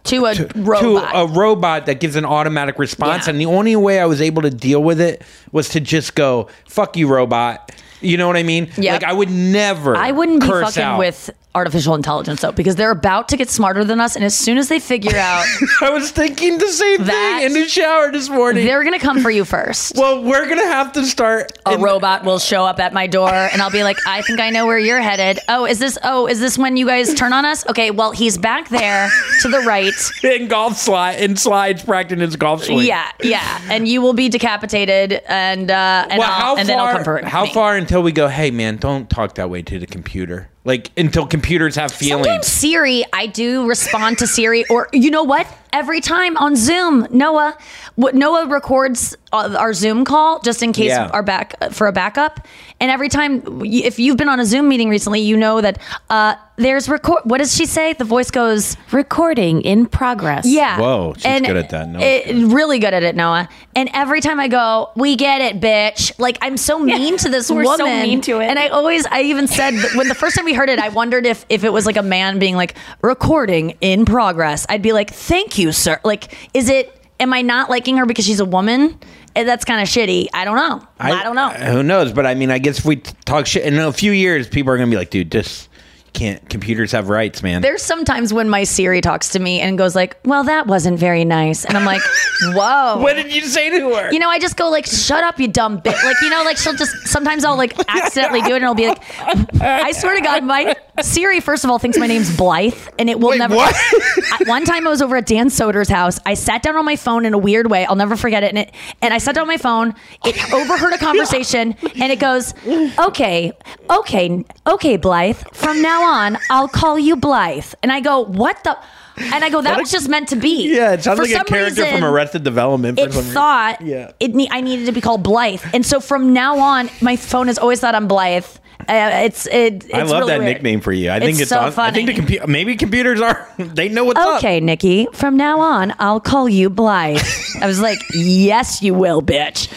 to 0.04 0.24
a 0.24 0.34
to 0.34 0.48
robot. 0.56 1.10
a 1.14 1.26
robot 1.26 1.86
that 1.86 2.00
gives 2.00 2.16
an 2.16 2.24
automatic 2.24 2.78
response. 2.78 3.26
Yeah. 3.26 3.30
And 3.32 3.40
the 3.40 3.46
only 3.46 3.76
way 3.76 4.00
I 4.00 4.06
was 4.06 4.20
able 4.20 4.42
to 4.42 4.50
deal 4.50 4.82
with 4.82 5.00
it 5.00 5.22
was 5.52 5.68
to 5.70 5.80
just 5.80 6.14
go, 6.14 6.48
fuck 6.66 6.96
you, 6.96 7.06
robot. 7.06 7.70
You 8.00 8.16
know 8.16 8.26
what 8.26 8.36
I 8.38 8.42
mean? 8.42 8.70
Yep. 8.78 9.02
Like 9.02 9.04
I 9.10 9.12
would 9.12 9.30
never 9.30 9.94
I 9.94 10.10
wouldn't 10.10 10.40
be 10.40 10.48
fucking 10.48 10.82
out. 10.82 10.98
with 10.98 11.30
artificial 11.54 11.94
intelligence 11.94 12.42
though, 12.42 12.52
because 12.52 12.76
they're 12.76 12.90
about 12.92 13.28
to 13.30 13.36
get 13.36 13.50
smarter 13.50 13.84
than 13.84 14.00
us, 14.00 14.14
and 14.16 14.24
as 14.24 14.34
soon 14.36 14.56
as 14.58 14.68
they 14.68 14.78
figure 14.78 15.16
out, 15.16 15.44
I 15.80 15.90
was 15.90 16.10
thinking 16.10 16.58
the 16.58 16.68
same 16.68 17.04
thing 17.04 17.42
in 17.42 17.52
the 17.52 17.68
shower 17.68 18.12
this 18.12 18.28
morning. 18.28 18.64
they're 18.64 18.84
gonna 18.84 18.98
come 18.98 19.20
for 19.20 19.30
you 19.30 19.44
first. 19.44 19.94
well, 19.96 20.22
we're 20.22 20.48
gonna 20.48 20.66
have 20.66 20.92
to 20.92 21.04
start 21.04 21.52
a 21.66 21.76
robot 21.78 22.24
will 22.24 22.38
show 22.38 22.64
up 22.64 22.78
at 22.80 22.92
my 22.92 23.06
door 23.06 23.30
and 23.30 23.60
I'll 23.62 23.70
be 23.70 23.82
like, 23.82 23.96
I 24.06 24.22
think 24.22 24.40
I 24.40 24.50
know 24.50 24.66
where 24.66 24.78
you're 24.78 25.00
headed. 25.00 25.40
Oh, 25.48 25.66
is 25.66 25.78
this 25.78 25.98
oh, 26.04 26.26
is 26.26 26.40
this 26.40 26.56
when 26.56 26.76
you 26.76 26.86
guys 26.86 27.14
turn 27.14 27.32
on 27.32 27.44
us? 27.44 27.66
Okay, 27.68 27.90
well 27.90 28.12
he's 28.12 28.38
back 28.38 28.68
there 28.68 29.10
to 29.40 29.48
the 29.48 29.60
right. 29.60 29.92
in 30.24 30.48
golf 30.48 30.76
slide 30.76 31.16
in 31.20 31.36
slides 31.36 31.84
practicing 31.84 32.20
his 32.20 32.36
golf 32.36 32.64
swing. 32.64 32.86
Yeah, 32.86 33.10
yeah. 33.22 33.60
And 33.70 33.88
you 33.88 34.00
will 34.02 34.12
be 34.14 34.28
decapitated 34.28 35.20
and 35.26 35.70
uh 35.70 36.06
and, 36.10 36.18
Well, 36.18 36.30
I'll, 36.30 36.40
how 36.40 36.56
and 36.56 36.68
then 36.68 36.78
I'll 36.78 36.86
far? 36.86 36.94
come 36.94 37.04
for 37.04 37.24
how 37.26 37.44
me. 37.44 37.52
far 37.52 37.76
until 37.76 38.02
we 38.02 38.12
go, 38.12 38.28
hey 38.28 38.50
man, 38.50 38.76
don't 38.76 39.10
talk 39.10 39.34
that 39.34 39.50
way 39.50 39.62
to 39.62 39.78
the 39.78 39.86
computer. 39.86 40.48
Like 40.64 40.90
until 40.98 41.26
computers 41.26 41.76
have 41.76 41.90
feelings. 41.90 42.26
Sometimes 42.26 42.46
Siri, 42.46 43.04
I 43.12 43.26
do 43.26 43.66
respond 43.66 44.18
to 44.18 44.26
Siri, 44.26 44.66
or 44.68 44.88
you 44.92 45.10
know 45.10 45.22
what? 45.22 45.46
Every 45.72 46.00
time 46.00 46.36
on 46.36 46.54
Zoom, 46.54 47.06
Noah, 47.10 47.56
what 47.94 48.14
Noah 48.14 48.46
records 48.46 49.16
our 49.32 49.72
Zoom 49.72 50.04
call 50.04 50.40
just 50.40 50.62
in 50.62 50.72
case 50.72 50.88
Yeah. 50.88 51.08
our 51.12 51.22
back 51.22 51.54
for 51.72 51.86
a 51.86 51.92
backup. 51.92 52.46
And 52.80 52.90
every 52.90 53.08
time, 53.08 53.42
if 53.64 53.98
you've 53.98 54.16
been 54.16 54.28
on 54.28 54.40
a 54.40 54.44
Zoom 54.44 54.68
meeting 54.68 54.88
recently, 54.88 55.20
you 55.20 55.36
know 55.36 55.60
that 55.60 55.78
uh, 56.08 56.34
there's 56.56 56.88
record. 56.88 57.20
What 57.24 57.38
does 57.38 57.54
she 57.54 57.66
say? 57.66 57.92
The 57.92 58.04
voice 58.04 58.30
goes, 58.30 58.76
Recording 58.90 59.60
in 59.62 59.86
progress. 59.86 60.46
yeah. 60.46 60.78
Whoa, 60.80 61.12
she's 61.16 61.40
good 61.42 61.56
at 61.56 61.68
that, 61.70 61.88
Noah. 61.88 62.00
It, 62.02 62.52
really 62.52 62.78
good 62.78 62.94
at 62.94 63.02
it, 63.02 63.14
Noah. 63.14 63.48
And 63.76 63.88
every 63.92 64.20
time 64.20 64.40
I 64.40 64.48
go, 64.48 64.90
we 64.96 65.14
get 65.14 65.40
it, 65.42 65.60
bitch. 65.60 66.18
Like 66.18 66.38
I'm 66.42 66.56
so 66.56 66.78
mean 66.78 67.16
to 67.18 67.28
this 67.28 67.50
We're 67.50 67.62
woman. 67.64 67.78
so 67.78 67.84
mean 67.86 68.20
to 68.22 68.40
it. 68.40 68.46
And 68.46 68.58
I 68.58 68.68
always, 68.68 69.04
I 69.06 69.22
even 69.22 69.46
said 69.46 69.74
that 69.74 69.94
when 69.94 70.08
the 70.08 70.14
first 70.14 70.34
time 70.36 70.44
we 70.44 70.54
heard 70.54 70.68
it, 70.70 70.78
I 70.78 70.88
wondered 70.88 71.26
if 71.26 71.44
if 71.48 71.62
it 71.64 71.72
was 71.72 71.86
like 71.86 71.96
a 71.96 72.02
man 72.02 72.38
being 72.38 72.56
like 72.56 72.74
recording 73.02 73.76
in 73.80 74.04
progress. 74.06 74.66
I'd 74.68 74.82
be 74.82 74.92
like, 74.92 75.10
thank 75.10 75.58
you, 75.58 75.72
sir. 75.72 76.00
Like, 76.04 76.34
is 76.54 76.68
it? 76.68 76.96
Am 77.20 77.34
I 77.34 77.42
not 77.42 77.68
liking 77.68 77.98
her 77.98 78.06
because 78.06 78.24
she's 78.24 78.40
a 78.40 78.46
woman? 78.46 78.98
And 79.34 79.48
that's 79.48 79.64
kind 79.64 79.80
of 79.80 79.88
shitty. 79.88 80.28
I 80.34 80.44
don't 80.44 80.56
know. 80.56 80.86
I, 80.98 81.22
don't 81.22 81.36
know. 81.36 81.48
Who 81.50 81.82
knows? 81.82 82.12
But 82.12 82.26
I 82.26 82.34
mean, 82.34 82.50
I 82.50 82.58
guess 82.58 82.80
if 82.80 82.84
we 82.84 82.96
talk 82.96 83.46
shit 83.46 83.64
in 83.64 83.78
a 83.78 83.92
few 83.92 84.12
years, 84.12 84.48
people 84.48 84.72
are 84.72 84.76
gonna 84.76 84.90
be 84.90 84.96
like, 84.96 85.10
dude, 85.10 85.30
just 85.32 85.69
can't. 86.12 86.48
Computers 86.50 86.92
have 86.92 87.08
rights, 87.08 87.42
man. 87.42 87.62
There's 87.62 87.82
sometimes 87.82 88.32
when 88.32 88.48
my 88.48 88.64
Siri 88.64 89.00
talks 89.00 89.30
to 89.30 89.38
me 89.38 89.60
and 89.60 89.76
goes 89.78 89.94
like, 89.94 90.16
"Well, 90.24 90.44
that 90.44 90.66
wasn't 90.66 90.98
very 90.98 91.24
nice," 91.24 91.64
and 91.64 91.76
I'm 91.76 91.84
like, 91.84 92.02
"Whoa." 92.42 92.98
what 93.00 93.14
did 93.14 93.32
you 93.34 93.42
say 93.46 93.70
to 93.70 93.94
her? 93.94 94.12
You 94.12 94.18
know, 94.18 94.28
I 94.28 94.38
just 94.38 94.56
go 94.56 94.68
like, 94.70 94.86
"Shut 94.86 95.24
up, 95.24 95.38
you 95.40 95.48
dumb 95.48 95.80
bitch!" 95.80 96.02
Like, 96.04 96.16
you 96.22 96.30
know, 96.30 96.42
like 96.44 96.56
she'll 96.56 96.74
just 96.74 97.08
sometimes 97.08 97.44
I'll 97.44 97.56
like 97.56 97.74
accidentally 97.88 98.42
do 98.42 98.52
it, 98.54 98.56
and 98.56 98.64
I'll 98.66 98.74
be 98.74 98.88
like, 98.88 99.02
I 99.60 99.92
swear 99.92 100.14
to 100.16 100.20
God, 100.20 100.44
my 100.44 100.74
Siri 101.00 101.40
first 101.40 101.64
of 101.64 101.70
all 101.70 101.78
thinks 101.78 101.98
my 101.98 102.06
name's 102.06 102.36
Blythe, 102.36 102.74
and 102.98 103.08
it 103.08 103.18
will 103.20 103.30
Wait, 103.30 103.38
never. 103.38 103.54
what? 103.56 103.74
I- 103.74 104.44
one 104.46 104.64
time 104.64 104.86
I 104.86 104.90
was 104.90 105.02
over 105.02 105.16
at 105.16 105.26
Dan 105.26 105.48
Soder's 105.50 105.88
house. 105.88 106.18
I 106.26 106.34
sat 106.34 106.62
down 106.62 106.76
on 106.76 106.84
my 106.84 106.96
phone 106.96 107.24
in 107.26 107.34
a 107.34 107.38
weird 107.38 107.70
way. 107.70 107.84
I'll 107.86 107.96
never 107.96 108.16
forget 108.16 108.42
it. 108.42 108.48
And 108.48 108.58
it 108.58 108.74
and 109.02 109.14
I 109.14 109.18
sat 109.18 109.34
down 109.34 109.42
on 109.42 109.48
my 109.48 109.56
phone. 109.58 109.94
It 110.24 110.52
overheard 110.52 110.92
a 110.92 110.98
conversation, 110.98 111.74
and 111.82 112.12
it 112.12 112.18
goes, 112.18 112.54
"Okay, 112.98 113.52
okay, 113.90 114.44
okay, 114.66 114.96
Blythe. 114.96 115.36
From 115.52 115.80
now 115.82 115.99
on, 116.02 116.38
I'll 116.50 116.68
call 116.68 116.98
you 116.98 117.16
Blythe." 117.16 117.72
And 117.82 117.90
I 117.92 118.00
go, 118.00 118.20
"What 118.20 118.62
the?" 118.64 118.76
And 119.16 119.44
I 119.44 119.50
go, 119.50 119.60
"That 119.60 119.78
was 119.78 119.90
just 119.90 120.08
meant 120.08 120.28
to 120.28 120.36
be." 120.36 120.74
yeah, 120.74 120.92
it 120.92 121.02
sounds 121.04 121.18
For 121.18 121.26
like 121.26 121.42
a 121.42 121.44
character 121.44 121.82
reason, 121.82 122.00
from 122.00 122.04
Arrested 122.04 122.42
Development. 122.44 122.98
for 122.98 123.04
it 123.04 123.12
some 123.12 123.20
reason. 123.20 123.34
thought 123.34 123.80
Yeah. 123.82 124.12
it 124.18 124.30
I 124.50 124.60
needed 124.60 124.86
to 124.86 124.92
be 124.92 125.00
called 125.00 125.22
Blythe, 125.22 125.62
and 125.74 125.84
so 125.84 126.00
from 126.00 126.32
now 126.32 126.58
on, 126.58 126.88
my 127.00 127.16
phone 127.16 127.48
has 127.48 127.58
always 127.58 127.80
thought 127.80 127.94
I'm 127.94 128.08
Blythe. 128.08 128.46
Uh, 128.88 129.10
it's 129.24 129.46
it. 129.46 129.84
It's 129.84 129.94
I 129.94 130.02
love 130.02 130.20
really 130.20 130.26
that 130.32 130.38
weird. 130.40 130.52
nickname 130.54 130.80
for 130.80 130.92
you. 130.92 131.10
I 131.10 131.18
think 131.20 131.32
It's 131.32 131.40
it's, 131.42 131.50
so 131.50 131.60
on, 131.60 131.72
I 131.78 131.90
think 131.90 132.06
the 132.08 132.14
computer 132.14 132.46
maybe 132.46 132.76
computers 132.76 133.20
are 133.20 133.48
they 133.58 133.88
know 133.88 134.04
what's 134.04 134.18
up. 134.18 134.38
Okay, 134.38 134.60
Nikki. 134.60 135.06
From 135.12 135.36
now 135.36 135.60
on, 135.60 135.94
I'll 135.98 136.20
call 136.20 136.48
you 136.48 136.70
Blythe. 136.70 137.20
I 137.60 137.66
was 137.66 137.80
like, 137.80 137.98
"Yes, 138.14 138.82
you 138.82 138.94
will, 138.94 139.22
bitch. 139.22 139.68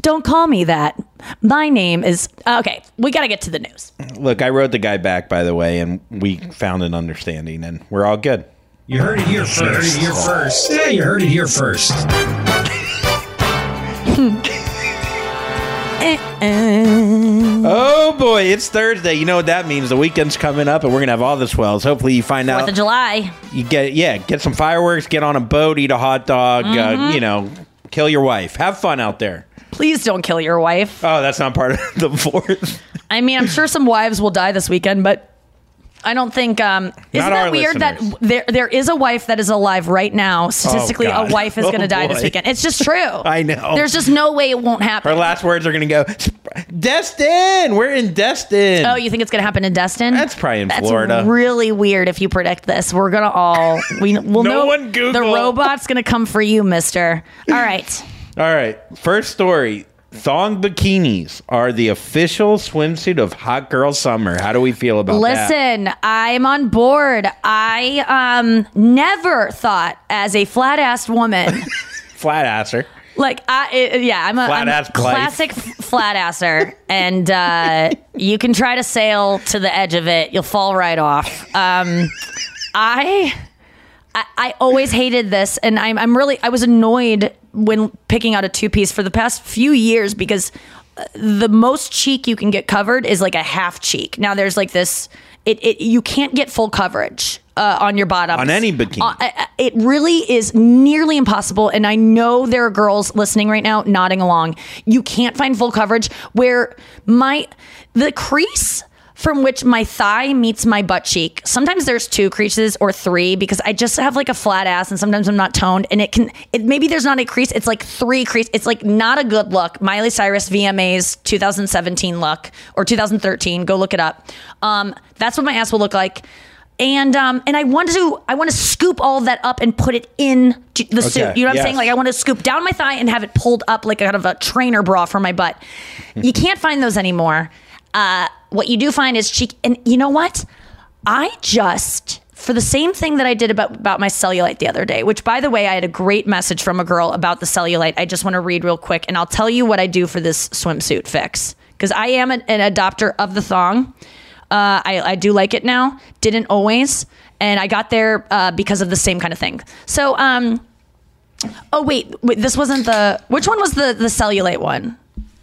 Don't 0.00 0.24
call 0.24 0.46
me 0.46 0.64
that. 0.64 1.00
My 1.40 1.68
name 1.68 2.04
is 2.04 2.28
okay." 2.46 2.82
We 2.98 3.10
got 3.10 3.22
to 3.22 3.28
get 3.28 3.40
to 3.42 3.50
the 3.50 3.58
news. 3.58 3.92
Look, 4.16 4.42
I 4.42 4.50
wrote 4.50 4.72
the 4.72 4.78
guy 4.78 4.96
back 4.96 5.28
by 5.28 5.42
the 5.44 5.54
way, 5.54 5.80
and 5.80 6.00
we 6.10 6.36
found 6.38 6.82
an 6.82 6.94
understanding, 6.94 7.64
and 7.64 7.84
we're 7.90 8.04
all 8.04 8.16
good. 8.16 8.44
You 8.86 9.00
heard 9.00 9.20
it 9.20 9.26
here 9.28 9.44
first. 9.44 9.60
You 9.60 9.66
heard 9.68 9.84
it 9.84 10.00
here 10.00 10.14
first. 10.14 10.70
Yeah, 10.72 10.88
you 10.88 11.02
heard 11.04 11.22
it 11.22 11.28
here 11.28 11.46
first. 11.46 11.92
Oh 17.64 18.12
boy, 18.18 18.42
it's 18.44 18.68
Thursday. 18.68 19.14
You 19.14 19.24
know 19.24 19.36
what 19.36 19.46
that 19.46 19.66
means? 19.68 19.88
The 19.88 19.96
weekend's 19.96 20.36
coming 20.36 20.66
up, 20.68 20.82
and 20.84 20.92
we're 20.92 21.00
gonna 21.00 21.12
have 21.12 21.22
all 21.22 21.36
the 21.36 21.46
swells. 21.48 21.84
Hopefully, 21.84 22.14
you 22.14 22.22
find 22.22 22.48
Fourth 22.48 22.62
out 22.62 22.68
of 22.68 22.74
July. 22.74 23.32
you 23.52 23.64
get 23.64 23.92
yeah, 23.92 24.18
get 24.18 24.40
some 24.40 24.52
fireworks, 24.52 25.06
get 25.06 25.22
on 25.22 25.36
a 25.36 25.40
boat, 25.40 25.78
eat 25.78 25.90
a 25.90 25.98
hot 25.98 26.26
dog, 26.26 26.64
Mm-hmm. 26.64 27.00
uh, 27.02 27.10
you 27.12 27.20
know, 27.20 27.50
kill 27.90 28.08
your 28.08 28.22
wife, 28.22 28.56
have 28.56 28.78
fun 28.78 28.98
out 29.00 29.18
there. 29.18 29.46
Please 29.70 30.04
don't 30.04 30.22
kill 30.22 30.40
your 30.40 30.58
wife. 30.60 31.02
Oh, 31.04 31.22
that's 31.22 31.38
not 31.38 31.54
part 31.54 31.72
of 31.72 31.78
the 31.96 32.10
fourth. 32.10 32.82
I 33.10 33.20
mean, 33.20 33.38
I'm 33.38 33.46
sure 33.46 33.66
some 33.66 33.86
wives 33.86 34.20
will 34.20 34.30
die 34.30 34.52
this 34.52 34.68
weekend, 34.68 35.04
but 35.04 35.31
I 36.04 36.14
don't 36.14 36.32
think. 36.34 36.60
Um, 36.60 36.86
isn't 36.86 37.30
that 37.30 37.52
weird 37.52 37.78
listeners. 37.78 38.10
that 38.10 38.18
there 38.20 38.44
there 38.48 38.68
is 38.68 38.88
a 38.88 38.96
wife 38.96 39.26
that 39.26 39.38
is 39.40 39.48
alive 39.48 39.88
right 39.88 40.12
now? 40.12 40.50
Statistically, 40.50 41.06
a 41.06 41.26
wife 41.30 41.58
is 41.58 41.64
Oh, 41.66 41.70
going 41.70 41.80
to 41.82 41.88
die 41.88 42.06
this 42.06 42.22
weekend. 42.22 42.46
It's 42.46 42.62
just 42.62 42.82
true. 42.82 42.94
I 43.24 43.42
know. 43.42 43.74
There's 43.74 43.92
just 43.92 44.08
no 44.08 44.32
way 44.32 44.50
it 44.50 44.60
won't 44.60 44.82
happen. 44.82 45.10
Her 45.12 45.16
last 45.16 45.44
words 45.44 45.66
are 45.66 45.72
gonna 45.72 45.86
go, 45.86 46.04
Destin. 46.78 47.76
We're 47.76 47.92
in 47.92 48.14
Destin. 48.14 48.84
Oh, 48.86 48.94
you 48.96 49.10
think 49.10 49.22
it's 49.22 49.30
going 49.30 49.40
to 49.40 49.44
happen 49.46 49.64
in 49.64 49.72
Destin? 49.72 50.14
That's 50.14 50.34
probably 50.34 50.60
in 50.62 50.68
That's 50.68 50.80
Florida. 50.86 51.24
really 51.26 51.72
weird 51.72 52.08
if 52.08 52.20
you 52.20 52.28
predict 52.28 52.64
this. 52.66 52.92
We're 52.92 53.10
going 53.10 53.22
to 53.24 53.30
all 53.30 53.80
we 54.00 54.18
we'll 54.18 54.42
No 54.44 54.50
know 54.50 54.66
one 54.66 54.92
Google. 54.92 55.12
the 55.12 55.20
robot's 55.20 55.86
going 55.86 56.02
to 56.02 56.08
come 56.08 56.26
for 56.26 56.42
you, 56.42 56.62
mister. 56.62 57.22
All 57.50 57.54
right. 57.56 58.04
All 58.36 58.54
right. 58.54 58.78
First 58.96 59.30
story. 59.30 59.86
Thong 60.12 60.60
bikinis 60.62 61.40
are 61.48 61.72
the 61.72 61.88
official 61.88 62.58
swimsuit 62.58 63.18
of 63.18 63.32
hot 63.32 63.70
girl 63.70 63.92
summer. 63.92 64.40
How 64.40 64.52
do 64.52 64.60
we 64.60 64.72
feel 64.72 65.00
about 65.00 65.20
that? 65.22 65.50
Listen, 65.50 65.94
I'm 66.02 66.44
on 66.46 66.68
board. 66.68 67.26
I 67.42 68.04
um 68.08 68.66
never 68.74 69.50
thought 69.50 69.98
as 70.10 70.36
a 70.36 70.44
flat-assed 70.44 71.08
woman 71.08 71.62
Flat 72.14 72.46
asser. 72.46 72.86
Like 73.16 73.40
I, 73.48 73.70
it- 73.74 74.02
yeah, 74.04 74.24
I'm 74.26 74.38
a, 74.38 74.46
Flat 74.46 74.62
I'm 74.62 74.68
ass 74.68 74.90
classic 74.94 75.52
flat 75.52 76.14
asser, 76.16 76.78
and 76.88 77.30
uh, 77.30 77.90
you 78.14 78.38
can 78.38 78.52
try 78.52 78.76
to 78.76 78.82
sail 78.82 79.38
to 79.46 79.58
the 79.58 79.74
edge 79.74 79.94
of 79.94 80.06
it, 80.08 80.32
you'll 80.32 80.42
fall 80.42 80.74
right 80.76 80.98
off. 80.98 81.42
Um, 81.54 82.08
I, 82.74 83.34
I, 84.14 84.24
I 84.38 84.54
always 84.60 84.92
hated 84.92 85.30
this, 85.30 85.58
and 85.58 85.78
I'm, 85.78 85.98
I'm 85.98 86.16
really, 86.16 86.38
I 86.42 86.48
was 86.48 86.62
annoyed 86.62 87.34
when 87.52 87.90
picking 88.08 88.34
out 88.34 88.44
a 88.44 88.48
two 88.48 88.70
piece 88.70 88.92
for 88.92 89.02
the 89.02 89.10
past 89.10 89.42
few 89.42 89.72
years 89.72 90.14
because 90.14 90.52
uh, 90.96 91.04
the 91.14 91.48
most 91.48 91.92
cheek 91.92 92.26
you 92.26 92.36
can 92.36 92.50
get 92.50 92.66
covered 92.66 93.06
is 93.06 93.20
like 93.20 93.34
a 93.34 93.42
half 93.42 93.80
cheek. 93.80 94.18
Now 94.18 94.34
there's 94.34 94.56
like 94.56 94.72
this, 94.72 95.08
it, 95.44 95.62
it 95.64 95.80
you 95.82 96.02
can't 96.02 96.34
get 96.34 96.50
full 96.50 96.70
coverage 96.70 97.40
uh, 97.56 97.78
on 97.80 97.96
your 97.96 98.06
bottom 98.06 98.38
On 98.40 98.48
any 98.50 98.72
bikini. 98.72 99.00
Uh, 99.02 99.14
I- 99.18 99.46
it 99.58 99.74
really 99.76 100.18
is 100.30 100.54
nearly 100.54 101.16
impossible. 101.16 101.68
And 101.68 101.86
I 101.86 101.94
know 101.94 102.46
there 102.46 102.64
are 102.66 102.70
girls 102.70 103.14
listening 103.14 103.48
right 103.48 103.62
now 103.62 103.82
nodding 103.82 104.20
along. 104.20 104.56
You 104.86 105.02
can't 105.02 105.36
find 105.36 105.56
full 105.56 105.70
coverage 105.70 106.10
where 106.32 106.74
my 107.06 107.46
the 107.92 108.10
crease 108.12 108.82
from 109.22 109.44
which 109.44 109.64
my 109.64 109.84
thigh 109.84 110.34
meets 110.34 110.66
my 110.66 110.82
butt 110.82 111.04
cheek. 111.04 111.40
Sometimes 111.44 111.84
there's 111.84 112.08
two 112.08 112.28
creases 112.28 112.76
or 112.80 112.92
three 112.92 113.36
because 113.36 113.60
I 113.64 113.72
just 113.72 113.96
have 113.96 114.16
like 114.16 114.28
a 114.28 114.34
flat 114.34 114.66
ass 114.66 114.90
and 114.90 114.98
sometimes 114.98 115.28
I'm 115.28 115.36
not 115.36 115.54
toned 115.54 115.86
and 115.92 116.02
it 116.02 116.10
can 116.10 116.30
it 116.52 116.62
maybe 116.64 116.88
there's 116.88 117.04
not 117.04 117.20
a 117.20 117.24
crease, 117.24 117.52
it's 117.52 117.68
like 117.68 117.84
three 117.84 118.24
crease. 118.24 118.50
It's 118.52 118.66
like 118.66 118.84
not 118.84 119.18
a 119.18 119.24
good 119.24 119.52
look. 119.52 119.80
Miley 119.80 120.10
Cyrus 120.10 120.50
VMA's 120.50 121.16
2017 121.16 122.20
look 122.20 122.50
or 122.74 122.84
2013, 122.84 123.64
go 123.64 123.76
look 123.76 123.94
it 123.94 124.00
up. 124.00 124.26
Um 124.60 124.94
that's 125.16 125.36
what 125.36 125.44
my 125.44 125.52
ass 125.52 125.70
will 125.70 125.78
look 125.78 125.94
like 125.94 126.26
and 126.80 127.14
um 127.14 127.42
and 127.46 127.56
I 127.56 127.62
want 127.62 127.90
to 127.92 128.20
I 128.28 128.34
want 128.34 128.50
to 128.50 128.56
scoop 128.56 129.00
all 129.00 129.18
of 129.18 129.26
that 129.26 129.38
up 129.44 129.60
and 129.60 129.76
put 129.76 129.94
it 129.94 130.10
in 130.18 130.56
the 130.74 131.00
suit. 131.02 131.36
You 131.36 131.44
know 131.44 131.50
what 131.50 131.58
I'm 131.58 131.62
saying? 131.62 131.76
Like 131.76 131.88
I 131.90 131.94
want 131.94 132.08
to 132.08 132.12
scoop 132.12 132.42
down 132.42 132.64
my 132.64 132.70
thigh 132.72 132.94
and 132.94 133.08
have 133.08 133.22
it 133.22 133.34
pulled 133.34 133.62
up 133.68 133.84
like 133.84 133.98
kind 133.98 134.16
of 134.16 134.26
a 134.26 134.34
trainer 134.34 134.82
bra 134.82 135.04
for 135.04 135.20
my 135.20 135.30
butt. 135.32 135.62
you 136.16 136.32
can't 136.32 136.58
find 136.58 136.82
those 136.82 136.96
anymore. 136.96 137.50
Uh, 137.94 138.28
what 138.50 138.68
you 138.68 138.76
do 138.76 138.92
find 138.92 139.16
is 139.16 139.30
cheek, 139.30 139.54
and 139.64 139.78
you 139.84 139.96
know 139.96 140.08
what? 140.08 140.44
I 141.06 141.36
just 141.40 142.20
for 142.42 142.52
the 142.52 142.60
same 142.60 142.92
thing 142.92 143.18
that 143.18 143.26
I 143.26 143.34
did 143.34 143.50
about 143.52 143.76
about 143.76 144.00
my 144.00 144.08
cellulite 144.08 144.58
the 144.58 144.68
other 144.68 144.84
day. 144.84 145.02
Which, 145.02 145.22
by 145.24 145.40
the 145.40 145.50
way, 145.50 145.68
I 145.68 145.74
had 145.74 145.84
a 145.84 145.88
great 145.88 146.26
message 146.26 146.62
from 146.62 146.80
a 146.80 146.84
girl 146.84 147.12
about 147.12 147.40
the 147.40 147.46
cellulite. 147.46 147.94
I 147.96 148.04
just 148.04 148.24
want 148.24 148.34
to 148.34 148.40
read 148.40 148.64
real 148.64 148.78
quick, 148.78 149.04
and 149.08 149.16
I'll 149.16 149.26
tell 149.26 149.48
you 149.48 149.64
what 149.64 149.78
I 149.78 149.86
do 149.86 150.06
for 150.06 150.20
this 150.20 150.48
swimsuit 150.48 151.06
fix 151.06 151.54
because 151.72 151.92
I 151.92 152.06
am 152.08 152.30
an, 152.30 152.42
an 152.48 152.60
adopter 152.72 153.14
of 153.18 153.34
the 153.34 153.42
thong. 153.42 153.94
Uh, 154.50 154.82
I, 154.84 155.02
I 155.04 155.14
do 155.14 155.32
like 155.32 155.54
it 155.54 155.64
now. 155.64 155.98
Didn't 156.20 156.46
always, 156.46 157.06
and 157.40 157.58
I 157.58 157.66
got 157.66 157.90
there 157.90 158.26
uh, 158.30 158.50
because 158.50 158.82
of 158.82 158.90
the 158.90 158.96
same 158.96 159.18
kind 159.18 159.32
of 159.32 159.38
thing. 159.38 159.60
So, 159.86 160.16
um, 160.18 160.64
oh 161.72 161.82
wait, 161.82 162.14
wait, 162.22 162.38
this 162.38 162.56
wasn't 162.56 162.86
the. 162.86 163.22
Which 163.28 163.46
one 163.46 163.60
was 163.60 163.72
the 163.72 163.94
the 163.94 164.06
cellulite 164.06 164.58
one? 164.58 164.98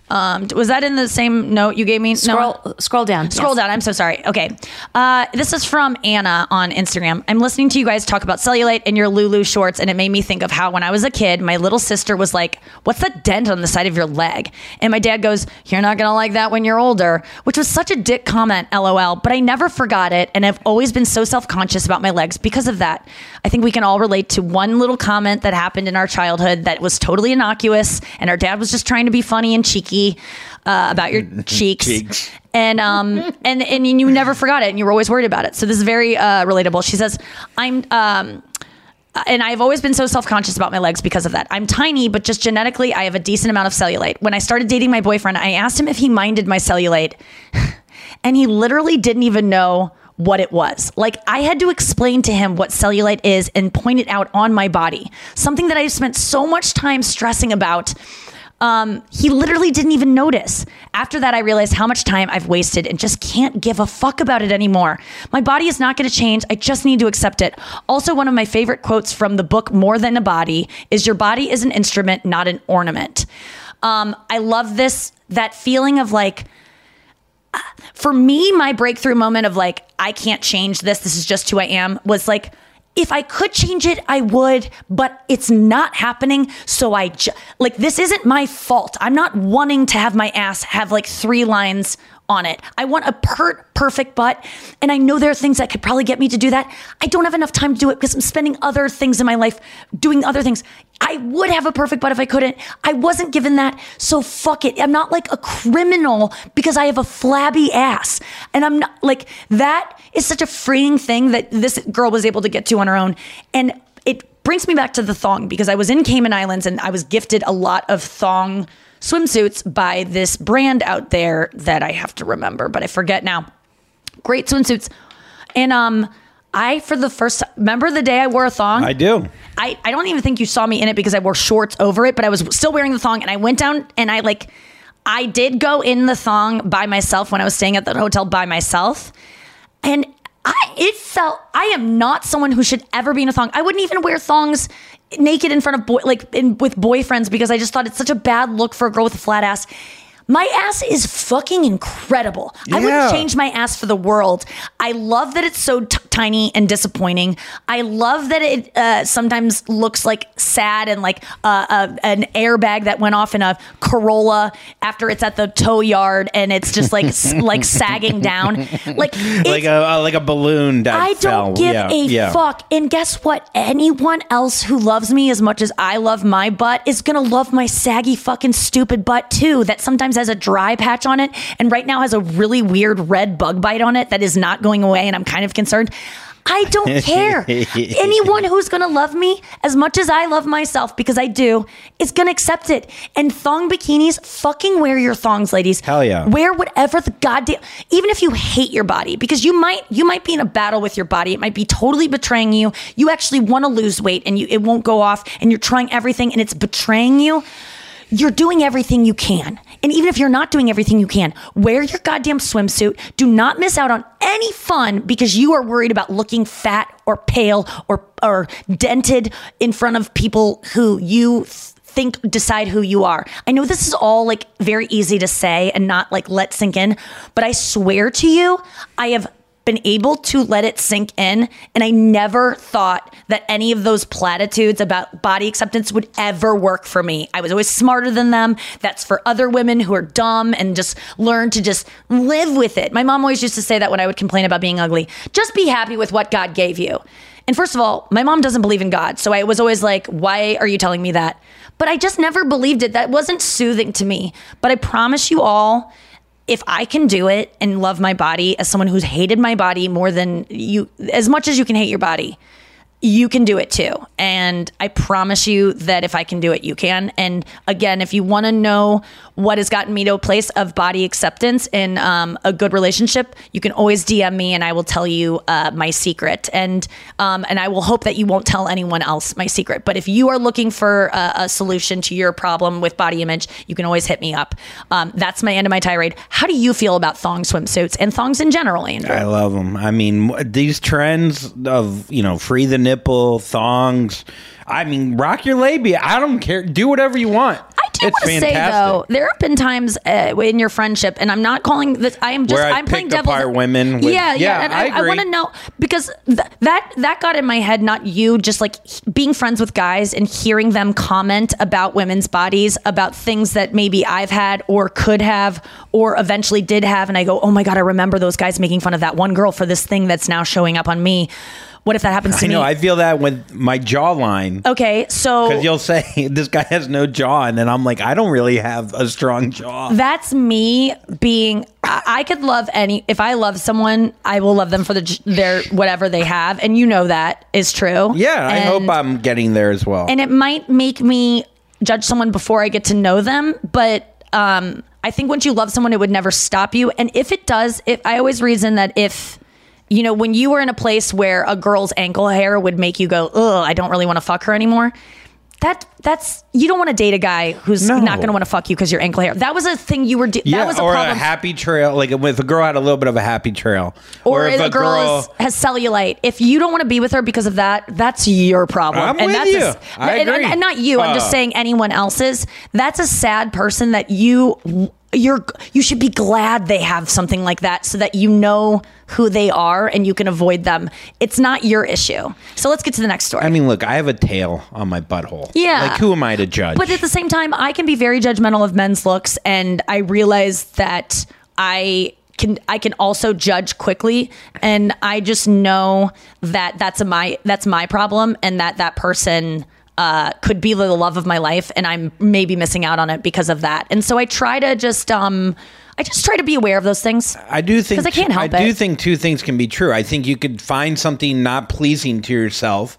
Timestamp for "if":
45.87-45.97, 82.95-83.11, 102.11-102.19, 198.09-198.21, 210.07-210.17, 256.49-256.63, 266.03-266.15, 268.01-268.13, 279.95-280.09, 321.95-322.03, 333.07-333.19, 347.15-347.31, 347.87-347.99, 348.95-349.38, 362.11-362.39, 364.47-364.61, 366.23-366.39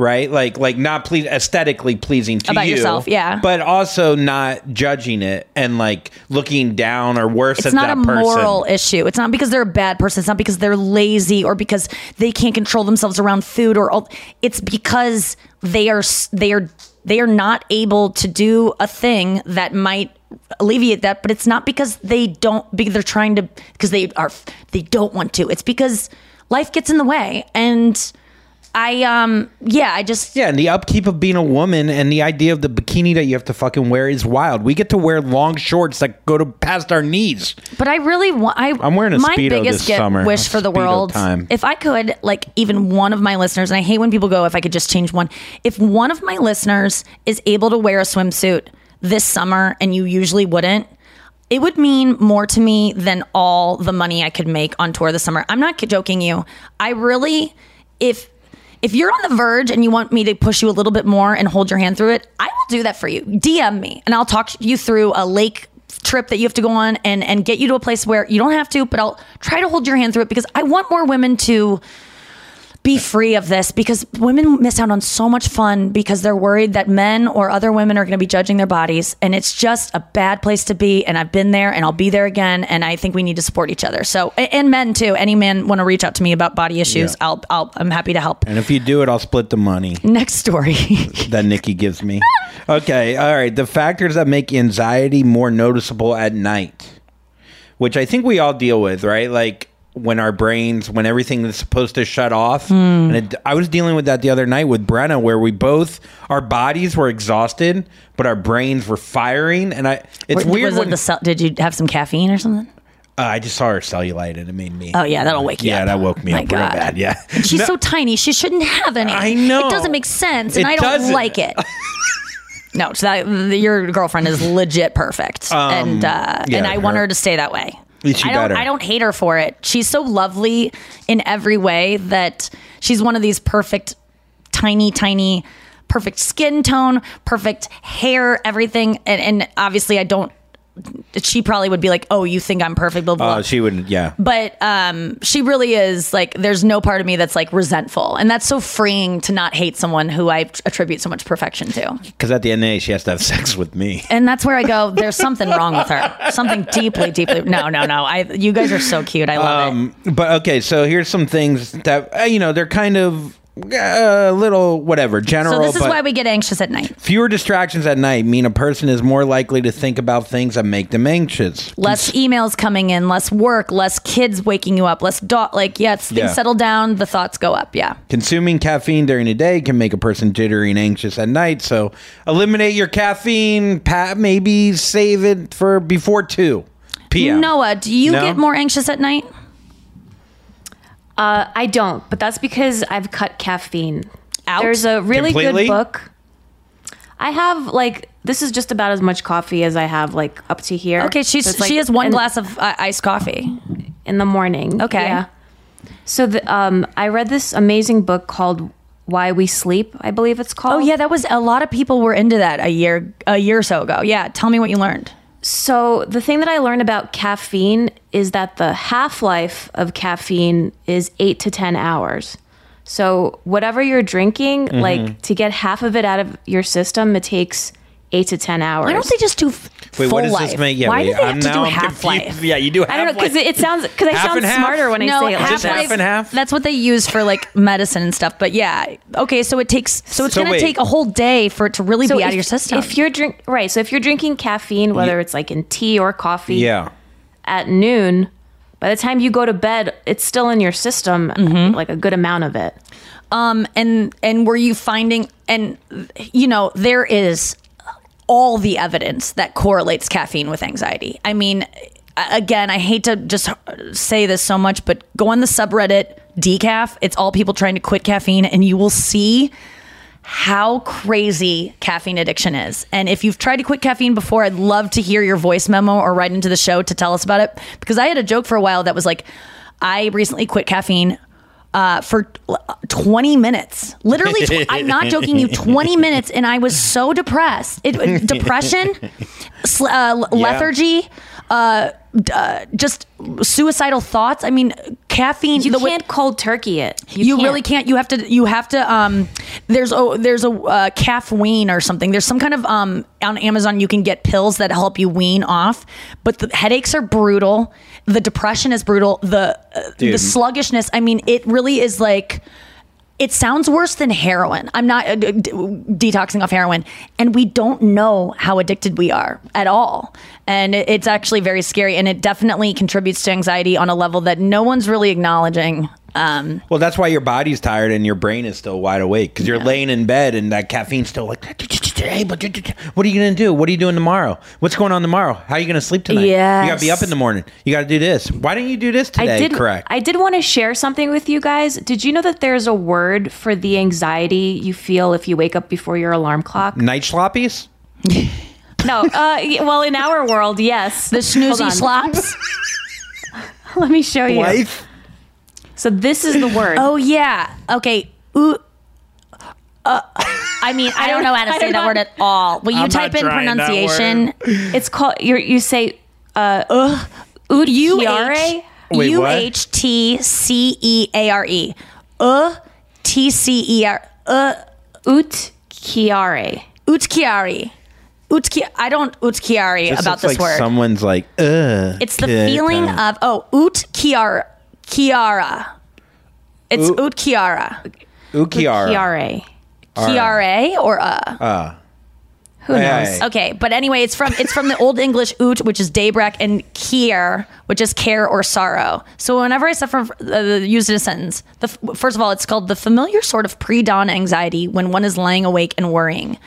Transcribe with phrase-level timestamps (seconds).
[0.00, 0.30] right?
[0.30, 3.38] Like like not please aesthetically pleasing to About you, yourself, yeah.
[3.38, 7.98] But also not judging it and like looking down or worse it's at not that
[7.98, 8.22] a person.
[8.22, 9.06] moral issue.
[9.06, 10.22] It's not because they're a bad person.
[10.22, 14.08] It's not because they're lazy or because they can't control themselves around food or all.
[14.40, 16.70] It's because they are they are
[17.04, 20.16] they are not able to do a thing that might
[20.58, 21.20] alleviate that.
[21.20, 23.42] But it's not because they don't because they're trying to
[23.74, 24.30] because they are
[24.70, 25.50] they don't want to.
[25.50, 26.08] It's because
[26.48, 28.12] life gets in the way and.
[28.74, 32.22] I um yeah I just Yeah, and the upkeep of being a woman and the
[32.22, 34.62] idea of the bikini that you have to fucking wear is wild.
[34.62, 37.56] We get to wear long shorts that go to past our knees.
[37.78, 38.58] But I really want.
[38.58, 40.24] I, I'm wearing a my Speedo biggest this gift- summer.
[40.24, 41.12] wish for the Speedo world.
[41.12, 41.48] time.
[41.50, 44.44] If I could, like, even one of my listeners, and I hate when people go,
[44.44, 45.28] if I could just change one.
[45.64, 48.68] If one of my listeners is able to wear a swimsuit
[49.00, 50.86] this summer, and you usually wouldn't.
[51.48, 55.10] It would mean more to me than all the money I could make on tour
[55.10, 55.44] this summer.
[55.48, 56.44] I'm not joking you.
[56.78, 57.52] I really,
[57.98, 58.30] if
[58.82, 61.06] if you're on the verge and you want me to push you a little bit
[61.06, 63.22] more and hold your hand through it, I will do that for you.
[63.22, 65.66] DM me and I'll talk you through a lake
[66.02, 68.26] trip that you have to go on and and get you to a place where
[68.28, 70.62] you don't have to, but I'll try to hold your hand through it because I
[70.62, 71.80] want more women to
[72.82, 76.72] be free of this because women miss out on so much fun because they're worried
[76.72, 79.94] that men or other women are going to be judging their bodies and it's just
[79.94, 82.82] a bad place to be and I've been there and I'll be there again and
[82.82, 84.02] I think we need to support each other.
[84.02, 85.14] So and men too.
[85.14, 87.26] Any man want to reach out to me about body issues, Yeah.
[87.26, 88.44] I'll I'll I'm happy to help.
[88.46, 90.72] And if you do it, I'll split the money Next story.
[91.28, 92.20] that Nikki gives me.
[92.68, 93.54] Okay, all right.
[93.54, 97.00] The factors that make anxiety more noticeable at night,
[97.78, 99.30] which I think we all deal with, right?
[99.30, 102.68] Like when our brains, when everything is supposed to shut off.
[102.68, 102.74] Hmm.
[102.74, 105.98] And it, I was dealing with that the other night with Brenna, where we both,
[106.28, 109.72] our bodies were exhausted, but our brains were firing.
[109.72, 112.38] And I, it's Was weird it when the cell- did you have some caffeine or
[112.38, 112.72] something?
[113.18, 114.92] uh, I just saw her cellulite and it made me.
[114.94, 115.74] Oh yeah, that'll wake you up.
[115.74, 115.86] yeah, up.
[115.88, 116.72] that woke me My up real God.
[116.72, 116.96] bad.
[116.96, 117.20] Yeah.
[117.42, 118.14] She's No, so tiny.
[118.16, 119.12] She shouldn't have any.
[119.12, 119.66] I know.
[119.66, 121.12] It doesn't make sense, and It I don't doesn't.
[121.12, 121.54] like it.
[122.74, 123.26] no, so that,
[123.58, 127.14] your girlfriend is legit perfect, and uh, Um, yeah, and I want her- her to
[127.14, 127.78] stay that way.
[128.04, 128.44] I don't.
[128.44, 128.56] better.
[128.56, 129.56] I don't hate her for it.
[129.62, 130.72] She's so lovely
[131.06, 133.94] in every way that she's one of these perfect,
[134.52, 135.44] tiny, tiny,
[135.88, 140.32] perfect skin tone, perfect hair, everything, and, and obviously I don't.
[141.22, 143.36] She probably would be like, "Oh, you think I'm perfect?" Blah blah.
[143.36, 144.14] Oh, she would, yeah.
[144.18, 146.34] but um, she really is like.
[146.34, 149.76] There's no part of me that's like resentful, and that's so freeing to not hate
[149.76, 151.98] someone who I attribute so much perfection to.
[152.02, 154.04] Because at the end of the day, she has to have sex with me.
[154.10, 154.90] And that's where I go.
[154.90, 156.30] There's something wrong with her.
[156.30, 157.42] Something deeply, deeply.
[157.42, 158.04] No, no, no.
[158.04, 158.22] I.
[158.22, 159.28] You guys are so cute.
[159.28, 159.70] I love it.
[159.70, 163.39] Um, but okay, so here's some things that uh, you know they're kind of uh,
[163.72, 165.54] a little whatever general.
[165.60, 166.94] So this is why we get anxious at night.
[167.00, 170.64] fewer distractions at night mean a person is more likely to think about things that
[170.64, 171.76] make them anxious.
[171.78, 175.54] Less emails coming in, less work, less kids waking you up, less dog.
[175.54, 176.32] Like yeah, things Yeah.
[176.32, 177.74] settle down, the thoughts go up.
[177.74, 177.94] Yeah.
[178.08, 181.62] Consuming caffeine during the day can make a person jittery and anxious at night.
[181.62, 181.92] So
[182.26, 183.80] eliminate your caffeine.
[183.80, 186.64] Pa- maybe save it for before two
[187.10, 187.40] p.m.
[187.40, 188.20] Noah, do you No?
[188.22, 189.24] get more anxious at night?
[191.20, 194.04] Uh, I don't, but that's because I've cut caffeine
[194.46, 194.62] Out?
[194.62, 195.66] There's a really Completely?
[195.66, 196.10] good book.
[197.18, 200.62] I have like this is just about as much coffee as I have like up
[200.62, 201.02] to here.
[201.02, 203.52] Okay, she's So like, she has one in- glass of uh, iced coffee.
[204.06, 204.80] in the morning.
[204.82, 205.04] Okay.
[205.04, 205.26] Yeah.
[206.06, 208.70] So the, um, I read this amazing book called
[209.04, 209.94] Why We Sleep.
[210.00, 210.74] I believe it's called.
[210.74, 213.58] Oh yeah, that was a lot of people were into that a year a year
[213.58, 214.00] or so ago.
[214.02, 215.12] Yeah, tell me what you learned.
[215.42, 220.72] So the thing that I learned about caffeine is that the half life of caffeine
[220.86, 222.36] is eight to ten hours.
[222.84, 224.80] So whatever you're drinking, Mm-hmm.
[224.80, 227.72] like to get half of it out of your system, it takes
[228.12, 228.86] eight to ten hours.
[228.86, 230.50] Why don't they just do f- Wait, full what does life?
[230.50, 230.76] this make?
[230.78, 232.42] Yeah, Why wait, do they have I'm to do I'm half life?
[232.42, 234.36] Yeah, you do half I don't know because it, it sounds because I Half sound
[234.38, 234.56] and half?
[234.58, 235.76] smarter when I no, say it half that.
[235.82, 236.30] half and half?
[236.30, 238.38] That's what they use for like medicine and stuff.
[238.38, 239.42] But yeah, okay.
[239.42, 240.02] So it takes.
[240.06, 240.60] So it's So gonna wait.
[240.60, 242.78] take a whole day for it to really be out of your system.
[242.78, 246.12] If you're drink right, so if you're drinking caffeine, whether it's like in tea or
[246.12, 246.90] coffee, Yeah.
[247.44, 248.28] at noon,
[248.80, 251.74] by the time you go to bed, it's still in your system, Mm-hmm.
[251.74, 252.74] like a good amount of it.
[253.32, 255.28] um, and and were you finding?
[255.48, 255.76] And
[256.32, 257.56] you know, there is
[258.30, 261.18] all the evidence that correlates caffeine with anxiety.
[261.24, 261.66] I mean,
[262.16, 263.48] again, I hate to just
[263.92, 266.96] say this so much, but go on the subreddit decaf.
[267.00, 269.50] It's all people trying to quit caffeine, and you will see
[270.22, 272.86] how crazy caffeine addiction is.
[272.92, 275.98] And if you've tried to quit caffeine before, I'd love to hear your voice memo
[275.98, 277.58] or write into the show to tell us about it.
[277.80, 279.24] Because I had a joke for a while that was like,
[279.82, 281.18] I recently quit caffeine
[281.72, 282.24] uh, for
[282.88, 283.94] 20 minutes.
[284.02, 286.30] Literally, tw- I'm not joking you, 20 minutes.
[286.30, 287.80] And I was so depressed.
[287.84, 288.92] It, depression,
[289.64, 291.08] sl- uh, lethargy,
[291.48, 293.06] uh, d- uh, just
[293.42, 294.42] suicidal thoughts.
[294.44, 294.72] I mean,
[295.08, 295.62] caffeine.
[295.62, 297.00] You the can't cold turkey it.
[297.16, 297.44] you, can't.
[297.44, 297.86] really can't.
[297.86, 298.28] You have to.
[298.32, 298.92] You have to.
[298.92, 299.28] Um,
[299.68, 302.10] there's a there's a uh, calf wean or something.
[302.10, 305.44] There's some kind of um on Amazon you can get pills that help you wean
[305.44, 305.86] off.
[306.24, 307.72] But the headaches are brutal.
[308.12, 309.18] The depression is brutal.
[309.22, 310.90] The uh, the sluggishness.
[310.92, 312.42] I mean, it really is like.
[313.18, 314.70] It sounds worse than heroin.
[314.72, 316.86] I'm not uh, d- detoxing off heroin,
[317.18, 320.14] and we don't know how addicted we are at all.
[320.46, 324.22] And it- it's actually very scary, and it definitely contributes to anxiety on a level
[324.22, 325.86] that no one's really acknowledging.
[326.14, 329.46] Um, Well, that's why your body's tired and your brain is still wide awake because
[329.46, 331.44] you're laying in bed and that caffeine's still like,
[331.96, 332.42] hey, but
[332.94, 333.52] what are you going to do?
[333.52, 334.38] What are you doing tomorrow?
[334.60, 335.34] What's going on tomorrow?
[335.34, 336.24] How are you going to sleep tonight?
[336.26, 337.44] Yeah, You got to be up in the morning.
[337.64, 338.30] You got to do this.
[338.30, 339.36] Why didn't you do this today?
[339.36, 339.52] I did.
[339.52, 339.86] Correct.
[339.90, 341.76] I did want to share something with you guys.
[341.76, 345.54] Did you know that there's a word for the anxiety you feel if you wake
[345.54, 346.76] up before your alarm clock?
[346.76, 347.68] Night sloppies?
[348.86, 349.02] No.
[349.02, 351.10] Uh, well, in our world, yes.
[351.10, 351.70] the Hold snoozy on.
[351.70, 352.34] slaps.
[353.76, 354.38] Let me show you.
[354.40, 354.86] Life?
[355.80, 356.76] So this is the word.
[356.78, 357.56] Oh yeah.
[357.70, 358.10] Okay.
[358.36, 358.58] Ooh.
[359.82, 360.02] Uh,
[360.62, 362.60] I mean, I don't know how to say don't that word at all.
[362.60, 364.34] Will you I'm type not in trying that pronunciation?
[364.74, 365.14] It's called.
[365.20, 365.98] You you say
[366.36, 366.64] uh,
[367.48, 367.56] U
[367.96, 368.36] Udchiare?
[368.36, 369.30] H Wait, U what?
[369.30, 371.74] H T C E A R E.
[372.18, 372.56] Uh
[373.02, 374.06] T C E R.
[374.26, 374.54] Uh
[375.06, 376.62] Utchiare.
[376.86, 377.70] Utkiari.
[378.28, 378.62] Utki.
[378.76, 380.58] I don't utkiari This about looks this like word.
[380.58, 381.96] Someone's like, ugh.
[382.02, 383.16] It's the feeling kinda.
[383.22, 384.44] oh ut kiara
[384.90, 385.66] kiara.
[386.70, 387.92] It's Oot- ut kiara.
[388.32, 388.88] Ukiara.
[388.88, 389.44] Chiare.
[389.96, 391.18] Kiare or uh.
[391.40, 391.74] Uh,
[392.66, 393.08] Who knows?
[393.18, 393.26] Hey.
[393.26, 396.62] Okay, but anyway, it's from it's from the Old English ut, which is daybreak, and
[396.74, 399.02] kier, which is care or sorrow.
[399.16, 401.42] So whenever I suffer, uh, use it in a sentence.
[401.58, 405.04] The f- first of all, it's called the familiar sort of pre-dawn anxiety when one
[405.04, 406.38] is lying awake and worrying.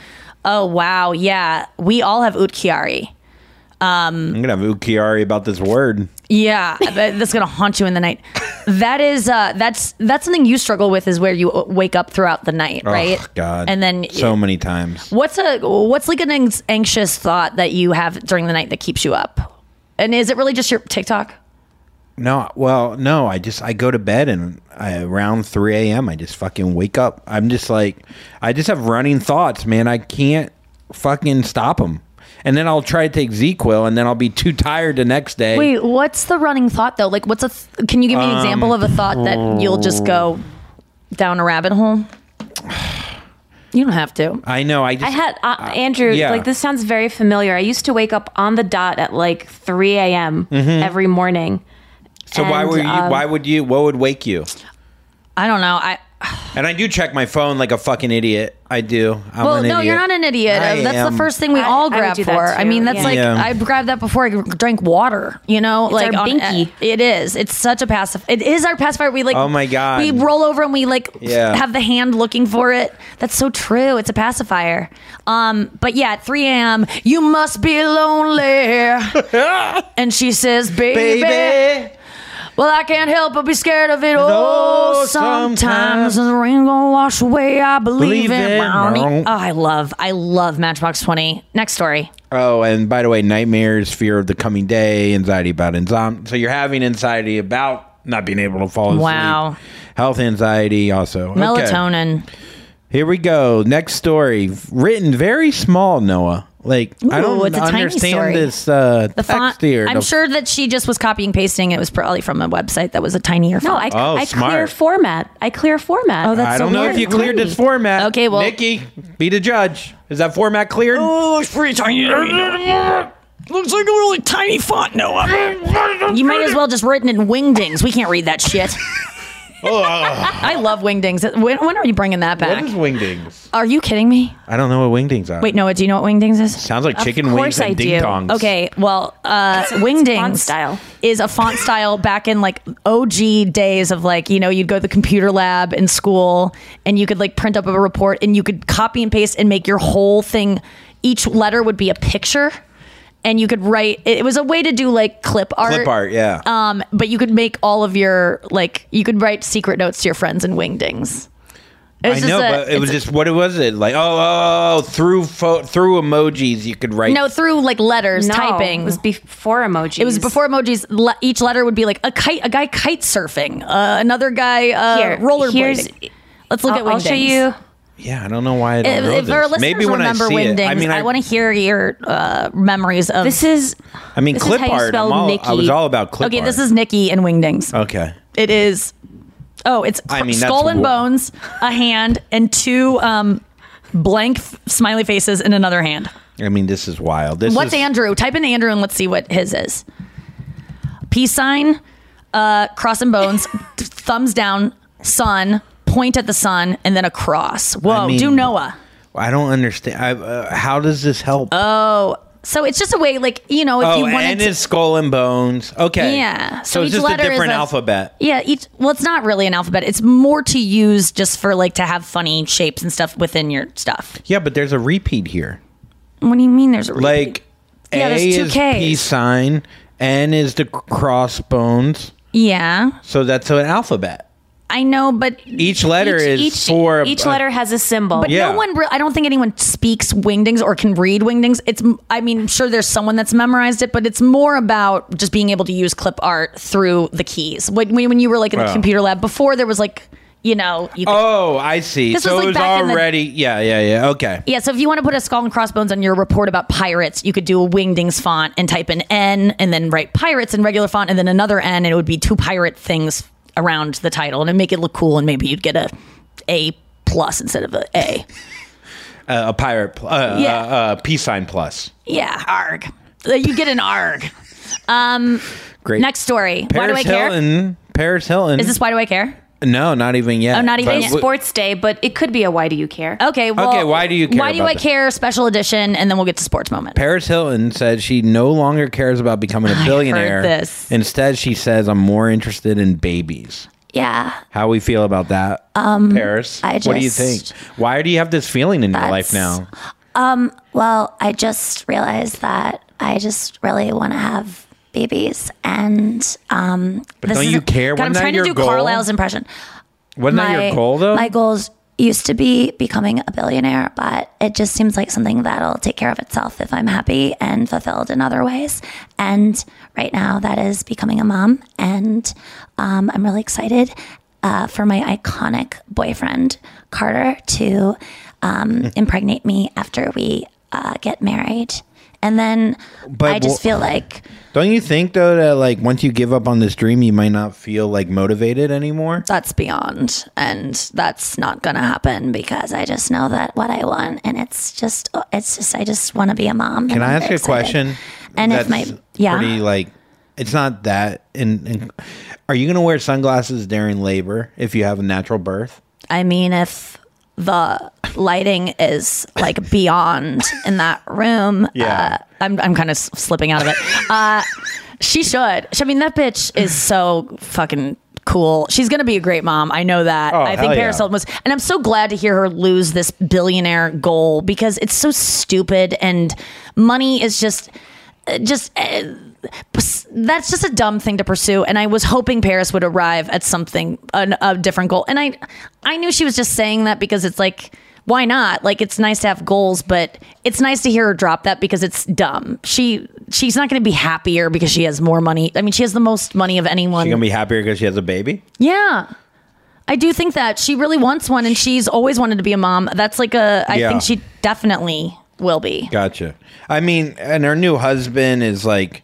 [0.45, 3.09] Oh wow, yeah, we all have ut kiari.
[3.83, 6.07] I'm going to have Ukiari about this word.
[6.29, 8.21] Yeah, that- that's gonna haunt you in the night.
[8.65, 12.45] That is uh, that's that's something you struggle with is where you wake up throughout
[12.45, 13.17] the night, right?
[13.21, 13.69] Oh, God.
[13.69, 15.11] And then So many times.
[15.11, 18.79] What's a what's like an anx- anxious thought that you have during the night that
[18.79, 19.61] keeps you up?
[19.97, 21.33] And is it really just your TikTok?
[22.15, 23.27] No, well, no.
[23.27, 26.07] I just I go to bed and I, around three a.m.
[26.09, 27.21] I just fucking wake up.
[27.27, 27.97] I'm just like
[28.41, 29.87] I just have running thoughts, man.
[29.87, 30.51] I can't
[30.93, 32.01] fucking stop them.
[32.45, 35.37] And then I'll try to take ZzzQuil, and then I'll be too tired the next
[35.37, 35.57] day.
[35.57, 37.07] Wait, what's the running thought though?
[37.07, 37.49] Like, what's a?
[37.49, 40.39] Th- can you give me an example of a thought that you'll just go
[41.13, 42.05] down a rabbit hole?
[43.75, 44.39] You don't have to.
[44.43, 44.83] I know.
[44.83, 46.11] I just I had uh, Andrew.
[46.11, 46.29] yeah.
[46.29, 47.55] Like this sounds very familiar.
[47.55, 50.47] I used to wake up on the dot at like 3 a.m.
[50.51, 51.57] every morning.
[51.57, 52.35] Mm-hmm.
[52.35, 52.87] so why and, were you?
[52.87, 53.63] um, why would you?
[53.63, 54.45] What would wake you?
[55.35, 55.79] I don't know.
[55.81, 55.97] I
[56.55, 58.55] And I do check my phone like a fucking idiot.
[58.69, 59.21] I do.
[59.33, 59.85] I'm well, an no, idiot.
[59.85, 60.61] you're not an idiot.
[60.61, 61.11] I that's am.
[61.11, 62.31] the first thing we I- all grab do for.
[62.31, 63.03] that I mean, that's yeah.
[63.03, 63.35] like Yeah.
[63.43, 65.41] I grabbed that before I drank water.
[65.47, 66.69] You know, like our on- binky.
[66.79, 67.35] It is.
[67.35, 68.25] It's such a pacifier.
[68.33, 69.11] It is our pacifier.
[69.11, 69.35] We like.
[69.35, 69.99] Oh my God.
[70.01, 71.55] We roll over and we like Yeah.
[71.55, 72.93] have the hand looking for it.
[73.19, 73.97] That's so true.
[73.97, 74.89] It's a pacifier.
[75.27, 76.85] Um, but yeah, at 3 a.m.
[77.03, 78.41] You must be lonely.
[79.97, 81.93] and she says, "Baby." baby.
[82.55, 84.15] Well, I can't help but be scared of it.
[84.19, 86.15] Oh, sometimes sometimes.
[86.15, 87.59] the rain gonna wash away.
[87.61, 88.59] I believe, Believe it.
[88.59, 91.43] Oh, I love, I love Matchbox Twenty.
[91.53, 92.11] Next story.
[92.31, 96.27] Oh, and by the way, nightmares, fear of the coming day, anxiety about insomnia.
[96.27, 99.03] So you're having anxiety about not being able to fall asleep.
[99.03, 99.57] Wow.
[99.95, 101.31] Health anxiety also.
[101.31, 101.41] Okay.
[101.41, 102.27] Melatonin.
[102.89, 103.63] Here we go.
[103.65, 104.51] Next story.
[104.71, 106.47] Written very small, Noah.
[106.65, 108.33] Like I don't it's a tiny understand story.
[108.33, 109.61] this uh The text font.
[109.61, 109.85] here.
[109.87, 111.71] I'm The- sure that she just was copying pasting.
[111.73, 113.93] It was probably from a website that was a tinier No, font.
[113.93, 114.51] I, Oh, I smart.
[114.51, 115.29] clear format.
[115.41, 116.29] I clear format.
[116.29, 118.03] Oh, that's I so don't know if you cleared this format.
[118.07, 118.81] Okay, well- Nikki,
[119.17, 119.93] be the judge.
[120.09, 120.99] Is that format cleared?
[121.01, 122.05] Oh, it's pretty tiny.
[122.05, 125.27] Looks like a really tiny font, Noah.
[126.15, 127.83] You might as well just written in wingdings.
[127.83, 128.73] We can't read that shit.
[129.65, 131.23] I love wingdings.
[131.41, 132.63] When, when are you bringing that back?
[132.63, 133.47] is wingdings?
[133.53, 134.35] Are you kidding me?
[134.47, 135.41] I don't know what wingdings are.
[135.41, 136.55] Wait, Noah, do you know what wingdings is?
[136.61, 137.83] Sounds like chicken Of wings course and I do.
[137.83, 138.31] ding dongs.
[138.31, 140.79] Okay, well, uh, wingdings font style.
[141.01, 144.75] is a font style back in like OG days of like you know you'd go
[144.75, 146.53] to the computer lab in school
[146.85, 149.47] and you could like print up a report and you could copy and paste and
[149.49, 150.61] make your whole thing.
[151.05, 152.51] Each letter would be a picture,
[153.25, 154.01] and you could write.
[154.05, 155.73] It was a way to do like clip art.
[155.73, 156.41] Clip art, yeah.
[156.45, 160.07] Um, but you could make all of your like you could write secret notes to
[160.07, 161.29] your friends in wingdings.
[162.03, 163.95] It I know, a- but it was it's- just what was it like?
[163.95, 167.13] Oh, oh, oh, through fo- through emojis you could write.
[167.13, 168.81] no through like letters no, typing.
[168.81, 169.99] It was before emojis.
[169.99, 170.85] It was before emojis.
[170.89, 174.71] Le- each letter would be like a kite, a guy kite surfing, uh, another guy
[174.71, 176.11] uh, Here, rollerblading.
[176.51, 177.07] Let's look I'll, at I'll wingdings.
[177.07, 177.53] show you.
[177.97, 179.51] Yeah, I don't know why I don't If, know if our this.
[179.51, 180.67] listeners Maybe when I remember see wingdings, it.
[180.67, 183.75] I mean, I, want to hear your uh, memories of This is.
[184.15, 184.87] I mean, this is clip how art.
[184.89, 186.45] spell I'm all, I was all about clip Okay, art.
[186.45, 187.73] this is Nikki and wingdings.
[187.73, 188.13] okay.
[188.35, 188.93] It is.
[189.65, 191.31] Oh, it's I mean, skull and wa- bones,
[191.61, 193.39] a hand, and two um,
[193.93, 196.09] blank f- smiley faces in another hand.
[196.41, 197.39] I mean, this is wild.
[197.39, 198.13] This What's is, Andrew?
[198.15, 199.85] Type in Andrew and let's see what his is.
[201.11, 201.79] Peace sign,
[202.33, 203.45] uh, cross and bones,
[203.77, 204.73] th- thumbs down,
[205.03, 205.61] sun,
[205.93, 207.73] point at the sun, and then a cross.
[207.75, 208.75] Whoa, I mean- do Noah.
[209.15, 210.03] I don't understand.
[210.03, 211.49] I, uh, how does this help?
[211.51, 214.45] Oh, so it's just a way, like you know, if oh, you wanted and to.
[214.47, 215.71] it's skull and bones.
[215.77, 216.17] Okay.
[216.17, 218.15] Yeah, So, so it's just a different a- alphabet.
[218.19, 219.83] Yeah, each well, it's not really an alphabet.
[219.83, 223.67] It's more to use just for like to have funny shapes and stuff within your
[223.75, 224.17] stuff.
[224.25, 225.61] Yeah, but there's a repeat here.
[226.21, 226.71] What do you mean?
[226.71, 227.03] There's a repeat?
[227.05, 227.43] Like
[227.93, 228.77] Yeah, A there's two is Ks.
[228.79, 229.61] peace sign,
[229.99, 232.11] N is the crossbones.
[232.31, 234.29] yeah, So that's an alphabet.
[234.73, 238.21] I know, but Each letter each, is each, for each uh, letter has a symbol.
[238.21, 238.51] But Yeah.
[238.51, 241.61] no one, re- I don't think anyone speaks wingdings or can read wingdings.
[241.67, 245.51] It's, I mean, sure, there's someone that's memorized it, but it's more about just being
[245.51, 247.69] able to use clip art through the keys.
[247.69, 248.73] When, when you were like in the Wow.
[248.73, 250.09] computer lab before, there was like,
[250.41, 252.13] you know, you could, Oh, I see.
[252.13, 253.21] This so was, like, it was back in the- already.
[253.21, 254.09] yeah, yeah, yeah.
[254.09, 254.41] Okay.
[254.47, 254.59] yeah.
[254.59, 257.23] So if you want to put a skull and crossbones on your report about pirates,
[257.23, 260.63] you could do a wingdings font and type in N and then write pirates in
[260.63, 263.23] regular font and then another N, and it would be two pirate things
[263.57, 265.89] around the title and it'd make it look cool, and maybe you'd get a
[266.49, 266.71] A
[267.05, 268.25] plus instead of a A.
[269.27, 269.95] Uh, a pirate.
[269.95, 270.57] Pl- uh, Yeah.
[270.57, 271.91] uh, uh, peace sign plus.
[272.05, 272.85] Yeah, arg.
[273.25, 274.29] You get an arg.
[274.87, 275.39] Um,
[275.83, 276.01] Great.
[276.01, 276.67] next story.
[276.69, 277.29] Paris why do I care?
[277.31, 277.77] Hilton.
[277.93, 278.59] Paris Hilton.
[278.59, 279.37] Is this why do I care?
[279.63, 280.57] No, not even yet.
[280.57, 281.11] Oh, not even yet.
[281.11, 283.17] Sports Day, but it could be a why do you care?
[283.21, 284.81] Okay, well, Okay, why do you care Why do about I that?
[284.81, 285.09] care?
[285.11, 286.95] Special edition, and then we'll get to sports moment.
[286.95, 290.41] Paris Hilton said she no longer cares about becoming a heard billionaire.
[290.41, 290.91] this.
[290.91, 296.11] Instead, she says, "I'm more interested in babies." Yeah, How we feel about that, um,
[296.11, 296.63] Paris?
[296.63, 297.43] I what do you think?
[297.77, 299.59] Why do you have this feeling in your life That's-
[300.15, 300.49] now?
[300.73, 307.29] Well, I just realized that I just really want to have babies, and um, But
[307.29, 307.95] This don't you care?
[307.95, 308.67] God, I'm trying to do goal?
[308.67, 309.45] Carlisle's impression.
[310.15, 311.15] Wasn't that your goal though?
[311.15, 315.77] My goals used to be becoming a billionaire, but it just seems like something that'll
[315.77, 318.81] take care of itself if I'm happy and fulfilled in other ways.
[319.17, 319.63] And
[319.95, 322.31] right now, that is becoming a mom, and
[322.77, 323.93] um, I'm really excited
[324.41, 326.57] uh, for my iconic boyfriend
[326.91, 327.95] Carter to
[328.41, 331.73] um, impregnate me after we uh, get married.
[332.23, 336.11] And then But I just feel like Don't you think though that like once you
[336.11, 339.23] give up on this dream, you might not feel like motivated anymore?
[339.27, 344.21] That's beyond, and that's not gonna happen because I just know that what I want,
[344.23, 346.87] and it's just, it's just, I just want to be a mom.
[346.87, 347.95] Can I ask a question?
[348.37, 349.89] And if my, yeah, pretty like
[350.37, 351.25] it's not that.
[351.35, 351.91] And, and
[352.47, 355.81] are you gonna wear sunglasses during labor if you have a natural birth?
[356.09, 356.97] I mean, if
[357.35, 362.17] the lighting is like beyond in that room, Yeah.
[362.21, 363.75] uh, I'm I'm kind of slipping out of it.
[364.09, 364.43] Uh,
[365.01, 365.39] she should.
[365.39, 368.67] I mean, that bitch is so fucking cool.
[368.69, 369.71] She's gonna be a great mom.
[369.71, 370.33] I know that.
[370.33, 370.99] Oh, I think Paris yeah.
[370.99, 374.93] Hilton was, and I'm so glad to hear her lose this billionaire goal because it's
[374.93, 376.33] so stupid and
[376.75, 377.69] money is just
[378.27, 378.71] uh, just.
[378.77, 379.15] Uh,
[380.15, 383.43] that's just a dumb thing to pursue and i was hoping paris would arrive at
[383.43, 385.37] something an, a different goal and i
[385.83, 388.65] i knew she was just saying that because it's like why not?
[388.65, 391.83] Like it's nice to have goals, but it's nice to hear her drop that because
[391.83, 392.59] it's dumb.
[392.65, 395.53] She she's not going to be happier because she has more money.
[395.55, 397.05] I mean, she has the most money of anyone.
[397.05, 398.43] She gonna be happier because she has a baby.
[398.59, 399.09] yeah.
[399.87, 402.57] I do think that she really wants one and she's always wanted to be a
[402.57, 402.89] mom.
[402.93, 403.87] That's like a I Yeah.
[403.87, 405.87] think she definitely will be.
[405.89, 406.35] Gotcha.
[406.67, 409.03] I mean, and her new husband is like,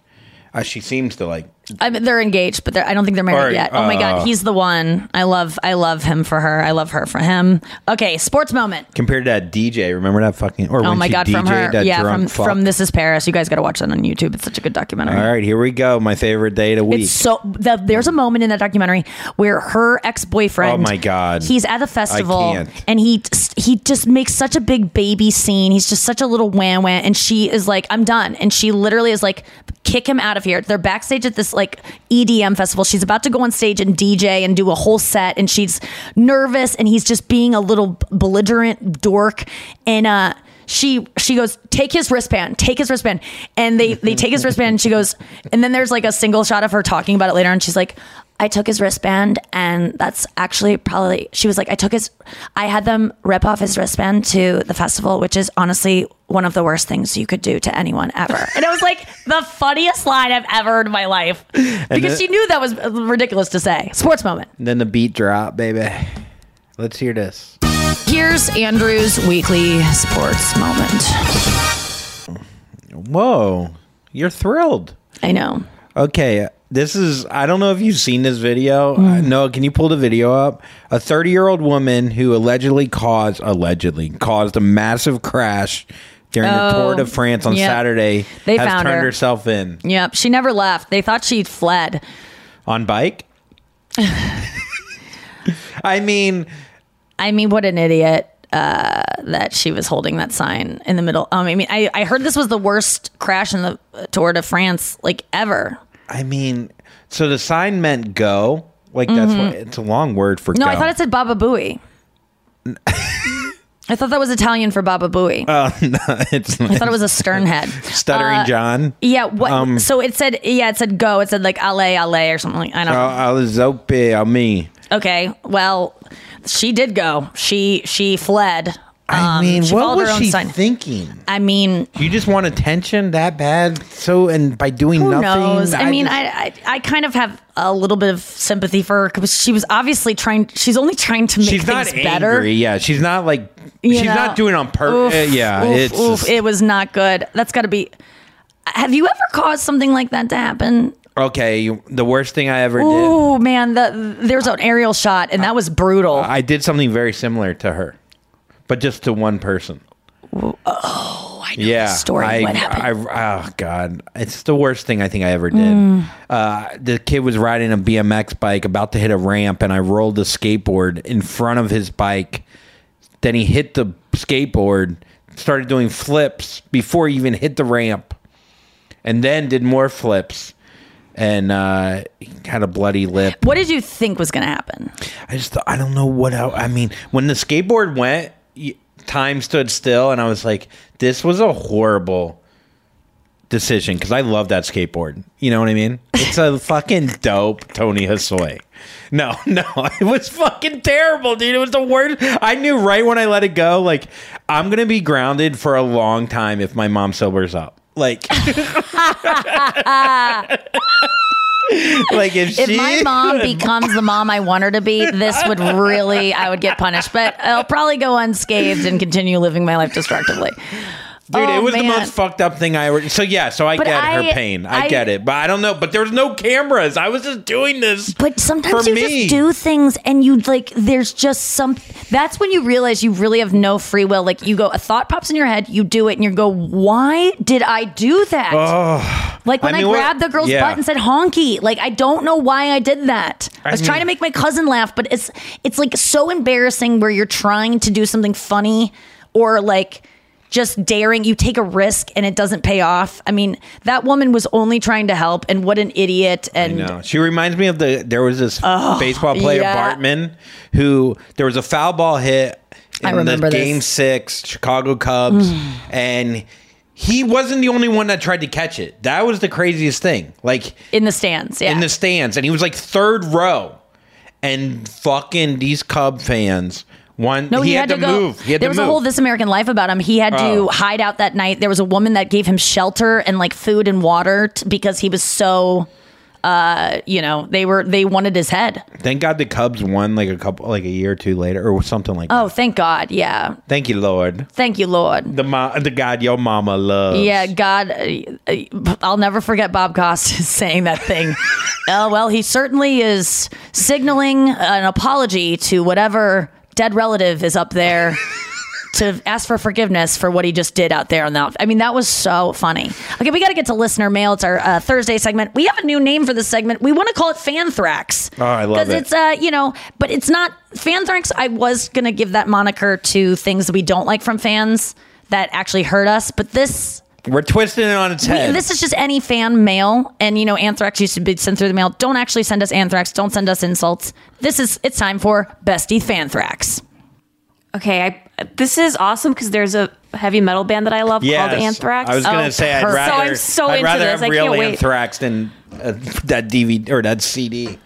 [0.63, 1.47] she seems to like.
[1.79, 3.71] I mean, they're engaged, but they're, I don't think they're married Or, yet.
[3.73, 5.09] Oh my uh, god, he's the one.
[5.13, 6.61] I love I love him for her.
[6.61, 7.61] I love her for him.
[7.87, 8.93] Okay, sports moment.
[8.95, 10.69] Compared to that DJ, remember that fucking?
[10.69, 11.71] Or oh my god, from DJ'd her.
[11.71, 12.45] that Yeah, from fuck?
[12.45, 13.27] from This Is Paris.
[13.27, 14.35] You guys got to watch that on YouTube.
[14.35, 15.17] It's such a good documentary.
[15.17, 15.99] All right, here we go.
[15.99, 17.01] My favorite day of the week.
[17.01, 19.05] It's so the, there's a moment in that documentary
[19.35, 20.73] where her ex boyfriend.
[20.73, 21.43] Oh my God.
[21.43, 23.21] He's at a festival and he
[23.57, 25.71] he just makes such a big baby scene.
[25.71, 28.71] He's just such a little wham wham, and she is like, "I'm done," and she
[28.71, 29.43] literally is like,
[29.83, 32.83] "Kick him out of here." They're backstage at this like EDM festival.
[32.83, 35.79] She's about to go on stage and DJ and do a whole set, and she's
[36.15, 39.43] nervous, and he's just being a little belligerent dork,
[39.85, 40.33] and uh
[40.65, 43.19] she she goes take his wristband take his wristband
[43.57, 45.15] and they they take his wristband and she goes
[45.51, 47.75] and then there's like a single shot of her talking about it later and she's
[47.75, 47.95] like
[48.39, 52.09] I took his wristband and that's actually probably she was like I took his
[52.55, 56.53] I had them rip off his wristband to the festival which is honestly one of
[56.53, 58.47] the worst things you could do to anyone ever.
[58.55, 61.43] And it was like the funniest line I've ever heard in my life.
[61.51, 63.89] Because she knew that was ridiculous to say.
[63.93, 64.47] Sports moment.
[64.59, 65.89] Then the beat drop, baby.
[66.77, 67.57] Let's hear this.
[68.05, 71.03] here's Andrew's weekly sports moment.
[73.07, 73.71] Whoa,
[74.11, 74.95] you're thrilled.
[75.23, 75.63] I know.
[75.95, 77.25] Okay, this is.
[77.27, 78.95] I don't know if you've seen this video.
[78.95, 79.05] Hmm.
[79.05, 80.61] Uh, no, can you pull the video up?
[80.91, 85.85] A 30 year old woman who allegedly caused allegedly caused a massive crash
[86.31, 87.67] during the Oh, Tour de France on yep.
[87.69, 88.25] Saturday.
[88.45, 89.01] They has found turned her.
[89.01, 90.89] herself in Yep, she never left.
[90.91, 92.03] They thought she'd fled.
[92.67, 93.25] on bike.
[95.83, 96.45] I mean,
[97.17, 101.27] I mean, what an idiot uh, that she was holding that sign in the middle.
[101.31, 103.79] Um, I mean, I, I heard this was the worst crash in the
[104.11, 105.77] Tour de France like ever.
[106.09, 106.71] I mean,
[107.09, 108.65] so the sign meant go.
[108.93, 110.59] Like that's what it's a long word for Mm-hmm.
[110.61, 110.71] No, go.
[110.71, 111.79] I thought it said Baba Booey.
[113.91, 115.45] I thought that was Italian for Baba Booey.
[115.47, 115.99] Oh no,
[116.31, 116.59] it's.
[116.61, 117.69] I thought it was a stern head.
[117.85, 118.93] Stuttering Uh, John.
[119.01, 119.51] Yeah, what?
[119.51, 121.19] Um, so it said, yeah, it said go.
[121.21, 122.99] It said like ale, ale or something like I don't know.
[122.99, 124.69] Alizope me.
[124.91, 125.95] Okay, well,
[126.45, 127.29] she did go.
[127.35, 128.77] She she fled.
[129.09, 130.49] I Um, mean, she what followed her was she sign.
[130.49, 131.09] thinking?
[131.27, 133.83] I mean, You just want attention that bad?
[133.91, 135.73] So, and by doing Who nothing, knows?
[135.73, 138.95] I, mean, just- I, I I kind of have a little bit of sympathy for
[139.03, 140.47] her because she was obviously trying.
[140.53, 142.45] She's only trying to make she's not things better.
[142.47, 143.51] Yeah, she's not like
[143.81, 144.13] you she's know?
[144.15, 145.15] not doing on purpose.
[145.27, 147.25] Oof, yeah, oof, it's oof, just- it was not good.
[147.33, 147.89] That's got to be.
[148.67, 150.93] Have you ever caused something like that to happen?
[151.17, 151.59] okay.
[151.59, 152.85] You, the worst thing I ever did.
[152.87, 156.15] Oh man, the, there's an aerial shot and that was brutal.
[156.15, 157.95] I did something very similar to her,
[158.69, 159.81] but just to one person.
[160.31, 162.25] oh, I know yeah, the story.
[162.25, 163.09] I, what happened?
[163.09, 165.59] I, oh god, it's the worst thing I think I ever did.
[165.59, 166.05] Mm.
[166.29, 169.79] Uh, the kid was riding a BMX bike, about to hit a ramp, and I
[169.79, 172.43] rolled the skateboard in front of his bike.
[173.21, 174.97] Then he hit the skateboard,
[175.35, 178.13] started doing flips before he even hit the ramp,
[179.03, 180.53] and then did more flips,
[181.15, 183.43] and uh, he had a bloody lip.
[183.43, 184.91] what did you think was going to happen?
[185.27, 186.53] I just I don't know what else.
[186.55, 188.33] I mean, when the skateboard went,
[189.05, 190.67] time stood still, and I was like,
[190.99, 192.41] "This was a horrible
[193.49, 195.23] decision." Because I love that skateboard.
[195.39, 195.99] You know what I mean?
[196.13, 198.59] It's a fucking dope Tony Hosoi.
[199.11, 199.63] No, no,
[199.99, 201.55] it was fucking terrible, dude.
[201.55, 202.17] It was the worst.
[202.41, 204.05] I knew right when I let it go, like
[204.47, 207.81] I'm gonna be grounded for a long time if my mom sobers up.
[207.95, 208.25] Like,
[212.11, 215.37] like if, If she, my mom becomes the mom I want her to be, this
[215.47, 217.13] would really, I would get punished.
[217.13, 220.51] But I'll probably go unscathed and continue living my life destructively.
[221.31, 223.07] Dude, Oh, it was the most fucked up thing I ever.
[223.07, 224.65] So yeah, so I But get I- her pain.
[224.65, 225.75] I, I- get it, but I don't know.
[225.75, 226.97] But there was no cameras.
[226.97, 228.15] I was just doing this.
[228.15, 229.01] But sometimes you me.
[229.27, 231.75] just do things and you like, there's just some,
[232.09, 234.23] that's when you realize you really have no free will.
[234.23, 236.47] Like you go, a thought pops in your head, you do it and you go,
[236.47, 239.39] why did I do that?
[239.45, 240.61] like when I I, mean, what- grabbed the girl's yeah.
[240.61, 243.49] butt and said honky, like I don't know why I did that.
[243.63, 245.29] I I was mean- trying to make my cousin laugh, but it's,
[245.63, 248.91] it's like so embarrassing where you're trying to do something funny
[249.33, 250.01] or like,
[250.49, 254.31] just daring you take a risk and it doesn't pay off i mean that woman
[254.31, 257.01] was only trying to help and what an idiot I and know.
[257.01, 258.03] She reminds me of the.
[258.05, 259.95] There was this oh, baseball player yeah.
[259.95, 260.35] Bartman
[260.73, 262.61] who there was a foul ball hit
[263.01, 263.65] in I remember the this.
[263.65, 265.75] game six Chicago Cubs, mm.
[265.89, 266.45] and
[266.93, 269.01] he wasn't the only one that tried to catch it.
[269.03, 270.33] That was the craziest thing.
[270.43, 273.77] Like in the stands yeah in the stands, and he was like third row,
[274.41, 276.85] and fucking these Cub fans
[277.19, 278.07] One, No, he, had, to, go.
[278.21, 278.39] move.
[278.39, 278.87] He had there to was move.
[278.87, 279.99] a whole This American Life about him.
[279.99, 280.67] He had to Oh.
[280.69, 281.59] hide out that night.
[281.59, 284.99] There was a woman that gave him shelter and like food and water t- because
[284.99, 285.87] he was so,
[286.45, 288.81] uh, you know, they were they wanted his head.
[288.99, 291.83] Thank God the Cubs won like a couple, like a year or two later, or
[291.83, 292.29] something like.
[292.29, 292.41] that.
[292.41, 293.11] Oh, thank God.
[293.11, 293.55] Yeah.
[293.67, 294.47] Thank you, Lord.
[294.53, 295.35] Thank you, Lord.
[295.35, 297.19] The mo- the God your mama loves.
[297.19, 301.35] Yeah, God, uh, uh, I'll never forget Bob Costas saying that thing.
[301.89, 306.49] uh, well, he certainly is signaling an apology to whatever
[306.79, 308.15] dead relative is up there
[308.93, 311.53] to ask for forgiveness for what he just did out there on that.
[311.59, 312.89] I mean, that was so funny.
[313.19, 314.31] Okay, we got to get to listener mail.
[314.31, 315.53] It's our uh, Thursday segment.
[315.55, 316.81] We have a new name for this segment.
[316.81, 318.31] We want to call it Fanthrax.
[318.39, 318.87] Oh, I love it.
[318.87, 321.33] Because it's uh, you know, but it's not Fanthrax.
[321.35, 324.95] I was gonna give that moniker to things that we don't like from fans
[325.31, 328.55] that actually hurt us, but this We're twisting it on its we- head.
[328.55, 331.67] this is just any fan mail, and you know, anthrax used to be sent through
[331.69, 331.89] the mail.
[331.99, 333.11] Don't actually send us anthrax.
[333.11, 334.13] Don't send us insults.
[334.41, 336.81] This is it's time for bestie fanthrax.
[337.75, 338.01] Okay,
[338.39, 341.49] I, this is awesome because there's a heavy metal band that I love Yes.
[341.51, 342.09] called Anthrax.
[342.09, 342.95] I was gonna Oh, say I'd perfect.
[343.09, 343.35] rather.
[343.35, 344.11] So I'm so I'd into rather this.
[344.21, 344.63] have I real can't.
[344.71, 345.91] Anthrax than uh,
[346.25, 347.77] that DVD or that CD.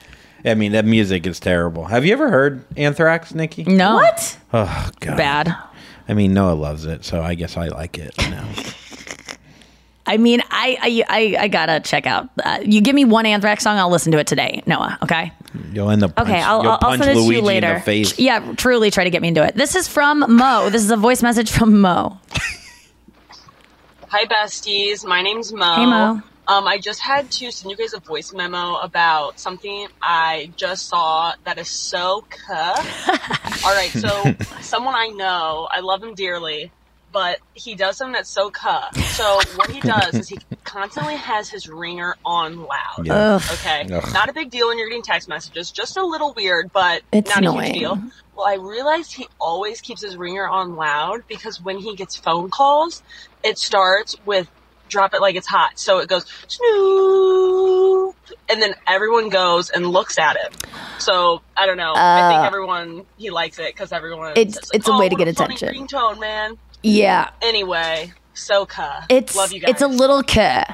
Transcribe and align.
I 0.46 0.56
mean, 0.56 0.72
that 0.74 0.86
music 0.86 1.26
is 1.28 1.40
terrible. 1.40 1.86
Have 1.86 2.06
you 2.06 2.14
ever 2.14 2.30
heard 2.30 2.64
Anthrax, 2.78 3.34
Nikki? 3.34 3.64
No, 3.66 3.96
What? 3.96 4.38
Oh 4.54 4.90
God. 5.02 5.18
bad. 5.18 5.56
I 6.08 6.14
mean, 6.14 6.34
Noah 6.34 6.54
loves 6.54 6.86
it, 6.86 7.04
so 7.06 7.22
I 7.22 7.34
guess 7.36 7.56
I 7.58 7.68
like 7.68 7.98
it. 7.98 8.14
Now. 8.18 8.48
I 10.06 10.18
mean, 10.18 10.42
I 10.52 10.78
I 10.82 11.04
I, 11.38 11.44
I 11.44 11.48
gotta 11.48 11.80
check 11.80 12.06
out. 12.06 12.30
Uh, 12.44 12.60
you 12.64 12.82
give 12.82 12.94
me 12.96 13.06
one 13.06 13.26
anthrax 13.26 13.64
song, 13.64 13.78
I'll 13.78 13.90
listen 13.90 14.12
to 14.12 14.18
it 14.20 14.28
today, 14.28 14.62
Noah. 14.66 14.98
Okay. 15.04 15.32
You'll 15.72 15.90
end 15.92 16.04
up. 16.04 16.16
Punch, 16.16 16.28
Okay, 16.30 16.42
I'll- 16.42 16.62
you'll 16.64 16.72
I'll- 16.72 16.80
I'll 16.82 16.90
punch 16.90 17.04
send 17.04 17.12
it 17.12 17.14
to 17.14 17.20
you 17.22 17.26
Luigi 17.28 17.40
in 17.40 17.46
later. 17.46 17.74
the 17.76 17.80
face. 17.82 18.20
Yeah, 18.20 18.54
truly 18.58 18.92
try 18.92 19.04
to 19.06 19.10
get 19.10 19.22
me 19.22 19.28
into 19.30 19.44
it. 19.44 19.56
This 19.56 19.76
is 19.76 19.88
from 19.88 20.26
Mo. 20.28 20.70
This 20.70 20.84
is 20.84 20.92
a 20.92 20.98
voice 20.98 21.22
message 21.24 21.52
from 21.52 21.80
Mo. 21.80 22.18
Hi, 24.10 24.26
besties. 24.26 25.06
My 25.06 25.22
name's 25.22 25.52
Mo. 25.54 25.76
Hey, 25.76 25.86
Mo. 25.86 26.22
Um, 26.46 26.68
I 26.68 26.78
just 26.78 27.00
had 27.00 27.32
to 27.32 27.52
send 27.52 27.72
you 27.72 27.78
guys 27.78 27.94
a 27.94 28.00
voice 28.02 28.34
memo 28.34 28.76
about 28.76 29.40
something 29.40 29.88
I 30.02 30.52
just 30.58 30.88
saw 30.90 31.34
that 31.46 31.58
is 31.58 31.70
so 31.70 32.26
cuh. 32.30 32.74
All 33.66 33.74
right, 33.74 33.90
so 33.94 34.36
someone 34.62 34.94
I 34.94 35.08
know, 35.08 35.70
I 35.72 35.80
love 35.80 36.04
him 36.04 36.14
dearly, 36.16 36.70
but 37.14 37.38
he 37.54 37.76
does 37.76 37.96
something 37.98 38.12
that's 38.14 38.30
so 38.30 38.50
cuh. 38.50 38.92
So 38.92 39.40
what 39.56 39.70
he 39.70 39.80
does 39.80 40.14
is 40.16 40.28
he 40.28 40.38
constantly 40.66 41.16
has 41.16 41.48
his 41.50 41.70
ringer 41.70 42.18
on 42.26 42.64
loud. 42.64 43.06
Yeah. 43.06 43.36
Okay, 43.54 43.88
Ugh. 43.94 44.14
not 44.14 44.28
a 44.30 44.34
big 44.34 44.50
deal 44.50 44.68
when 44.68 44.78
you're 44.80 44.90
getting 44.90 45.04
text 45.04 45.30
messages, 45.30 45.72
just 45.72 45.96
a 45.96 46.04
little 46.06 46.34
weird, 46.34 46.74
but 46.74 47.04
It's 47.14 47.30
not 47.30 47.46
a 47.46 47.50
annoying. 47.50 47.66
huge 47.76 47.80
deal. 47.80 48.04
Well, 48.36 48.48
I 48.48 48.56
realized 48.56 49.14
he 49.14 49.28
always 49.40 49.80
keeps 49.80 50.02
his 50.02 50.18
ringer 50.18 50.48
on 50.48 50.76
loud 50.76 51.24
because 51.28 51.62
when 51.62 51.78
he 51.78 51.96
gets 51.96 52.16
phone 52.16 52.50
calls, 52.50 53.04
it 53.44 53.58
starts 53.60 54.16
with 54.26 54.50
drop 54.90 55.14
it 55.14 55.22
like 55.22 55.36
it's 55.36 55.48
hot. 55.48 55.80
So 55.80 56.00
it 56.00 56.10
goes 56.10 56.26
snoop, 56.48 58.16
and 58.50 58.62
then 58.62 58.76
everyone 58.88 59.30
goes 59.30 59.70
and 59.70 59.88
looks 59.88 60.18
at 60.18 60.36
it. 60.36 60.66
So 61.00 61.42
I 61.58 61.66
don't 61.66 61.78
know. 61.78 61.94
I 61.96 62.30
think 62.30 62.42
Uh, 62.42 62.48
everyone 62.48 63.06
he 63.18 63.30
likes 63.30 63.60
it 63.60 63.74
because 63.74 63.92
everyone. 63.92 64.32
It's- 64.36 64.56
says, 64.56 64.70
it's 64.74 64.88
a 64.88 64.92
"Oh, 64.92 65.00
way 65.00 65.10
to 65.10 65.16
what 65.16 65.26
get 65.26 65.36
funny 65.36 65.56
attention." 65.56 65.88
Ringtone, 65.88 66.20
man. 66.20 66.58
Yeah. 66.84 67.30
Anyway, 67.42 68.14
so 68.34 68.66
cuh. 68.66 69.02
It's 69.10 69.36
love 69.36 69.52
you 69.52 69.62
guys. 69.62 69.72
it's 69.72 69.82
a 69.82 69.88
little 69.88 70.22
cuh. 70.24 70.66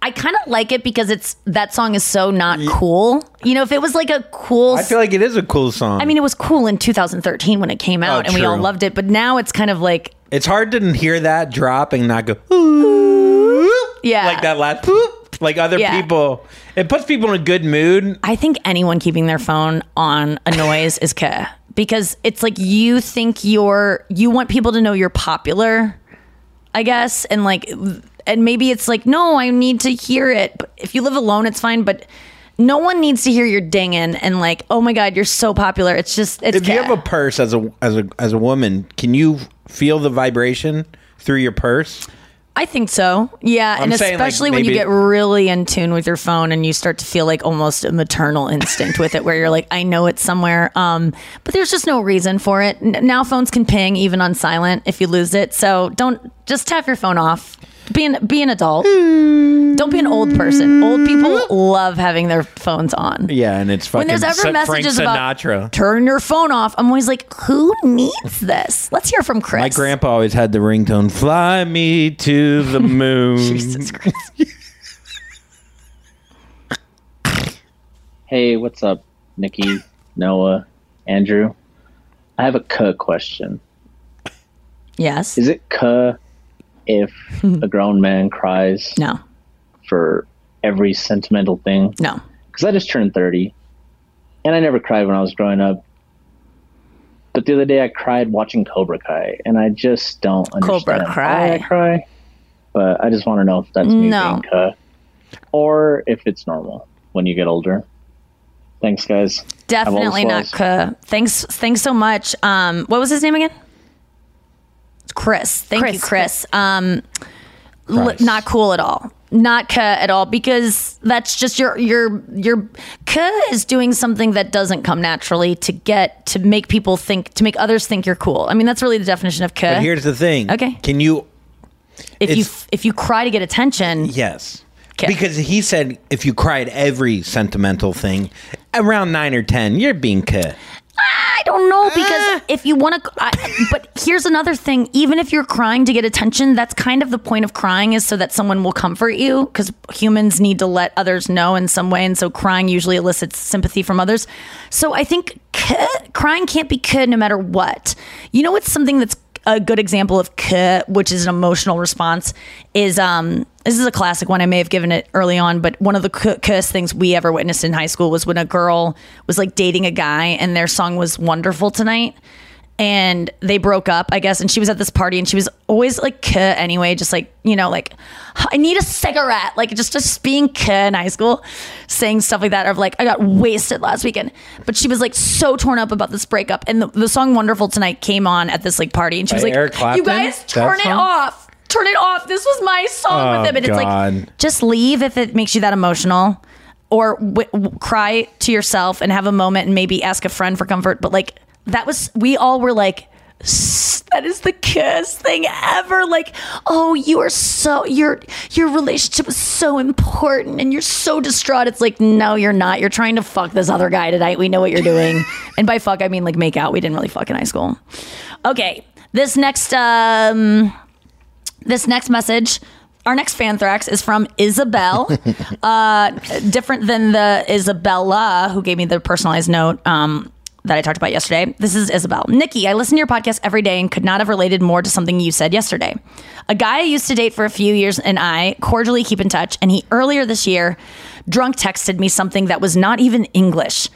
I 0.00 0.10
kind 0.12 0.36
of 0.36 0.48
like 0.50 0.70
it 0.70 0.84
because 0.84 1.10
it's 1.10 1.36
that 1.44 1.74
song 1.74 1.94
is 1.94 2.04
so 2.04 2.30
not 2.30 2.60
cool. 2.68 3.24
You 3.42 3.54
know, 3.54 3.62
if 3.62 3.72
it 3.72 3.82
was 3.82 3.94
like 3.94 4.10
a 4.10 4.22
cool 4.30 4.76
I 4.76 4.82
feel 4.82 4.98
like 4.98 5.12
it 5.12 5.22
is 5.22 5.36
a 5.36 5.42
cool 5.42 5.72
song. 5.72 6.00
I 6.00 6.04
mean, 6.04 6.16
it 6.16 6.22
was 6.22 6.34
cool 6.34 6.66
in 6.66 6.78
2013 6.78 7.58
when 7.58 7.70
it 7.70 7.78
came 7.78 8.02
oh, 8.02 8.06
out, 8.06 8.26
and 8.26 8.34
we 8.34 8.44
all 8.44 8.54
true. 8.54 8.62
loved 8.62 8.82
it. 8.82 8.94
But 8.94 9.06
now 9.06 9.38
it's 9.38 9.50
kind 9.50 9.70
of 9.70 9.80
like, 9.80 10.14
it's 10.30 10.46
hard 10.46 10.70
to 10.72 10.92
hear 10.92 11.18
that 11.20 11.50
drop 11.50 11.92
and 11.92 12.06
not 12.06 12.26
go 12.26 12.36
"Ooh," 12.52 13.94
yeah, 14.04 14.26
like 14.26 14.42
that 14.42 14.58
last 14.58 14.84
"Boop," 14.84 15.17
like 15.40 15.56
other 15.58 15.78
Yeah. 15.78 16.00
people. 16.00 16.44
It 16.76 16.88
puts 16.88 17.04
people 17.04 17.28
in 17.32 17.40
a 17.40 17.44
good 17.44 17.64
mood. 17.64 18.18
I 18.22 18.36
think 18.36 18.56
anyone 18.64 18.98
keeping 18.98 19.26
their 19.26 19.38
phone 19.38 19.82
on 19.96 20.38
a 20.46 20.50
noise 20.56 20.98
is 20.98 21.12
cuh 21.12 21.46
because 21.74 22.16
it's 22.24 22.42
like 22.42 22.58
you 22.58 23.00
think 23.00 23.44
you're 23.44 24.04
you 24.08 24.30
want 24.30 24.48
people 24.48 24.72
to 24.72 24.80
know 24.80 24.92
you're 24.92 25.10
popular, 25.10 25.96
I 26.74 26.82
guess, 26.82 27.24
and 27.26 27.44
like, 27.44 27.70
and 28.26 28.44
maybe 28.44 28.70
it's 28.70 28.88
like, 28.88 29.06
no, 29.06 29.36
I 29.36 29.50
need 29.50 29.80
to 29.80 29.90
hear 29.94 30.30
it. 30.30 30.54
But 30.58 30.72
if 30.76 30.94
you 30.94 31.02
live 31.02 31.16
alone, 31.16 31.46
it's 31.46 31.60
fine, 31.60 31.82
but. 31.82 32.06
No 32.60 32.78
one 32.78 33.00
needs 33.00 33.22
to 33.22 33.30
hear 33.30 33.46
your 33.46 33.60
dinging 33.60 34.16
and 34.16 34.40
like, 34.40 34.66
oh 34.68 34.80
my 34.80 34.92
god, 34.92 35.14
you're 35.14 35.24
so 35.24 35.54
popular. 35.54 35.94
It's 35.94 36.16
just, 36.16 36.42
it's 36.42 36.56
if 36.56 36.66
you 36.66 36.74
have 36.82 36.90
a 36.90 37.00
purse 37.00 37.38
as 37.38 37.54
a 37.54 37.72
as 37.80 37.96
a 37.96 38.08
as 38.18 38.32
a 38.32 38.38
woman, 38.38 38.84
can 38.96 39.14
you 39.14 39.38
feel 39.68 40.00
the 40.00 40.10
vibration 40.10 40.84
through 41.18 41.36
your 41.36 41.52
purse? 41.52 42.08
I 42.58 42.66
think 42.66 42.88
so. 42.88 43.30
Yeah, 43.40 43.76
I'm 43.78 43.84
and 43.84 43.94
saying, 43.94 44.18
like, 44.18 44.26
especially 44.28 44.50
when 44.50 44.64
you 44.64 44.72
get 44.72 44.88
really 44.88 45.48
in 45.48 45.64
tune 45.64 45.92
with 45.92 46.08
your 46.08 46.16
phone 46.16 46.50
and 46.50 46.66
you 46.66 46.72
start 46.72 46.98
to 46.98 47.04
feel 47.04 47.24
like 47.24 47.44
almost 47.44 47.84
a 47.84 47.92
maternal 47.92 48.48
instinct 48.48 48.98
with 48.98 49.14
it, 49.14 49.22
where 49.22 49.36
you're 49.36 49.48
like, 49.48 49.68
I 49.70 49.84
know 49.84 50.06
it's 50.06 50.20
somewhere, 50.20 50.72
um, 50.74 51.14
but 51.44 51.54
there's 51.54 51.70
just 51.70 51.86
no 51.86 52.00
reason 52.00 52.40
for 52.40 52.60
it. 52.60 52.76
N- 52.82 53.06
now 53.06 53.22
phones 53.22 53.52
can 53.52 53.64
ping 53.64 53.94
even 53.94 54.20
on 54.20 54.34
silent 54.34 54.82
if 54.86 55.00
you 55.00 55.06
lose 55.06 55.34
it, 55.34 55.54
so 55.54 55.90
don't 55.90 56.32
just 56.46 56.66
tap 56.66 56.88
your 56.88 56.96
phone 56.96 57.16
off. 57.16 57.56
Be 57.92 58.04
an 58.04 58.26
be 58.26 58.42
an 58.42 58.50
adult. 58.50 58.84
Don't 58.84 59.90
be 59.90 59.98
an 59.98 60.06
old 60.06 60.34
person. 60.36 60.82
Old 60.82 61.06
people 61.06 61.46
love 61.50 61.96
having 61.96 62.28
their 62.28 62.42
phones 62.42 62.92
on. 62.94 63.26
Yeah, 63.30 63.58
and 63.58 63.70
it's 63.70 63.86
fucking 63.86 64.00
When 64.00 64.08
there's 64.08 64.22
ever 64.22 64.34
Sa- 64.34 64.50
messages 64.52 64.96
Frank 64.96 65.08
about 65.10 65.38
Sinatra. 65.38 65.70
turn 65.72 66.04
your 66.06 66.20
phone 66.20 66.50
off, 66.52 66.74
I'm 66.76 66.86
always 66.86 67.08
like, 67.08 67.32
who 67.34 67.72
needs 67.84 68.40
this? 68.40 68.90
Let's 68.92 69.08
hear 69.08 69.22
from 69.22 69.40
Chris. 69.40 69.60
My 69.62 69.68
grandpa 69.68 70.08
always 70.10 70.32
had 70.32 70.52
the 70.52 70.58
ringtone 70.58 71.10
"Fly 71.10 71.64
me 71.64 72.10
to 72.10 72.62
the 72.64 72.80
moon." 73.00 73.38
Jesus 73.38 73.90
Christ. 73.92 74.32
Hey, 78.26 78.56
what's 78.56 78.82
up, 78.82 79.02
Nikki, 79.38 79.78
Noah, 80.16 80.66
Andrew? 81.06 81.54
I 82.36 82.44
have 82.44 82.54
a 82.54 82.60
cuh 82.60 82.92
question. 82.92 83.58
Yes. 84.98 85.38
Is 85.38 85.48
it 85.48 85.66
cuh 85.70 86.14
if 86.88 87.12
a 87.62 87.68
grown 87.68 88.00
man 88.00 88.30
cries? 88.30 88.94
No. 88.98 89.18
For 89.88 90.26
every 90.62 90.92
sentimental 90.94 91.58
thing? 91.58 91.94
No. 92.00 92.20
Because 92.50 92.64
I 92.64 92.72
just 92.72 92.90
turned 92.90 93.14
30, 93.14 93.54
and 94.44 94.54
I 94.54 94.60
never 94.60 94.80
cried 94.80 95.06
when 95.06 95.14
I 95.14 95.20
was 95.20 95.34
growing 95.34 95.60
up. 95.60 95.84
But 97.32 97.46
the 97.46 97.52
other 97.54 97.64
day 97.64 97.84
I 97.84 97.88
cried 97.88 98.32
watching 98.32 98.64
Cobra 98.64 98.98
Kai, 98.98 99.38
and 99.46 99.58
I 99.58 99.68
just 99.68 100.20
don't 100.20 100.50
Cobra 100.62 100.94
understand 100.94 101.02
why 101.14 101.54
I 101.54 101.58
cry. 101.58 102.06
But 102.72 103.02
I 103.04 103.10
just 103.10 103.26
want 103.26 103.40
to 103.40 103.44
know 103.44 103.60
if 103.60 103.72
that's 103.72 103.88
me 103.88 104.08
No. 104.08 104.30
being 104.32 104.42
cuh, 104.42 104.72
or 105.52 106.02
if 106.06 106.20
it's 106.26 106.46
normal 106.46 106.88
when 107.12 107.26
you 107.26 107.34
get 107.34 107.46
older. 107.46 107.84
Thanks, 108.80 109.06
guys. 109.06 109.38
Have 109.38 109.46
all 109.48 109.54
the 109.54 109.66
Definitely 110.00 110.24
not. 110.24 110.50
Kuh. 110.52 110.90
Thanks. 111.02 111.44
Thanks 111.46 111.82
so 111.82 111.92
much. 111.92 112.34
Um, 112.42 112.84
what 112.86 112.98
was 113.00 113.10
his 113.10 113.22
name 113.22 113.34
again? 113.34 113.50
It's 115.08 115.14
Chris. 115.14 115.62
Thank 115.62 115.90
you, 115.94 115.98
Chris. 115.98 116.44
Um, 116.52 117.02
l- 117.88 118.14
not 118.20 118.44
cool 118.44 118.74
at 118.74 118.80
all. 118.80 119.10
Not 119.30 119.70
Kuh 119.70 119.80
at 119.80 120.10
all 120.10 120.26
because 120.26 120.98
that's 121.02 121.34
just 121.34 121.58
your 121.58 121.78
your 121.78 122.22
your 122.34 122.68
Kuh 123.06 123.40
is 123.50 123.64
doing 123.64 123.94
something 123.94 124.32
that 124.32 124.52
doesn't 124.52 124.82
come 124.82 125.00
naturally 125.00 125.54
to 125.56 125.72
get 125.72 126.26
to 126.26 126.38
make 126.38 126.68
people 126.68 126.98
think 126.98 127.32
to 127.34 127.44
make 127.44 127.58
others 127.58 127.86
think 127.86 128.04
you're 128.04 128.16
cool. 128.16 128.46
I 128.50 128.54
mean 128.54 128.66
that's 128.66 128.82
really 128.82 128.98
the 128.98 129.04
definition 129.06 129.44
of 129.46 129.54
Kuh. 129.54 129.74
But 129.74 129.82
here's 129.82 130.04
the 130.04 130.14
thing. 130.14 130.50
Okay. 130.50 130.72
Can 130.82 131.00
you? 131.00 131.26
if 132.20 132.36
you 132.36 132.44
if 132.70 132.84
you 132.84 132.92
cry 132.92 133.24
to 133.24 133.30
get 133.30 133.40
attention, 133.42 134.04
Yes. 134.06 134.64
Because 135.06 135.36
he 135.36 135.62
said 135.62 135.96
if 136.10 136.26
you 136.26 136.34
cried 136.34 136.68
every 136.70 137.22
sentimental 137.22 137.92
thing 137.92 138.30
around 138.74 139.12
nine 139.12 139.32
or 139.32 139.42
ten, 139.42 139.78
you're 139.78 139.94
being 139.94 140.22
cut. 140.22 140.56
I 141.10 141.42
don't 141.44 141.68
know 141.68 141.88
because 141.90 142.42
if 142.48 142.66
you 142.66 142.76
want 142.76 143.02
to, 143.02 143.10
but 143.70 143.88
here's 143.98 144.26
another 144.26 144.54
thing. 144.54 144.88
Even 144.92 145.18
if 145.18 145.32
you're 145.32 145.44
crying 145.44 145.84
to 145.84 145.92
get 145.92 146.04
attention, 146.04 146.54
that's 146.54 146.74
kind 146.74 147.02
of 147.02 147.10
the 147.10 147.18
point 147.18 147.44
of 147.44 147.52
crying 147.54 147.92
is 147.92 148.04
so 148.06 148.16
that 148.16 148.32
someone 148.32 148.62
will 148.62 148.72
comfort 148.72 149.10
you 149.10 149.46
because 149.46 149.72
humans 149.92 150.40
need 150.40 150.58
to 150.58 150.66
let 150.66 150.92
others 150.96 151.28
know 151.28 151.54
in 151.54 151.68
some 151.68 151.90
way. 151.90 152.04
And 152.04 152.18
so 152.18 152.28
crying 152.30 152.68
usually 152.68 152.96
elicits 152.96 153.38
sympathy 153.38 153.82
from 153.82 154.00
others. 154.00 154.26
So 154.70 154.94
I 154.94 155.04
think 155.04 155.38
k- 155.52 155.86
crying 156.12 156.46
can't 156.46 156.68
be 156.68 156.78
good 156.78 157.08
no 157.08 157.16
matter 157.16 157.38
what. 157.38 157.94
You 158.32 158.42
know 158.42 158.52
what's 158.52 158.70
something 158.70 158.98
that's 158.98 159.16
a 159.46 159.60
good 159.60 159.78
example 159.78 160.20
of 160.20 160.36
k, 160.36 160.82
which 160.88 161.10
is 161.10 161.26
an 161.26 161.34
emotional 161.34 161.78
response, 161.78 162.34
is 162.74 162.98
um 162.98 163.46
this 163.64 163.78
is 163.78 163.86
a 163.86 163.90
classic 163.92 164.28
one. 164.28 164.40
I 164.40 164.46
may 164.46 164.58
have 164.58 164.70
given 164.70 164.92
it 164.92 165.08
early 165.14 165.38
on, 165.38 165.60
but 165.60 165.80
one 165.80 165.96
of 165.96 166.02
the 166.02 166.38
kest 166.42 166.72
things 166.72 166.94
we 166.94 167.14
ever 167.14 167.32
witnessed 167.32 167.64
in 167.64 167.72
high 167.72 167.86
school 167.86 168.10
was 168.10 168.26
when 168.26 168.38
a 168.38 168.44
girl 168.44 168.96
was 169.26 169.36
like 169.38 169.54
dating 169.54 169.84
a 169.84 169.90
guy 169.90 170.26
and 170.26 170.56
their 170.56 170.66
song 170.66 170.96
was 170.96 171.18
"Wonderful 171.18 171.70
Tonight." 171.70 172.14
And 172.80 173.28
they 173.40 173.58
broke 173.58 173.88
up, 173.88 174.10
I 174.12 174.20
guess, 174.20 174.40
and 174.40 174.48
she 174.48 174.60
was 174.60 174.68
at 174.68 174.78
this 174.78 174.88
party, 174.88 175.18
and 175.18 175.28
she 175.28 175.34
was 175.34 175.48
always 175.66 175.98
like 176.00 176.22
k 176.22 176.40
anyway, 176.40 176.94
just 176.94 177.12
like 177.12 177.34
you 177.42 177.56
know, 177.56 177.68
like 177.68 177.92
I 178.36 178.56
need 178.56 178.76
a 178.76 178.82
cigarette, 178.82 179.56
like 179.56 179.70
just 179.74 179.92
just 179.92 180.22
being 180.22 180.48
k 180.48 180.86
in 180.86 180.94
high 180.94 181.08
school, 181.08 181.42
saying 181.88 182.20
stuff 182.20 182.40
like 182.40 182.52
that, 182.52 182.66
of 182.66 182.78
like 182.78 182.94
I 183.00 183.04
got 183.04 183.20
wasted 183.20 183.80
last 183.80 184.04
weekend, 184.04 184.30
but 184.64 184.76
she 184.76 184.86
was 184.86 185.00
like 185.00 185.16
so 185.16 185.56
torn 185.56 185.80
up 185.80 185.90
about 185.90 186.12
this 186.12 186.24
breakup, 186.24 186.64
and 186.68 186.80
the, 186.80 186.86
the 186.86 187.08
song 187.08 187.34
"Wonderful 187.34 187.66
Tonight" 187.66 188.00
came 188.00 188.28
on 188.28 188.48
at 188.48 188.62
this 188.62 188.78
like 188.78 188.92
party, 188.92 189.18
and 189.18 189.28
she 189.28 189.34
was 189.34 189.42
By 189.42 189.48
like, 189.50 189.54
"You 189.96 190.04
guys, 190.04 190.44
turn 190.44 190.78
it 190.78 190.86
off, 190.86 191.47
turn 191.68 191.86
it 191.86 191.96
off. 191.96 192.26
This 192.26 192.44
was 192.44 192.62
my 192.64 192.86
song 192.90 193.20
Oh, 193.36 193.40
with 193.40 193.48
him," 193.50 193.56
and 193.56 193.66
it's 193.66 193.76
like 193.76 194.38
just 194.38 194.62
leave 194.62 195.02
if 195.02 195.16
it 195.16 195.34
makes 195.34 195.54
you 195.54 195.60
that 195.60 195.72
emotional 195.72 196.42
or 196.90 197.16
w- 197.16 197.48
w- 197.52 197.78
cry 197.80 198.28
to 198.40 198.52
yourself 198.52 199.00
and 199.02 199.12
have 199.12 199.26
a 199.26 199.32
moment 199.32 199.66
and 199.66 199.74
maybe 199.74 200.02
ask 200.02 200.24
a 200.24 200.28
friend 200.30 200.56
for 200.56 200.64
comfort. 200.66 201.00
But 201.00 201.12
like 201.12 201.34
that 201.66 201.86
was 201.86 202.10
we 202.14 202.36
all 202.36 202.60
were 202.60 202.72
like 202.72 203.06
"S- 203.42 204.02
that 204.10 204.24
is 204.24 204.40
the 204.40 204.52
kiss 204.52 205.18
thing 205.18 205.44
ever. 205.46 206.06
Like 206.06 206.34
oh 206.66 206.94
you 206.94 207.18
are 207.20 207.28
so 207.28 207.84
your 207.84 208.20
your 208.52 208.68
relationship 208.70 209.28
is 209.28 209.36
so 209.36 209.76
important 209.78 210.62
and 210.62 210.72
you're 210.72 210.80
so 210.80 211.20
distraught. 211.20 211.66
It's 211.68 211.82
like 211.82 212.00
no 212.00 212.34
you're 212.36 212.54
not. 212.54 212.80
You're 212.80 212.88
trying 212.88 213.16
to 213.16 213.22
fuck 213.22 213.52
this 213.52 213.68
other 213.68 213.90
guy 213.90 214.10
tonight. 214.10 214.38
We 214.38 214.48
know 214.48 214.60
what 214.62 214.70
you're 214.70 214.80
doing. 214.80 215.22
And 215.58 215.66
by 215.66 215.78
fuck 215.80 216.00
i 216.02 216.08
mean 216.08 216.24
like 216.24 216.36
make 216.36 216.56
out. 216.56 216.72
We 216.72 216.80
didn't 216.80 216.94
really 216.96 217.08
fuck 217.08 217.28
in 217.28 217.36
high 217.36 217.42
school. 217.44 217.76
Okay. 218.46 218.86
This 219.12 219.36
next 219.36 219.74
um 219.74 220.72
this 221.60 221.86
next 221.86 222.10
message 222.10 222.60
our 223.06 223.14
next 223.14 223.38
fanthrax 223.38 223.90
is 223.90 224.02
from 224.02 224.28
Isabel. 224.36 225.10
uh, 225.62 226.10
different 226.50 226.86
than 226.86 227.12
the 227.12 227.42
Isabella 227.48 228.50
who 228.52 228.60
gave 228.60 228.76
me 228.76 228.84
the 228.84 229.00
personalized 229.00 229.48
note 229.48 229.84
um, 229.86 230.30
that 230.64 230.76
I 230.76 230.82
talked 230.82 230.98
about 230.98 231.10
yesterday. 231.10 231.54
This 231.58 231.74
is 231.74 231.88
Isabel. 231.88 232.26
Nikki, 232.28 232.68
I 232.68 232.74
listen 232.74 232.96
to 232.96 232.98
your 232.98 233.06
podcast 233.06 233.40
every 233.42 233.62
day 233.62 233.80
and 233.80 233.90
could 233.90 234.04
not 234.04 234.20
have 234.20 234.28
related 234.28 234.60
more 234.60 234.82
to 234.82 234.90
something 234.90 235.20
you 235.20 235.32
said 235.32 235.54
yesterday. 235.54 235.94
A 236.50 236.54
guy 236.54 236.80
I 236.80 236.82
used 236.82 237.06
to 237.08 237.14
date 237.14 237.32
for 237.32 237.46
a 237.46 237.50
few 237.50 237.74
years 237.74 237.98
and 237.98 238.18
I 238.18 238.56
cordially 238.60 239.04
keep 239.04 239.20
in 239.20 239.30
touch, 239.30 239.56
and 239.62 239.70
he 239.70 239.84
earlier 239.90 240.26
this 240.26 240.46
year 240.46 240.76
drunk 241.28 241.56
texted 241.56 241.98
me 241.98 242.08
something 242.08 242.46
that 242.46 242.60
was 242.60 242.76
not 242.76 243.00
even 243.00 243.24
English. 243.26 243.88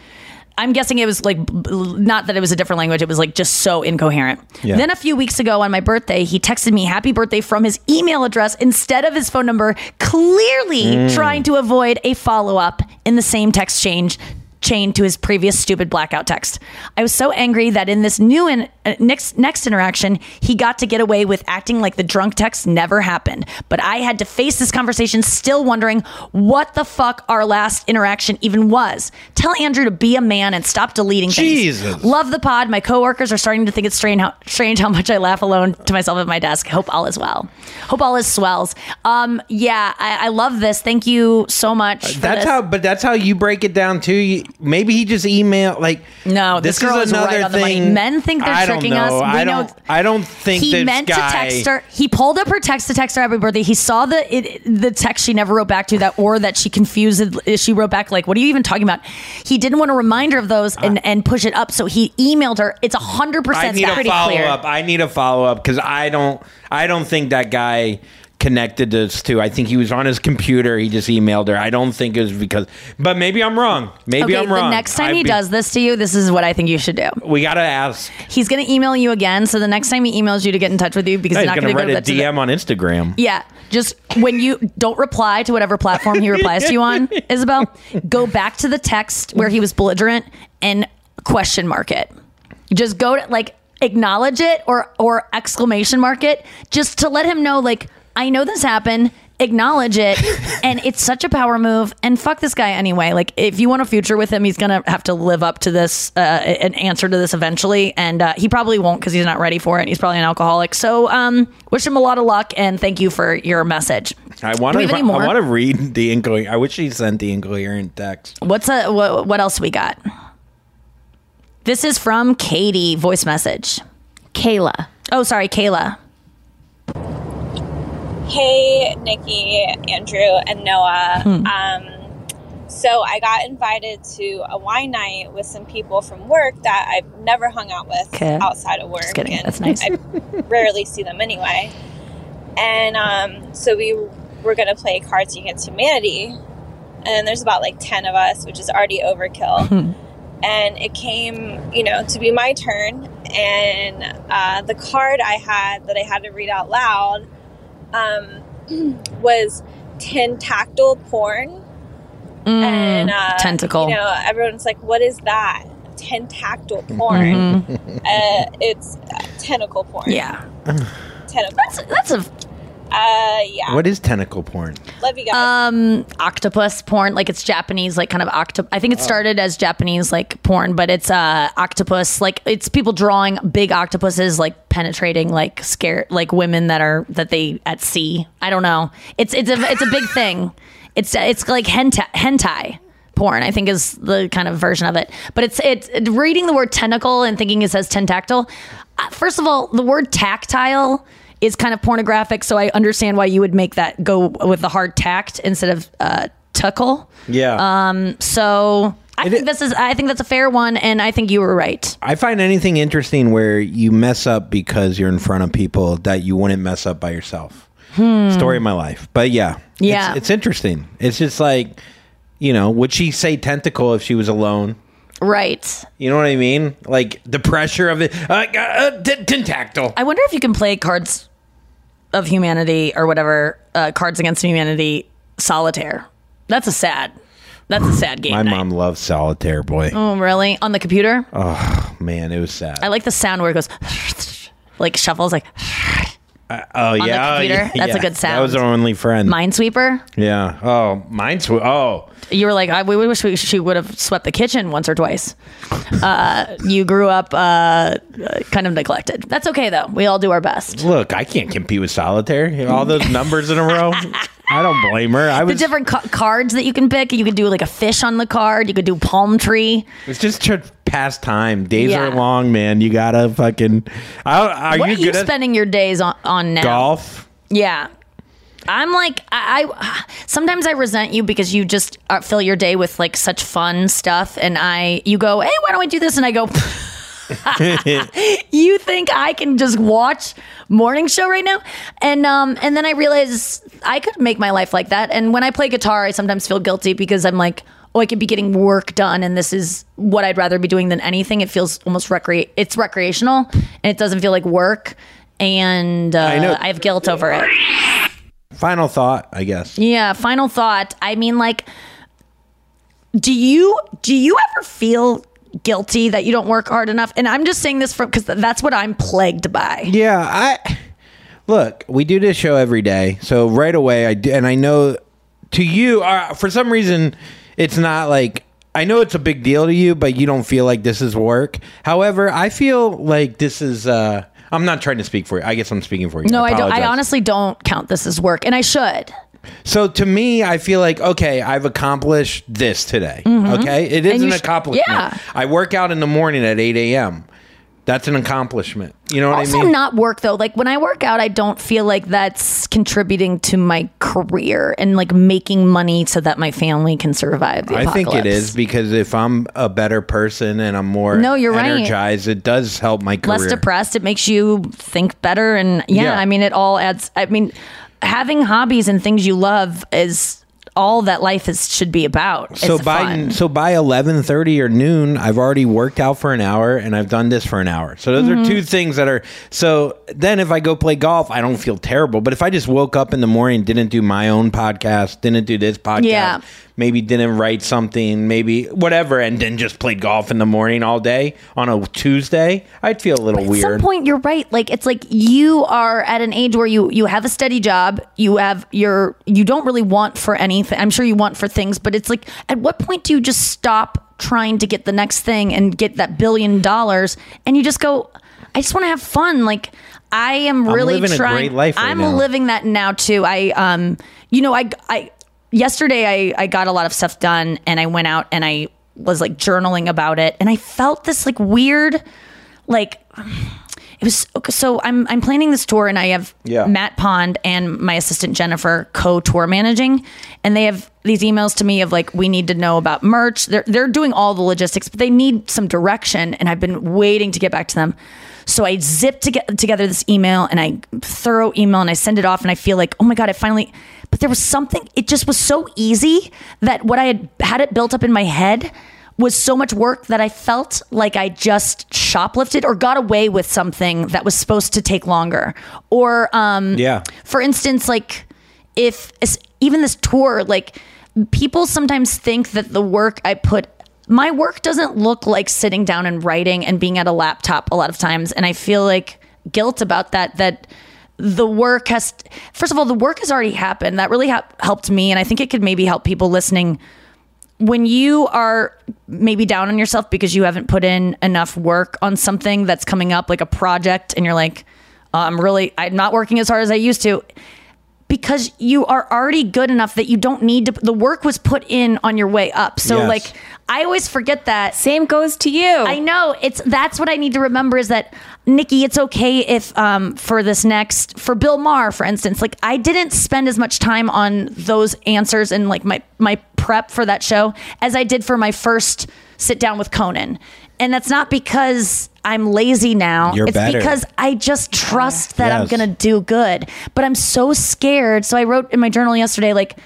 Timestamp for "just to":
96.71-97.09, 270.19-270.63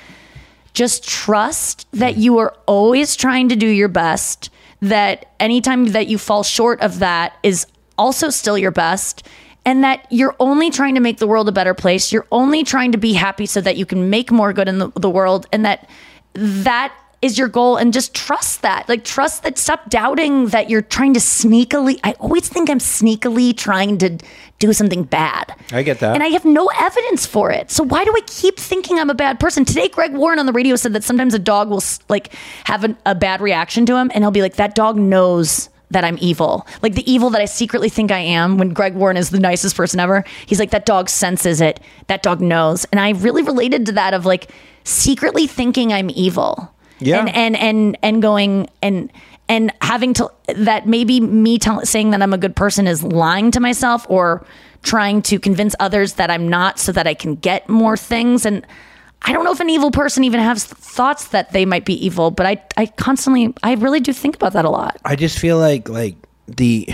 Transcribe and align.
just 0.77 1.09
trust 1.09 1.86
that 1.93 2.19
you 2.19 2.36
are 2.36 2.55
always 2.66 3.16
trying 3.16 3.48
to 3.48 3.57
do 3.57 3.66
your 3.66 3.89
best 3.89 4.51
that 4.82 5.32
anytime 5.40 5.86
that 5.86 6.07
you 6.07 6.19
fall 6.19 6.43
short 6.43 6.78
of 6.82 6.98
that 6.98 7.35
is 7.43 7.66
also 7.97 8.28
still 8.28 8.59
your 8.59 8.70
best 8.70 9.27
and 9.65 9.82
that 9.82 10.07
you're 10.11 10.36
only 10.39 10.70
trying 10.70 10.94
to 10.94 11.01
make 11.01 11.16
the 11.16 11.27
world 11.27 11.48
a 11.48 11.53
better 11.53 11.73
place. 11.73 12.12
You're 12.12 12.27
only 12.31 12.62
trying 12.62 12.93
to 12.93 12.98
be 12.98 13.15
happy 13.15 13.47
so 13.47 13.62
that 13.62 13.78
you 13.78 13.86
can 13.86 14.11
make 14.11 14.31
more 14.31 14.53
good 14.53 14.69
in 14.69 14.78
the, 14.78 14.93
the 14.97 15.09
world 15.09 15.47
and 15.51 15.65
that 15.65 15.89
that 16.35 16.94
is 17.23 17.39
your 17.39 17.48
goal 17.48 17.78
and 17.78 17.94
just 17.94 18.15
trust 18.15 18.61
that. 18.61 18.86
Like 18.86 19.03
trust 19.03 19.44
that 19.44 19.57
stop 19.57 19.89
doubting 19.89 20.48
that 20.48 20.69
you're 20.69 20.82
trying 20.82 21.15
to 21.15 21.20
sneakily 21.20 21.98
i 22.05 22.12
always 22.20 22.48
think 22.48 22.69
i'm 22.69 22.78
sneakily 22.78 23.57
trying 23.57 23.97
to 23.98 24.19
do 24.58 24.72
something 24.72 25.02
bad 25.02 25.54
I 25.70 25.82
get 25.82 26.00
that. 26.00 26.14
and 26.14 26.22
I 26.22 26.28
have 26.28 26.44
no 26.44 26.70
evidence 26.80 27.26
for 27.26 27.50
it. 27.50 27.70
So 27.70 27.84
why 27.84 28.04
do 28.04 28.12
I 28.16 28.20
keep 28.26 28.58
thinking 28.58 28.98
I'm 28.98 29.10
a 29.10 29.14
bad 29.14 29.38
person? 29.38 29.64
Today, 29.64 29.88
Greg 29.88 30.14
Warren 30.14 30.38
on 30.38 30.46
the 30.46 30.52
radio 30.52 30.76
said 30.76 30.92
that 30.94 31.04
sometimes 31.04 31.34
a 31.34 31.38
dog 31.38 31.68
will 31.68 31.82
like 32.08 32.32
have 32.64 32.82
an, 32.84 32.96
a 33.04 33.14
bad 33.14 33.40
reaction 33.40 33.84
to 33.86 33.96
him, 33.96 34.10
and 34.14 34.24
he'll 34.24 34.30
be 34.30 34.42
like, 34.42 34.56
"That 34.56 34.74
dog 34.74 34.96
knows." 34.96 35.68
That 35.92 36.02
I'm 36.02 36.18
evil, 36.20 36.66
like 36.82 36.94
the 36.94 37.08
evil 37.10 37.30
that 37.30 37.40
I 37.40 37.44
secretly 37.44 37.88
think 37.88 38.10
I 38.10 38.18
am. 38.18 38.58
When 38.58 38.70
Greg 38.70 38.96
Warren 38.96 39.16
is 39.16 39.30
the 39.30 39.38
nicest 39.38 39.76
person 39.76 40.00
ever, 40.00 40.24
he's 40.44 40.58
like 40.58 40.72
that 40.72 40.84
dog 40.84 41.08
senses 41.08 41.60
it. 41.60 41.78
That 42.08 42.24
dog 42.24 42.40
knows, 42.40 42.84
and 42.90 42.98
I 42.98 43.10
really 43.10 43.44
related 43.44 43.86
to 43.86 43.92
that 43.92 44.12
of 44.12 44.26
like 44.26 44.50
secretly 44.82 45.46
thinking 45.46 45.92
I'm 45.92 46.10
evil. 46.10 46.72
Yeah. 46.98 47.20
and 47.20 47.28
and 47.30 47.56
and 47.56 47.98
and 48.02 48.20
going 48.20 48.68
and 48.82 49.12
and 49.48 49.73
having 49.81 50.14
to 50.14 50.31
that 50.56 50.86
maybe 50.86 51.20
me 51.20 51.59
tell, 51.59 51.85
saying 51.85 52.10
that 52.10 52.23
I'm 52.23 52.32
a 52.32 52.39
good 52.39 52.56
person 52.56 52.86
is 52.86 53.02
lying 53.02 53.51
to 53.52 53.60
myself 53.60 54.06
or 54.09 54.47
trying 54.82 55.23
to 55.23 55.39
convince 55.39 55.74
others 55.81 56.14
that 56.14 56.31
I'm 56.31 56.48
not 56.48 56.78
so 56.78 56.93
that 56.93 57.06
I 57.06 57.14
can 57.14 57.35
get 57.36 57.68
more 57.68 57.97
things 57.97 58.47
and 58.47 58.66
I 59.23 59.32
don't 59.32 59.44
know 59.44 59.52
if 59.52 59.60
an 59.60 59.70
evil 59.70 59.90
person 59.90 60.24
even 60.24 60.40
has 60.40 60.64
thoughts 60.64 61.28
that 61.28 61.52
they 61.52 61.64
might 61.64 61.85
be 61.85 61.94
evil 62.05 62.31
but 62.31 62.47
I 62.47 62.62
I 62.77 62.86
constantly 62.86 63.55
I 63.62 63.74
really 63.74 64.01
do 64.01 64.12
think 64.12 64.36
about 64.36 64.52
that 64.52 64.64
a 64.64 64.70
lot. 64.70 64.98
I 65.05 65.16
just 65.16 65.39
feel 65.39 65.59
like 65.59 65.89
like 65.89 66.16
the 66.47 66.89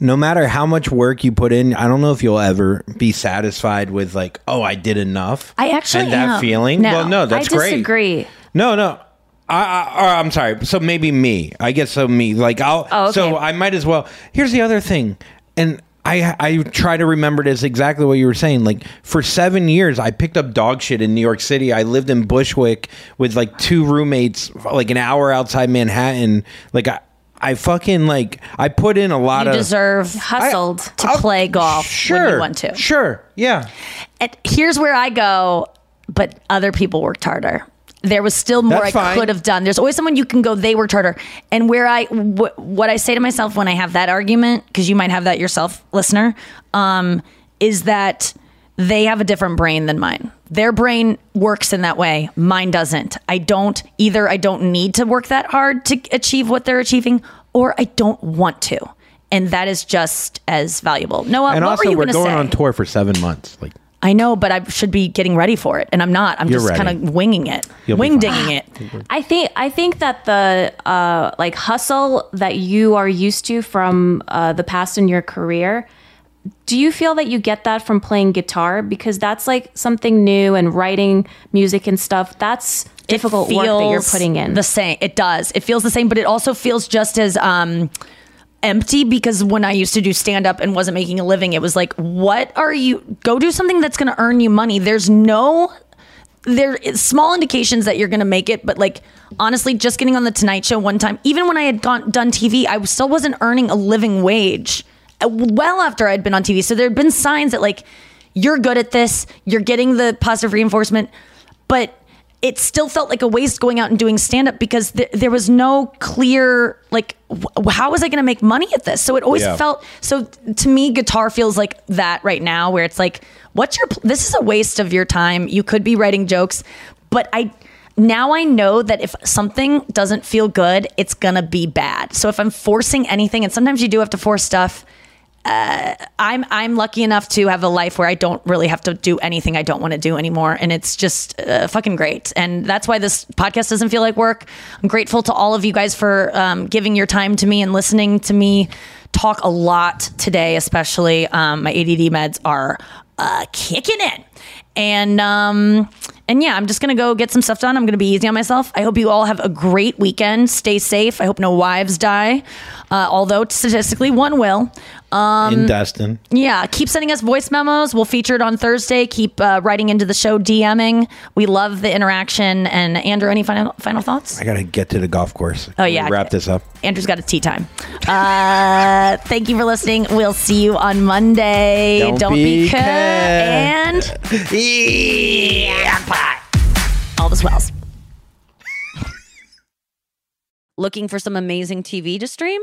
no 0.00 0.16
matter 0.16 0.48
how 0.48 0.64
much 0.64 0.90
work 0.90 1.24
you 1.24 1.30
put 1.30 1.52
in, 1.52 1.74
I 1.74 1.86
don't 1.86 2.00
know 2.00 2.12
if 2.12 2.22
you'll 2.22 2.38
ever 2.38 2.82
be 2.96 3.12
satisfied 3.12 3.90
with 3.90 4.14
like, 4.14 4.40
oh, 4.48 4.62
I 4.62 4.74
did 4.74 4.96
enough. 4.96 5.54
I 5.58 5.70
actually 5.70 6.04
and 6.04 6.12
that 6.12 6.40
feeling. 6.40 6.80
No, 6.80 6.92
well, 6.92 7.08
no, 7.08 7.26
that's 7.26 7.48
I 7.48 7.50
great. 7.82 8.26
No, 8.54 8.74
no. 8.74 8.98
I, 9.50 9.82
I, 9.82 10.20
I'm 10.20 10.30
sorry. 10.30 10.64
So 10.64 10.78
maybe 10.80 11.10
me. 11.10 11.52
I 11.58 11.72
guess 11.72 11.90
so. 11.90 12.06
Me. 12.06 12.34
Like 12.34 12.60
I'll. 12.60 12.86
Oh, 12.90 13.04
okay. 13.04 13.12
So 13.12 13.36
I 13.36 13.52
might 13.52 13.74
as 13.74 13.84
well. 13.84 14.08
Here's 14.32 14.52
the 14.52 14.60
other 14.60 14.80
thing, 14.80 15.16
and 15.56 15.82
I 16.04 16.34
I 16.38 16.62
try 16.62 16.96
to 16.96 17.04
remember 17.04 17.42
this 17.42 17.62
exactly 17.62 18.06
what 18.06 18.14
you 18.14 18.26
were 18.26 18.34
saying. 18.34 18.64
Like 18.64 18.84
for 19.02 19.22
seven 19.22 19.68
years, 19.68 19.98
I 19.98 20.12
picked 20.12 20.36
up 20.36 20.54
dog 20.54 20.80
shit 20.80 21.02
in 21.02 21.14
New 21.14 21.20
York 21.20 21.40
City. 21.40 21.72
I 21.72 21.82
lived 21.82 22.10
in 22.10 22.26
Bushwick 22.26 22.88
with 23.18 23.34
like 23.34 23.58
two 23.58 23.84
roommates, 23.84 24.54
like 24.54 24.90
an 24.90 24.96
hour 24.96 25.32
outside 25.32 25.68
Manhattan. 25.68 26.44
Like 26.72 26.88
I. 26.88 27.00
I 27.42 27.54
fucking 27.54 28.06
like 28.06 28.42
I 28.58 28.68
put 28.68 28.98
in 28.98 29.12
a 29.12 29.18
lot 29.18 29.46
You 29.46 29.48
of 29.48 29.54
You 29.54 29.60
deserve 29.60 30.14
hustled 30.14 30.80
to 30.80 31.08
play 31.16 31.48
golf 31.48 31.86
when 31.86 31.90
sure, 31.90 32.34
you 32.34 32.38
want 32.38 32.58
to. 32.58 32.74
Sure. 32.74 33.24
Yeah. 33.34 33.70
And 34.20 34.36
here's 34.44 34.78
where 34.78 34.94
I 34.94 35.08
go, 35.08 35.66
but 36.06 36.38
other 36.50 36.70
people 36.70 37.00
worked 37.00 37.24
harder. 37.24 37.66
There 38.02 38.22
was 38.22 38.34
still 38.34 38.62
more 38.62 38.80
That's 38.82 38.96
I 38.96 39.00
fine. 39.02 39.18
could 39.18 39.28
have 39.28 39.42
done. 39.42 39.64
There's 39.64 39.78
always 39.78 39.94
someone 39.94 40.16
you 40.16 40.24
can 40.24 40.40
go. 40.40 40.54
They 40.54 40.74
worked 40.74 40.92
harder. 40.92 41.16
And 41.50 41.68
where 41.68 41.86
I, 41.86 42.04
wh- 42.06 42.58
what 42.58 42.88
I 42.88 42.96
say 42.96 43.14
to 43.14 43.20
myself 43.20 43.56
when 43.56 43.68
I 43.68 43.72
have 43.74 43.92
that 43.92 44.08
argument, 44.08 44.66
because 44.68 44.88
you 44.88 44.96
might 44.96 45.10
have 45.10 45.24
that 45.24 45.38
yourself, 45.38 45.84
listener, 45.92 46.34
um, 46.72 47.22
is 47.58 47.82
that 47.82 48.32
they 48.76 49.04
have 49.04 49.20
a 49.20 49.24
different 49.24 49.58
brain 49.58 49.84
than 49.84 49.98
mine. 49.98 50.32
Their 50.50 50.72
brain 50.72 51.18
works 51.34 51.74
in 51.74 51.82
that 51.82 51.98
way. 51.98 52.30
Mine 52.36 52.70
doesn't. 52.70 53.18
I 53.28 53.36
don't 53.36 53.82
either. 53.98 54.26
I 54.28 54.38
don't 54.38 54.72
need 54.72 54.94
to 54.94 55.04
work 55.04 55.26
that 55.26 55.46
hard 55.46 55.84
to 55.86 56.00
achieve 56.12 56.48
what 56.48 56.64
they're 56.64 56.80
achieving, 56.80 57.22
or 57.52 57.74
I 57.78 57.84
don't 57.84 58.22
want 58.22 58.62
to. 58.62 58.78
And 59.30 59.48
that 59.50 59.68
is 59.68 59.84
just 59.84 60.40
as 60.48 60.80
valuable. 60.80 61.24
Noah, 61.24 61.52
and 61.52 61.64
what 61.64 61.72
also 61.72 61.84
were 61.84 61.90
you 61.90 61.98
we're 61.98 62.06
going 62.06 62.24
say? 62.24 62.32
on 62.32 62.48
tour 62.48 62.72
for 62.72 62.86
seven 62.86 63.20
months. 63.20 63.58
Like 63.60 63.72
I 64.02 64.14
know, 64.14 64.34
but 64.34 64.50
I 64.50 64.64
should 64.64 64.90
be 64.90 65.08
getting 65.08 65.36
ready 65.36 65.56
for 65.56 65.78
it, 65.78 65.88
and 65.92 66.02
I'm 66.02 66.12
not. 66.12 66.40
I'm 66.40 66.48
You're 66.48 66.60
just 66.60 66.70
ready. 66.70 66.84
kind 66.84 67.04
of 67.04 67.10
winging 67.10 67.46
it, 67.46 67.66
You'll 67.86 67.98
wing 67.98 68.18
dinging 68.18 68.50
it. 68.50 68.66
I 69.10 69.20
think 69.20 69.50
I 69.56 69.68
think 69.68 69.98
that 69.98 70.24
the 70.24 70.72
uh, 70.86 71.32
like 71.38 71.54
hustle 71.54 72.28
that 72.32 72.56
you 72.56 72.94
are 72.94 73.08
used 73.08 73.44
to 73.46 73.60
from 73.60 74.22
uh, 74.28 74.54
the 74.54 74.64
past 74.64 74.96
in 74.96 75.08
your 75.08 75.22
career. 75.22 75.86
Do 76.64 76.78
you 76.78 76.90
feel 76.90 77.14
that 77.16 77.26
you 77.26 77.38
get 77.38 77.64
that 77.64 77.86
from 77.86 78.00
playing 78.00 78.32
guitar 78.32 78.82
because 78.82 79.18
that's 79.18 79.46
like 79.46 79.70
something 79.74 80.24
new 80.24 80.54
and 80.54 80.72
writing 80.72 81.26
music 81.52 81.86
and 81.86 82.00
stuff? 82.00 82.38
That's 82.38 82.84
difficult 83.08 83.52
work 83.52 83.66
that 83.66 83.72
you're 83.72 84.00
feels 84.00 84.10
putting 84.10 84.36
in. 84.36 84.54
The 84.54 84.62
same, 84.62 84.96
it 85.02 85.16
does. 85.16 85.52
It 85.54 85.62
feels 85.62 85.82
the 85.82 85.90
same, 85.90 86.08
but 86.08 86.16
it 86.16 86.24
also 86.24 86.54
feels 86.54 86.88
just 86.88 87.18
as 87.18 87.36
um, 87.36 87.90
empty 88.62 89.04
because 89.04 89.42
when 89.42 89.64
I 89.64 89.72
used 89.72 89.94
to 89.94 90.00
do 90.00 90.12
stand 90.12 90.46
up 90.46 90.60
and 90.60 90.74
wasn't 90.74 90.94
making 90.94 91.20
a 91.20 91.24
living, 91.24 91.52
it 91.52 91.62
was 91.62 91.76
like, 91.76 91.92
what 91.94 92.56
are 92.56 92.72
you? 92.72 93.16
Go 93.22 93.38
do 93.38 93.50
something 93.50 93.80
that's 93.80 93.96
going 93.96 94.12
to 94.12 94.20
earn 94.20 94.40
you 94.40 94.50
money. 94.50 94.78
There's 94.78 95.08
no 95.08 95.72
there 96.42 96.74
is 96.76 97.02
small 97.02 97.34
indications 97.34 97.84
that 97.84 97.98
you're 97.98 98.08
going 98.08 98.20
to 98.20 98.26
make 98.26 98.48
it, 98.48 98.64
but 98.64 98.78
like 98.78 99.02
honestly, 99.38 99.74
just 99.74 99.98
getting 99.98 100.16
on 100.16 100.24
the 100.24 100.30
Tonight 100.30 100.64
Show 100.64 100.78
one 100.78 100.98
time, 100.98 101.18
even 101.22 101.46
when 101.46 101.56
I 101.56 101.62
had 101.62 101.82
gone 101.82 102.10
done 102.10 102.30
TV, 102.30 102.66
I 102.66 102.82
still 102.84 103.08
wasn't 103.08 103.36
earning 103.40 103.70
a 103.70 103.74
living 103.74 104.22
wage. 104.22 104.84
uh, 105.20 105.28
Well 105.28 105.80
after 105.80 106.08
I'd 106.08 106.22
been 106.22 106.34
on 106.34 106.42
TV, 106.42 106.64
so 106.64 106.74
there 106.74 106.86
had 106.88 106.94
been 106.94 107.10
signs 107.10 107.52
that 107.52 107.60
like 107.60 107.84
you're 108.32 108.58
good 108.58 108.78
at 108.78 108.90
this, 108.90 109.26
you're 109.44 109.60
getting 109.60 109.96
the 109.96 110.16
positive 110.20 110.52
reinforcement, 110.52 111.10
but 111.68 111.99
it 112.42 112.58
still 112.58 112.88
felt 112.88 113.10
like 113.10 113.20
a 113.22 113.28
waste 113.28 113.60
going 113.60 113.78
out 113.78 113.90
and 113.90 113.98
doing 113.98 114.16
stand 114.16 114.48
up 114.48 114.58
because 114.58 114.92
th- 114.92 115.10
there 115.12 115.30
was 115.30 115.50
no 115.50 115.92
clear 115.98 116.78
like 116.90 117.16
how 117.70 117.90
was 117.90 118.02
I 118.02 118.08
going 118.08 118.16
to 118.18 118.22
make 118.22 118.42
money 118.42 118.66
at 118.74 118.84
this? 118.84 119.02
So 119.02 119.16
it 119.16 119.22
always 119.22 119.42
Yeah. 119.42 119.56
felt 119.56 119.84
so 120.00 120.24
to 120.56 120.68
me 120.68 120.90
guitar 120.92 121.28
feels 121.30 121.58
like 121.58 121.84
that 121.88 122.24
right 122.24 122.42
now 122.42 122.70
where 122.70 122.84
it's 122.84 122.98
like 122.98 123.22
what's 123.52 123.76
your 123.76 123.86
pl- 123.88 124.02
this 124.04 124.26
is 124.28 124.34
a 124.34 124.42
waste 124.42 124.80
of 124.80 124.92
your 124.92 125.04
time. 125.04 125.48
You 125.48 125.62
could 125.62 125.84
be 125.84 125.96
writing 125.96 126.26
jokes, 126.26 126.64
but 127.10 127.28
I 127.32 127.50
now 127.96 128.32
I 128.32 128.44
know 128.44 128.80
that 128.82 129.02
if 129.02 129.14
something 129.24 129.80
doesn't 129.92 130.24
feel 130.24 130.48
good, 130.48 130.88
it's 130.96 131.12
going 131.12 131.34
to 131.34 131.42
be 131.42 131.66
bad. 131.66 132.14
So 132.14 132.28
if 132.30 132.40
I'm 132.40 132.48
forcing 132.50 133.06
anything 133.08 133.44
and 133.44 133.52
sometimes 133.52 133.82
you 133.82 133.88
do 133.88 133.98
have 133.98 134.08
to 134.10 134.16
force 134.18 134.42
stuff 134.42 134.86
uh, 135.44 135.94
I'm 136.18 136.44
I'm 136.50 136.76
lucky 136.76 137.02
enough 137.02 137.28
to 137.30 137.46
have 137.46 137.62
a 137.62 137.68
life 137.68 137.98
where 137.98 138.06
I 138.06 138.14
don't 138.14 138.42
really 138.44 138.68
have 138.68 138.82
to 138.82 138.94
do 138.94 139.18
anything 139.18 139.56
I 139.56 139.62
don't 139.62 139.80
want 139.80 139.92
to 139.92 139.98
do 139.98 140.18
anymore, 140.18 140.56
and 140.60 140.70
it's 140.70 140.96
just 140.96 141.40
uh, 141.40 141.66
fucking 141.66 141.96
great. 141.96 142.32
And 142.36 142.66
that's 142.66 142.86
why 142.86 142.98
this 142.98 143.24
podcast 143.24 143.70
doesn't 143.70 143.88
feel 143.88 144.02
like 144.02 144.16
work. 144.16 144.44
I'm 144.82 144.88
grateful 144.88 145.22
to 145.24 145.32
all 145.32 145.54
of 145.54 145.64
you 145.64 145.72
guys 145.72 145.94
for 145.94 146.30
um, 146.36 146.66
giving 146.66 146.94
your 146.94 147.06
time 147.06 147.36
to 147.36 147.46
me 147.46 147.62
and 147.62 147.72
listening 147.72 148.20
to 148.20 148.34
me 148.34 148.68
talk 149.12 149.42
a 149.42 149.48
lot 149.48 150.00
today. 150.18 150.56
Especially 150.56 151.26
um, 151.28 151.62
my 151.62 151.70
ADD 151.70 152.12
meds 152.12 152.38
are 152.44 152.78
uh, 153.16 153.46
kicking 153.52 154.00
in, 154.00 154.24
and 154.76 155.20
um, 155.22 155.88
and 156.28 156.42
yeah, 156.42 156.54
I'm 156.54 156.66
just 156.66 156.80
gonna 156.80 156.94
go 156.94 157.14
get 157.14 157.30
some 157.30 157.42
stuff 157.42 157.60
done. 157.60 157.76
I'm 157.76 157.86
gonna 157.86 157.96
be 157.96 158.12
easy 158.12 158.28
on 158.28 158.34
myself. 158.34 158.70
I 158.74 158.82
hope 158.82 158.98
you 158.98 159.10
all 159.10 159.24
have 159.24 159.40
a 159.40 159.48
great 159.48 159.98
weekend. 159.98 160.48
Stay 160.48 160.78
safe. 160.78 161.20
I 161.20 161.24
hope 161.24 161.38
no 161.38 161.50
wives 161.52 161.98
die, 161.98 162.42
uh, 162.90 163.08
although 163.10 163.44
statistically 163.48 164.10
one 164.10 164.38
will. 164.38 164.70
Um, 165.12 165.54
in 165.54 165.66
Destin. 165.66 166.18
yeah, 166.30 166.66
keep 166.66 166.88
sending 166.88 167.10
us 167.10 167.20
voice 167.20 167.50
memos. 167.50 167.94
We'll 167.94 168.04
feature 168.04 168.34
it 168.34 168.42
on 168.42 168.56
Thursday. 168.56 169.06
Keep 169.06 169.40
uh, 169.40 169.60
writing 169.62 169.88
into 169.88 170.04
the 170.04 170.14
show, 170.14 170.38
DMing. 170.38 171.08
We 171.34 171.46
love 171.46 171.82
the 171.82 171.94
interaction. 171.94 172.66
And 172.68 172.96
Andrew, 172.98 173.30
any 173.30 173.42
final 173.42 173.74
final 173.78 174.02
thoughts? 174.02 174.40
I 174.40 174.44
gotta 174.44 174.62
get 174.62 174.88
to 174.90 174.98
the 174.98 175.08
golf 175.08 175.34
course. 175.34 175.68
Oh, 175.78 175.84
yeah. 175.84 176.08
Wrap 176.08 176.30
this 176.30 176.48
up. 176.48 176.62
Andrew's 176.82 177.06
got 177.06 177.18
a 177.18 177.22
tee 177.22 177.40
time. 177.40 177.66
Uh, 178.06 179.16
thank 179.24 179.48
you 179.48 179.56
for 179.56 179.64
listening. 179.64 180.06
We'll 180.10 180.32
see 180.32 180.62
you 180.62 180.76
on 180.76 181.02
Monday. 181.02 182.12
Don't 182.16 182.34
be 182.34 182.68
cuh. 182.68 182.76
cuh. 182.76 182.82
And 182.82 184.16
all 187.20 187.28
the 187.28 187.36
swells. 187.36 187.72
Looking 190.78 191.08
for 191.08 191.18
some 191.18 191.36
amazing 191.36 191.82
TV 191.82 192.18
to 192.18 192.26
stream? 192.26 192.62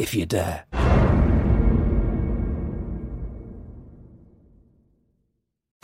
if 0.00 0.14
you 0.14 0.24
dare. 0.24 0.99